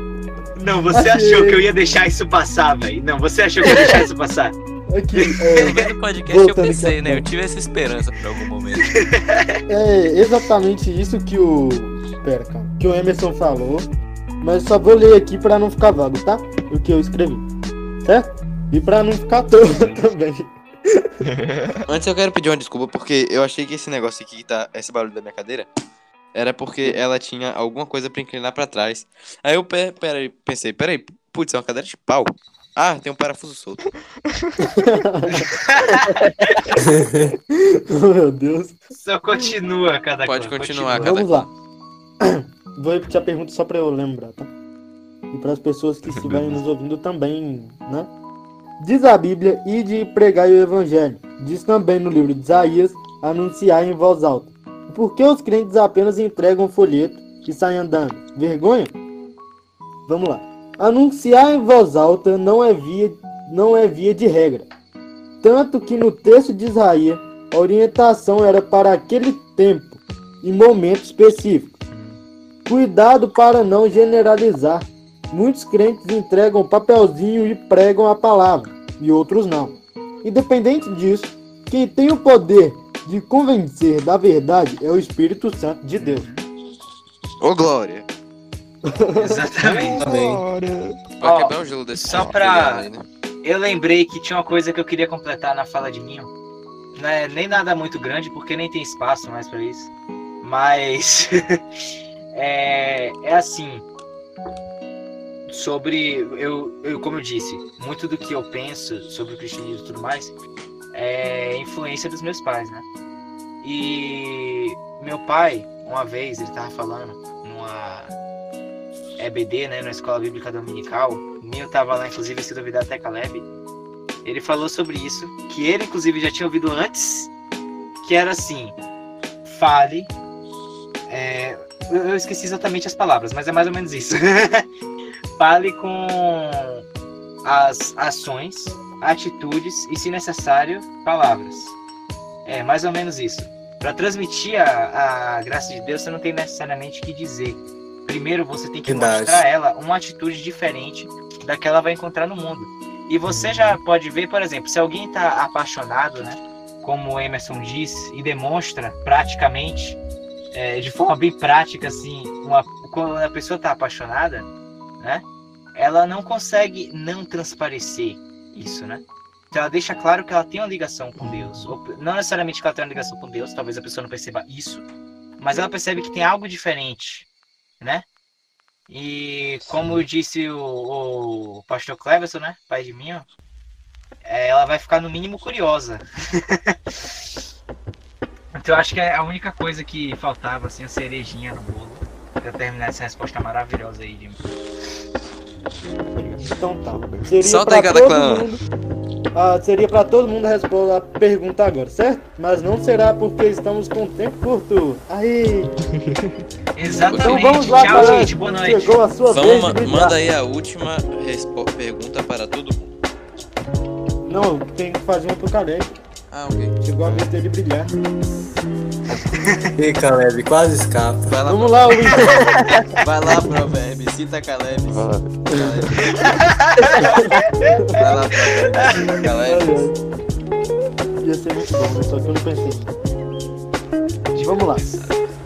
não, 0.61 0.81
você 0.81 1.09
Achei. 1.09 1.33
achou 1.33 1.45
que 1.47 1.53
eu 1.55 1.59
ia 1.59 1.73
deixar 1.73 2.07
isso 2.07 2.27
passar, 2.27 2.77
velho. 2.77 3.03
Não, 3.03 3.19
você 3.19 3.43
achou 3.43 3.63
que 3.63 3.69
eu 3.69 3.73
ia 3.73 3.79
deixar 3.81 4.03
isso 4.03 4.15
passar. 4.15 4.51
Aqui, 4.97 5.27
No 5.73 5.79
é, 5.79 5.83
do 5.93 5.99
podcast 5.99 6.47
eu 6.49 6.55
pensei, 6.55 7.01
né? 7.01 7.15
Eu 7.17 7.21
tive 7.21 7.43
essa 7.43 7.59
esperança 7.59 8.11
por 8.11 8.27
algum 8.27 8.45
momento. 8.47 8.79
é 9.69 10.07
exatamente 10.19 10.89
isso 10.89 11.19
que 11.19 11.37
o. 11.37 11.69
Pera, 12.23 12.43
calma. 12.45 12.67
Que 12.79 12.87
o 12.87 12.95
Emerson 12.95 13.31
falou. 13.33 13.77
Mas 14.43 14.63
só 14.63 14.79
vou 14.79 14.95
ler 14.95 15.15
aqui 15.15 15.37
pra 15.37 15.59
não 15.59 15.69
ficar 15.69 15.91
vago, 15.91 16.23
tá? 16.23 16.37
O 16.71 16.79
que 16.79 16.91
eu 16.91 16.99
escrevi. 16.99 17.35
Certo? 18.05 18.45
E 18.71 18.79
pra 18.79 19.03
não 19.03 19.11
ficar 19.11 19.43
todo 19.43 19.67
também. 20.01 20.33
Antes 21.87 22.07
eu 22.07 22.15
quero 22.15 22.31
pedir 22.31 22.49
uma 22.49 22.57
desculpa 22.57 22.87
porque 22.87 23.27
eu 23.29 23.43
achei 23.43 23.65
que 23.65 23.75
esse 23.75 23.89
negócio 23.89 24.25
aqui 24.25 24.37
que 24.37 24.43
tá. 24.43 24.69
Esse 24.73 24.91
barulho 24.91 25.13
da 25.13 25.21
minha 25.21 25.33
cadeira. 25.33 25.67
Era 26.33 26.53
porque 26.53 26.93
ela 26.95 27.17
tinha 27.17 27.51
alguma 27.51 27.85
coisa 27.85 28.09
pra 28.09 28.21
inclinar 28.21 28.53
pra 28.53 28.67
trás. 28.67 29.07
Aí 29.43 29.55
eu 29.55 29.63
pe 29.63 29.91
pera, 29.91 30.31
pensei, 30.45 30.71
peraí, 30.71 31.03
putz, 31.33 31.53
é 31.53 31.57
uma 31.57 31.63
cadeira 31.63 31.87
de 31.87 31.97
pau. 31.97 32.23
Ah, 32.75 32.99
tem 32.99 33.11
um 33.11 33.15
parafuso 33.15 33.55
solto. 33.55 33.83
meu 37.89 38.31
Deus. 38.31 38.73
Só 38.91 39.19
continua 39.19 39.99
cada 39.99 40.25
Pode 40.25 40.47
continuar, 40.47 40.99
continua. 40.99 40.99
Cada 40.99 41.13
Vamos 41.13 41.29
lá. 41.29 41.68
Vou 42.81 42.93
repetir 42.93 43.17
a 43.17 43.23
pergunta 43.23 43.51
só 43.51 43.63
pra 43.63 43.77
eu 43.77 43.89
lembrar, 43.89 44.31
tá? 44.33 44.45
E 45.33 45.37
para 45.37 45.53
as 45.53 45.59
pessoas 45.59 45.99
que 45.99 46.09
estiverem 46.09 46.49
nos 46.49 46.65
ouvindo 46.67 46.97
também, 46.97 47.67
né? 47.91 48.07
Diz 48.85 49.03
a 49.03 49.17
Bíblia 49.17 49.61
e 49.65 49.83
de 49.83 50.05
pregar 50.05 50.47
o 50.47 50.53
Evangelho. 50.53 51.17
Diz 51.45 51.63
também 51.63 51.99
no 51.99 52.09
livro 52.09 52.33
de 52.33 52.39
Isaías, 52.39 52.93
anunciar 53.21 53.85
em 53.85 53.93
voz 53.93 54.23
alta. 54.23 54.47
Por 54.95 55.15
que 55.15 55.23
os 55.23 55.41
crentes 55.41 55.75
apenas 55.75 56.17
entregam 56.17 56.65
o 56.65 56.69
folheto 56.69 57.17
e 57.47 57.53
saem 57.53 57.79
andando? 57.79 58.15
Vergonha? 58.37 58.85
Vamos 60.07 60.29
lá. 60.29 60.39
Anunciar 60.77 61.53
em 61.53 61.63
voz 61.63 61.95
alta 61.95 62.37
não 62.37 62.63
é 62.63 62.73
via, 62.73 63.11
não 63.51 63.75
é 63.75 63.87
via 63.87 64.13
de 64.13 64.27
regra. 64.27 64.65
Tanto 65.41 65.79
que 65.79 65.97
no 65.97 66.11
texto 66.11 66.53
de 66.53 66.65
Isaías, 66.65 67.19
a 67.53 67.57
orientação 67.57 68.45
era 68.45 68.61
para 68.61 68.93
aquele 68.93 69.33
tempo 69.55 69.85
e 70.43 70.51
momento 70.51 71.03
específico. 71.03 71.78
Cuidado 72.69 73.27
para 73.29 73.63
não 73.63 73.89
generalizar. 73.89 74.81
muitos 75.33 75.63
crentes 75.65 76.05
entregam 76.09 76.63
papelzinho 76.67 77.45
e 77.45 77.53
pregam 77.55 78.07
a 78.07 78.15
palavra, 78.15 78.71
e 79.01 79.11
outros 79.11 79.45
não. 79.45 79.73
Independente 80.25 80.89
disso, 80.95 81.23
quem 81.65 81.87
tem 81.87 82.11
o 82.11 82.17
poder 82.17 82.73
de 83.07 83.19
convencer 83.21 84.01
da 84.01 84.17
verdade 84.17 84.77
é 84.81 84.89
o 84.89 84.97
Espírito 84.97 85.55
Santo 85.55 85.85
de 85.85 85.99
Deus. 85.99 86.21
Ô, 87.41 87.53
Glória. 87.55 88.03
Exatamente. 89.23 90.03
Também. 90.05 90.35
Vai 91.19 91.31
Ó, 91.31 91.37
quebrar 91.39 91.59
o 91.61 91.65
gelo 91.65 91.85
desse 91.85 92.07
só 92.07 92.25
pra- 92.25 92.77
aí, 92.77 92.89
né? 92.89 92.99
Eu 93.43 93.57
lembrei 93.59 94.05
que 94.05 94.21
tinha 94.21 94.37
uma 94.37 94.43
coisa 94.43 94.71
que 94.73 94.79
eu 94.79 94.85
queria 94.85 95.07
completar 95.07 95.55
na 95.55 95.65
fala 95.65 95.91
de 95.91 95.99
Ninho. 95.99 96.27
Não 97.01 97.07
é 97.09 97.27
nem 97.27 97.47
nada 97.47 97.75
muito 97.75 97.99
grande, 97.99 98.29
porque 98.31 98.55
nem 98.57 98.69
tem 98.69 98.81
espaço 98.81 99.29
mais 99.31 99.47
pra 99.47 99.61
isso. 99.61 99.89
Mas 100.43 101.29
é, 102.39 103.11
é 103.23 103.35
assim. 103.35 103.81
Sobre. 105.51 106.27
Eu, 106.37 106.79
eu, 106.83 106.99
como 106.99 107.17
eu 107.17 107.21
disse, 107.21 107.55
muito 107.79 108.07
do 108.07 108.17
que 108.17 108.33
eu 108.33 108.43
penso 108.49 109.11
sobre 109.11 109.33
o 109.33 109.37
cristianismo 109.37 109.83
e 109.83 109.87
tudo 109.87 110.01
mais 110.01 110.31
é 110.93 111.55
influência 111.57 112.09
dos 112.09 112.21
meus 112.21 112.41
pais, 112.41 112.69
né? 112.69 112.81
E 113.65 114.67
meu 115.01 115.17
pai, 115.19 115.65
uma 115.85 116.03
vez, 116.03 116.39
ele 116.39 116.51
tava 116.51 116.69
falando 116.71 117.13
numa 117.43 118.05
EBD, 119.17 119.67
né? 119.67 119.81
Na 119.81 119.91
Escola 119.91 120.19
Bíblica 120.19 120.51
Dominical. 120.51 121.11
Ninho 121.41 121.69
tava 121.69 121.95
lá, 121.95 122.07
inclusive, 122.07 122.43
se 122.43 122.53
duvidar 122.53 122.83
até 122.83 122.97
Caleb. 122.97 123.41
Ele 124.25 124.41
falou 124.41 124.67
sobre 124.67 124.97
isso, 124.97 125.25
que 125.49 125.65
ele, 125.65 125.85
inclusive, 125.85 126.19
já 126.19 126.29
tinha 126.29 126.47
ouvido 126.47 126.69
antes, 126.71 127.29
que 128.07 128.15
era 128.15 128.31
assim: 128.31 128.71
fale. 129.57 130.05
é, 131.09 131.57
eu 131.91 132.15
esqueci 132.15 132.45
exatamente 132.45 132.87
as 132.87 132.93
palavras, 132.93 133.33
mas 133.33 133.47
é 133.47 133.51
mais 133.51 133.67
ou 133.67 133.73
menos 133.73 133.93
isso. 133.93 134.15
fale 135.37 135.71
com 135.73 136.07
as 137.45 137.93
ações, 137.97 138.65
atitudes 139.01 139.73
e, 139.89 139.97
se 139.97 140.11
necessário, 140.11 140.81
palavras. 141.05 141.55
É 142.45 142.61
mais 142.61 142.83
ou 142.83 142.91
menos 142.91 143.19
isso. 143.19 143.41
Para 143.79 143.93
transmitir 143.93 144.59
a, 144.61 145.37
a 145.37 145.41
graça 145.41 145.73
de 145.73 145.79
Deus, 145.81 146.01
você 146.01 146.09
não 146.09 146.19
tem 146.19 146.33
necessariamente 146.33 146.99
que 146.99 147.13
dizer. 147.13 147.55
Primeiro, 148.05 148.43
você 148.43 148.69
tem 148.69 148.81
que 148.81 148.91
Verdade. 148.91 149.19
mostrar 149.21 149.39
a 149.39 149.47
ela 149.47 149.73
uma 149.77 149.95
atitude 149.95 150.43
diferente 150.43 151.07
da 151.45 151.55
que 151.55 151.67
ela 151.67 151.79
vai 151.79 151.93
encontrar 151.93 152.27
no 152.27 152.35
mundo. 152.35 152.59
E 153.09 153.17
você 153.17 153.53
já 153.53 153.77
pode 153.77 154.09
ver, 154.09 154.27
por 154.27 154.41
exemplo, 154.41 154.69
se 154.69 154.77
alguém 154.77 155.05
está 155.05 155.43
apaixonado, 155.43 156.21
né? 156.21 156.35
Como 156.83 157.13
o 157.13 157.19
Emerson 157.19 157.61
diz, 157.61 157.93
e 158.13 158.21
demonstra 158.21 158.91
praticamente, 159.03 159.97
é, 160.53 160.79
de 160.79 160.91
forma 160.91 161.15
bem 161.15 161.31
prática, 161.31 161.87
assim, 161.87 162.23
uma, 162.43 162.63
quando 162.91 163.17
a 163.17 163.29
pessoa 163.29 163.57
está 163.57 163.71
apaixonada, 163.71 164.41
né? 165.01 165.21
Ela 165.75 166.05
não 166.05 166.21
consegue 166.21 166.91
não 166.93 167.23
transparecer 167.23 168.15
isso, 168.55 168.85
né? 168.85 169.03
Então 169.49 169.61
ela 169.61 169.69
deixa 169.69 169.95
claro 169.95 170.23
que 170.23 170.33
ela 170.33 170.43
tem 170.43 170.59
uma 170.59 170.67
ligação 170.67 171.11
com 171.11 171.29
Deus. 171.29 171.65
Ou, 171.65 171.97
não 171.97 172.15
necessariamente 172.15 172.61
que 172.61 172.67
ela 172.67 172.73
tem 172.73 172.83
uma 172.83 172.89
ligação 172.89 173.19
com 173.19 173.29
Deus, 173.29 173.53
talvez 173.53 173.77
a 173.77 173.81
pessoa 173.81 174.03
não 174.03 174.09
perceba 174.09 174.45
isso, 174.47 174.81
mas 175.39 175.57
ela 175.57 175.69
percebe 175.69 176.01
que 176.01 176.11
tem 176.11 176.23
algo 176.23 176.47
diferente, 176.47 177.27
né? 177.81 178.03
E 178.89 179.59
como 179.67 180.03
disse 180.03 180.49
o, 180.49 181.59
o 181.59 181.63
pastor 181.63 181.95
Cleverson, 181.95 182.39
né? 182.39 182.55
Pai 182.67 182.83
de 182.83 182.91
mim, 182.91 183.13
ó, 183.13 183.21
é, 184.23 184.47
ela 184.47 184.65
vai 184.65 184.79
ficar 184.79 184.99
no 184.99 185.09
mínimo 185.09 185.39
curiosa. 185.39 185.99
então 188.59 188.75
eu 188.75 188.79
acho 188.79 188.93
que 188.93 188.99
é 188.99 189.15
a 189.15 189.23
única 189.23 189.51
coisa 189.51 189.83
que 189.83 190.15
faltava, 190.17 190.67
assim, 190.67 190.83
a 190.83 190.87
cerejinha 190.87 191.53
no 191.55 191.61
bolo. 191.61 191.89
Pra 192.33 192.51
terminar 192.51 192.89
essa 192.89 193.03
resposta 193.03 193.39
maravilhosa 193.41 194.03
aí, 194.03 194.17
Jimmy. 194.19 194.35
Então 196.39 196.75
tá. 196.83 196.93
Seria 197.25 197.43
Solta 197.43 197.65
pra 197.67 197.75
aí, 197.77 197.81
cada 197.83 197.99
todo 197.99 198.07
clã. 198.07 198.35
mundo. 198.35 198.59
Ah, 199.35 199.59
seria 199.61 199.87
para 199.87 200.03
todo 200.03 200.27
mundo 200.27 200.47
responder 200.47 200.93
a 200.93 201.01
pergunta 201.01 201.65
agora, 201.65 201.89
certo? 201.89 202.21
Mas 202.37 202.61
não 202.61 202.81
será 202.83 203.13
porque 203.13 203.45
estamos 203.45 203.87
com 203.87 204.07
tempo 204.07 204.37
curto. 204.39 204.95
Aí, 205.09 205.69
Exatamente. 206.77 207.21
então 207.21 207.39
vamos 207.41 207.67
lá, 207.67 207.83
Tchau, 207.83 207.93
galera. 207.93 208.19
gente. 208.19 208.35
Boa 208.35 208.51
noite. 208.51 208.81
Chegou 208.81 209.01
a 209.03 209.09
sua 209.09 209.33
Vamos, 209.33 209.73
vez 209.73 209.89
ma- 209.89 209.99
manda 209.99 210.15
aí 210.15 210.29
a 210.33 210.43
última 210.43 210.97
pergunta 211.77 212.23
para 212.23 212.47
todo 212.47 212.73
mundo. 212.73 212.89
Não, 214.31 214.59
tem 214.59 214.91
que 214.91 214.99
fazer 215.01 215.27
uma 215.27 215.35
pro 215.35 215.51
Caleb. 215.51 215.83
Ah, 216.31 216.47
ok. 216.51 216.71
Chegou 216.83 217.05
a 217.07 217.09
vez 217.09 217.27
dele 217.29 217.49
brilhar. 217.49 217.85
Ih, 219.79 219.93
Caleb, 219.93 220.43
quase 220.43 220.75
escapa. 220.75 221.17
Vai 221.29 221.43
lá, 221.43 221.51
Vamos 221.51 221.71
lá, 221.71 221.85
Luiz. 221.87 222.05
vai 223.05 223.19
lá, 223.19 223.41
provérbio. 223.41 224.11
Cita 224.11 224.39
Caleb. 224.41 224.81
Vai. 224.91 225.05
Caleb. 225.49 225.87
Vai 227.91 228.15
lá, 228.15 228.29
provérbio. 228.29 229.23
Caleb. 229.23 229.65
Ia 231.25 231.33
ser 231.33 231.53
muito 231.53 231.73
bom, 231.73 231.89
né? 231.95 232.03
só 232.03 232.19
que 232.19 232.27
eu 232.27 232.33
não 232.33 232.41
pensei. 232.41 232.69
Vamos 234.45 234.63
lá. 234.67 234.75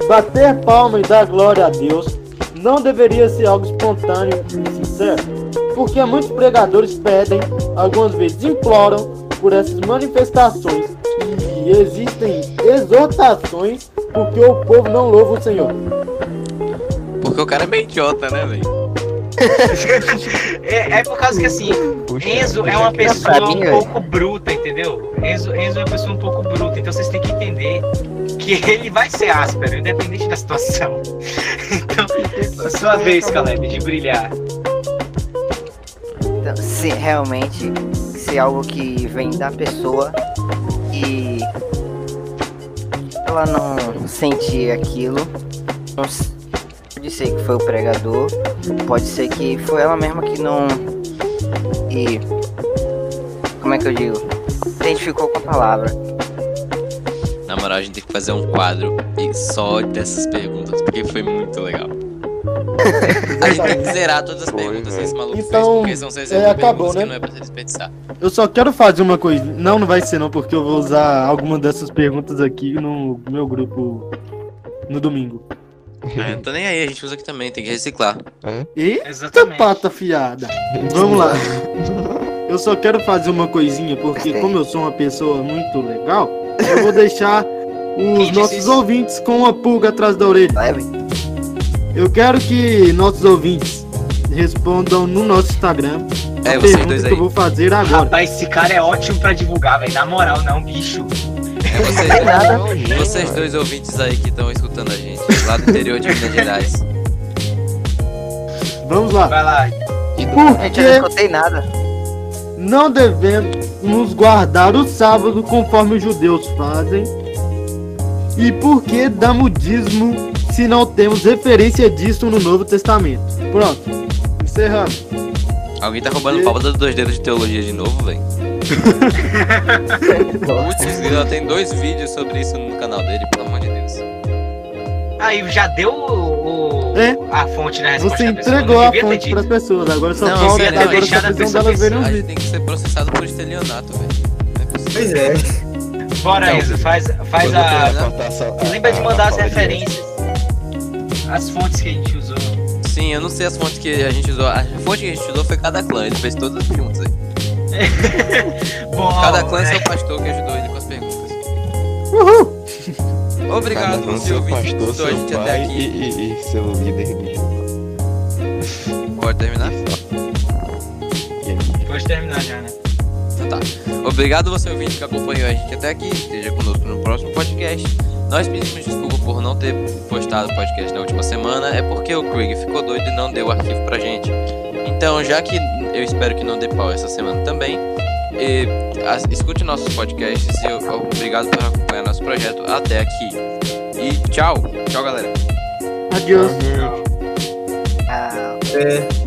Bater 0.07 0.55
palma 0.61 0.99
e 0.99 1.03
dar 1.03 1.25
glória 1.25 1.65
a 1.65 1.69
Deus 1.69 2.19
não 2.61 2.81
deveria 2.81 3.29
ser 3.29 3.45
algo 3.45 3.65
espontâneo 3.65 4.43
e 4.49 4.86
sincero, 4.86 5.23
porque 5.75 6.03
muitos 6.05 6.31
pregadores 6.31 6.93
pedem, 6.95 7.39
algumas 7.75 8.13
vezes 8.13 8.43
imploram 8.43 9.22
por 9.43 9.51
essas 9.51 9.77
manifestações 9.81 10.89
e 11.65 11.69
existem 11.69 12.55
exortações 12.63 13.91
porque 14.13 14.39
o 14.39 14.55
povo 14.63 14.87
não 14.87 15.09
louva 15.09 15.33
o 15.33 15.41
Senhor. 15.41 15.69
Porque 17.21 17.41
o 17.41 17.45
cara 17.45 17.65
é 17.65 17.67
meio 17.67 17.83
idiota, 17.83 18.29
né, 18.29 18.45
velho? 18.45 18.83
É, 20.63 20.99
é 20.99 21.03
por 21.03 21.17
causa 21.17 21.37
que 21.37 21.45
assim, 21.45 21.73
Puxa, 22.07 22.29
Enzo 22.29 22.61
é 22.61 22.63
puxa 22.63 22.77
uma 22.77 22.87
aqui. 22.87 22.97
pessoa 22.97 23.49
um 23.49 23.59
pouco 23.69 23.99
bruta, 23.99 24.53
entendeu? 24.53 25.13
Enzo, 25.21 25.53
Enzo 25.53 25.79
é 25.79 25.81
uma 25.83 25.91
pessoa 25.91 26.13
um 26.13 26.17
pouco 26.17 26.41
bruta, 26.43 26.79
então 26.79 26.93
vocês 26.93 27.09
têm 27.09 27.19
que 27.19 27.31
entender 27.31 27.81
que 28.39 28.53
ele 28.71 28.89
vai 28.89 29.09
ser 29.09 29.29
áspero, 29.29 29.75
independente 29.75 30.29
da 30.29 30.37
situação. 30.37 31.01
Então, 31.71 32.69
sua 32.69 32.95
vez, 32.95 33.25
Caleb, 33.29 33.67
de 33.67 33.79
brilhar. 33.79 34.29
Então, 36.21 36.55
se 36.55 36.89
realmente 36.89 37.71
se 38.34 38.38
é 38.38 38.39
algo 38.39 38.63
que 38.63 39.05
vem 39.05 39.29
da 39.29 39.51
pessoa 39.51 40.11
e 40.91 41.38
ela 43.27 43.45
não 43.45 44.07
sentir 44.07 44.71
aquilo, 44.71 45.19
não 45.95 46.03
pode 46.95 47.11
ser 47.11 47.36
que 47.36 47.43
foi 47.43 47.53
o 47.53 47.59
pregador, 47.59 48.27
pode 48.88 49.05
ser 49.05 49.27
que 49.27 49.55
foi 49.59 49.84
ela 49.84 49.95
mesma 49.95 50.23
que 50.23 50.41
não 50.41 50.65
e 51.91 52.19
como 53.61 53.75
é 53.75 53.77
que 53.77 53.89
eu 53.89 53.93
digo? 53.93 54.15
Identificou 54.81 55.27
com 55.27 55.38
a 55.38 55.41
palavra. 55.41 55.91
Na 57.45 57.55
moral, 57.55 57.77
a 57.77 57.81
gente 57.84 57.93
tem 57.93 58.03
que 58.03 58.11
fazer 58.11 58.31
um 58.31 58.47
quadro 58.51 58.97
só 59.31 59.79
dessas 59.79 60.25
perguntas, 60.25 60.81
porque 60.81 61.03
foi 61.05 61.21
muito 61.21 61.61
legal. 61.61 62.03
A 63.41 63.49
gente 63.49 63.61
tem 63.61 63.82
que 63.84 63.93
zerar 63.93 64.24
todas 64.24 64.43
as 64.43 64.49
Foi, 64.49 64.63
perguntas 64.63 64.95
que 64.95 65.03
esse 65.03 65.13
maluco 65.13 65.36
fez, 65.36 65.47
Então, 65.47 65.80
porque 65.80 65.97
são 65.97 66.11
60 66.11 66.36
é, 66.41 66.49
acabou, 66.49 66.91
perguntas 66.91 66.95
né? 66.95 67.01
que 67.01 67.07
não 67.09 67.15
é 67.15 67.19
pra 67.19 67.32
se 67.32 67.39
desperdiçar. 67.39 67.91
Eu 68.19 68.30
só 68.30 68.47
quero 68.47 68.71
fazer 68.74 69.01
uma 69.01 69.17
coisa. 69.17 69.43
Não, 69.43 69.78
não 69.80 69.88
vai 69.88 70.01
ser 70.01 70.19
não, 70.19 70.30
porque 70.30 70.55
eu 70.55 70.63
vou 70.63 70.78
usar 70.80 71.26
alguma 71.26 71.59
dessas 71.59 71.89
perguntas 71.91 72.39
aqui 72.41 72.74
no 72.74 73.19
meu 73.30 73.45
grupo 73.47 74.09
no 74.89 74.99
domingo. 74.99 75.43
É, 76.17 76.36
não 76.36 76.41
tô 76.41 76.51
nem 76.51 76.67
aí, 76.67 76.84
a 76.84 76.88
gente 76.88 77.03
usa 77.05 77.13
aqui 77.13 77.24
também, 77.24 77.49
tem 77.49 77.63
que 77.63 77.69
reciclar. 77.69 78.17
Eita 78.76 79.07
Exatamente. 79.09 79.57
pata 79.57 79.89
fiada. 79.89 80.49
Vamos 80.91 81.17
lá. 81.17 81.34
Eu 82.49 82.57
só 82.59 82.76
quero 82.76 82.99
fazer 82.99 83.30
uma 83.32 83.47
coisinha, 83.47 83.95
porque 83.97 84.34
como 84.34 84.57
eu 84.59 84.63
sou 84.65 84.82
uma 84.82 84.91
pessoa 84.91 85.41
muito 85.41 85.82
legal, 85.82 86.30
eu 86.59 86.84
vou 86.84 86.91
deixar 86.91 87.43
os 87.97 88.32
nossos 88.32 88.57
isso? 88.59 88.71
ouvintes 88.71 89.19
com 89.21 89.38
uma 89.39 89.51
pulga 89.51 89.89
atrás 89.89 90.15
da 90.15 90.28
orelha. 90.28 90.51
Leve. 90.53 91.03
Eu 91.95 92.09
quero 92.09 92.39
que 92.39 92.91
nossos 92.93 93.23
ouvintes 93.23 93.85
respondam 94.33 95.05
no 95.05 95.23
nosso 95.25 95.51
Instagram 95.51 96.07
a 96.45 96.49
É, 96.53 96.57
vocês 96.57 96.85
dois 96.85 97.01
que 97.01 97.07
aí. 97.07 97.13
eu 97.13 97.17
vou 97.17 97.29
fazer 97.29 97.73
agora. 97.73 97.97
Rapaz, 98.03 98.31
esse 98.31 98.47
cara 98.47 98.73
é 98.73 98.81
ótimo 98.81 99.19
pra 99.19 99.33
divulgar, 99.33 99.79
velho. 99.79 99.93
Na 99.93 100.05
moral, 100.05 100.41
não, 100.43 100.61
bicho. 100.63 101.05
É 101.63 101.81
vocês, 102.97 102.97
vocês 102.99 103.31
dois 103.31 103.53
ouvintes 103.53 103.99
aí 103.99 104.15
que 104.15 104.29
estão 104.29 104.51
escutando 104.51 104.91
a 104.91 104.95
gente, 104.95 105.21
lá 105.45 105.57
do 105.57 105.69
interior 105.69 105.99
de 105.99 106.07
Minas 106.09 106.33
Gerais. 106.33 106.73
Vamos 108.87 109.13
lá. 109.13 109.27
Vai 109.27 109.43
lá. 109.43 109.67
Por 110.33 110.61
Gente, 110.61 110.61
eu 110.61 110.65
não 110.65 110.69
que 110.69 110.81
escutei 110.81 111.27
nada. 111.27 111.63
não 112.57 112.89
devemos 112.89 114.13
guardar 114.13 114.75
o 114.75 114.87
sábado 114.87 115.43
conforme 115.43 115.97
os 115.97 116.03
judeus 116.03 116.47
fazem? 116.57 117.03
E 118.37 118.51
por 118.51 118.81
que 118.81 119.09
damos 119.09 119.51
dízimo 119.59 120.32
se 120.54 120.68
não 120.68 120.86
temos 120.86 121.24
referência 121.24 121.89
disso 121.89 122.28
no 122.30 122.39
Novo 122.39 122.64
Testamento? 122.66 123.22
Pronto. 123.51 123.82
Encerrando. 124.43 124.91
Alguém 125.82 126.01
tá 126.01 126.10
roubando 126.10 126.43
pauta 126.43 126.60
dos 126.72 126.78
dois 126.80 126.95
dedos 126.95 127.16
de 127.16 127.22
teologia 127.22 127.62
de 127.62 127.74
novo, 127.74 128.04
velho? 128.04 128.22
Putz, 130.39 130.99
ele 130.99 131.26
tem 131.26 131.45
dois 131.45 131.74
vídeos 131.74 132.12
sobre 132.12 132.39
isso 132.41 132.58
no 132.58 132.76
canal 132.78 132.99
dele, 132.99 133.26
pelo 133.32 133.47
amor 133.47 133.60
de 133.60 133.68
Deus. 133.68 133.93
Aí 135.20 135.49
já 135.51 135.68
deu 135.68 135.89
o, 135.91 136.93
É. 136.97 137.18
a 137.32 137.47
fonte 137.47 137.82
da 137.82 137.91
resposta 137.91 138.18
Você 138.18 138.34
pessoa. 138.34 138.56
entregou 138.62 138.82
a 138.82 138.93
fonte 138.93 139.30
para 139.30 139.39
as 139.41 139.45
pessoas, 139.45 139.89
agora 139.89 140.14
só 140.14 140.26
Não, 140.28 140.38
falta 140.38 140.64
agora 140.70 141.06
só 141.06 141.16
a 141.16 141.30
os 141.32 141.80
gente 141.80 141.91
vídeos. 141.91 142.26
tem 142.26 142.36
que 142.36 142.43
ser 142.43 142.60
processado 142.62 143.12
por 143.12 143.24
estelionato, 143.24 143.91
velho. 143.93 144.10
Não 144.56 144.62
é 144.62 144.66
possível. 144.66 144.93
Pois 144.93 145.14
é. 145.14 145.34
Bora. 146.24 146.56
Enzo, 146.56 146.78
faz, 146.78 147.06
faz 147.30 147.51
Quando 147.51 147.56
a. 147.58 148.70
Lembra 148.70 148.91
de 148.93 149.01
mandar 149.01 149.26
a 149.26 149.30
as 149.30 149.38
referências. 149.38 150.12
As 151.34 151.49
fontes 151.49 151.81
que 151.81 151.89
a 151.89 151.93
gente 151.93 152.17
usou. 152.17 152.38
Sim, 152.88 153.13
eu 153.13 153.21
não 153.21 153.29
sei 153.29 153.47
as 153.47 153.57
fontes 153.57 153.79
que 153.79 153.91
a 154.03 154.11
gente 154.11 154.29
usou. 154.31 154.45
A 154.47 154.63
fonte 154.86 154.99
que 155.01 155.11
a 155.11 155.15
gente 155.15 155.31
usou 155.31 155.43
foi 155.43 155.57
cada 155.57 155.81
clã, 155.81 156.05
ele 156.05 156.15
fez 156.15 156.36
todas 156.36 156.63
juntas 156.65 156.99
aí. 157.01 157.13
Bom, 158.95 159.09
Cada 159.19 159.43
clã 159.43 159.61
é 159.61 159.65
seu 159.65 159.81
pastor 159.81 160.21
que 160.21 160.29
ajudou 160.29 160.55
ele 160.57 160.67
com 160.69 160.77
as 160.77 160.84
perguntas. 160.86 161.31
Uhul! 162.13 162.63
Obrigado 163.57 164.03
por 164.03 164.17
ser 164.19 164.27
seu 164.27 164.36
ouvinte 164.38 164.61
que 164.61 164.75
pastor, 164.75 164.81
escutou 164.89 165.05
a 165.05 165.09
seu 165.09 165.17
gente 165.19 165.36
até 165.36 165.45
pai 165.51 165.63
aqui. 165.63 165.73
e, 165.73 166.09
e- 166.09 166.39
e 166.39 166.43
seu 166.43 166.71
líder 166.73 167.07
religioso. 167.07 167.53
Pode 169.19 169.39
terminar? 169.39 169.71
Pode 171.88 172.03
terminar 172.05 172.41
já, 172.41 172.61
né? 172.61 172.69
Então 173.36 173.49
tá. 173.49 173.59
Obrigado 174.07 174.51
você 174.51 174.69
ouvinte 174.69 174.97
que 174.97 175.03
acompanhou 175.03 175.49
a 175.49 175.53
gente 175.53 175.73
até 175.73 175.89
aqui. 175.89 176.07
Esteja 176.09 176.51
conosco 176.51 176.86
no 176.88 176.99
próximo 176.99 177.31
podcast. 177.31 177.88
Nós 178.29 178.47
pedimos 178.47 178.86
desculpa 178.86 179.12
por 179.24 179.41
não 179.41 179.55
ter 179.55 179.74
postado 180.09 180.51
o 180.51 180.55
podcast 180.55 180.93
na 180.93 180.99
última 181.01 181.24
semana. 181.24 181.69
É 181.76 181.82
porque 181.82 182.15
o 182.15 182.24
Craig 182.32 182.55
ficou 182.55 182.82
doido 182.82 183.07
e 183.07 183.15
não 183.15 183.32
deu 183.32 183.47
o 183.47 183.51
arquivo 183.51 183.82
pra 183.86 183.97
gente. 183.99 184.30
Então, 184.86 185.24
já 185.24 185.41
que 185.41 185.55
eu 185.93 186.03
espero 186.03 186.36
que 186.36 186.43
não 186.43 186.57
dê 186.59 186.67
pau 186.67 186.91
essa 186.91 187.07
semana 187.07 187.41
também, 187.43 187.78
e, 188.34 188.67
as- 189.07 189.24
escute 189.32 189.63
nossos 189.63 189.93
podcasts 189.95 190.55
e 190.63 190.67
eu- 190.67 190.80
obrigado 190.95 191.49
por 191.49 191.63
acompanhar 191.65 192.03
nosso 192.05 192.24
projeto 192.24 192.63
até 192.71 192.99
aqui. 192.99 193.30
E 193.99 194.30
tchau. 194.30 194.55
Tchau, 194.89 195.03
galera. 195.03 195.32
Adiós. 196.15 196.51
Ah, 198.09 198.57
É. 198.76 199.22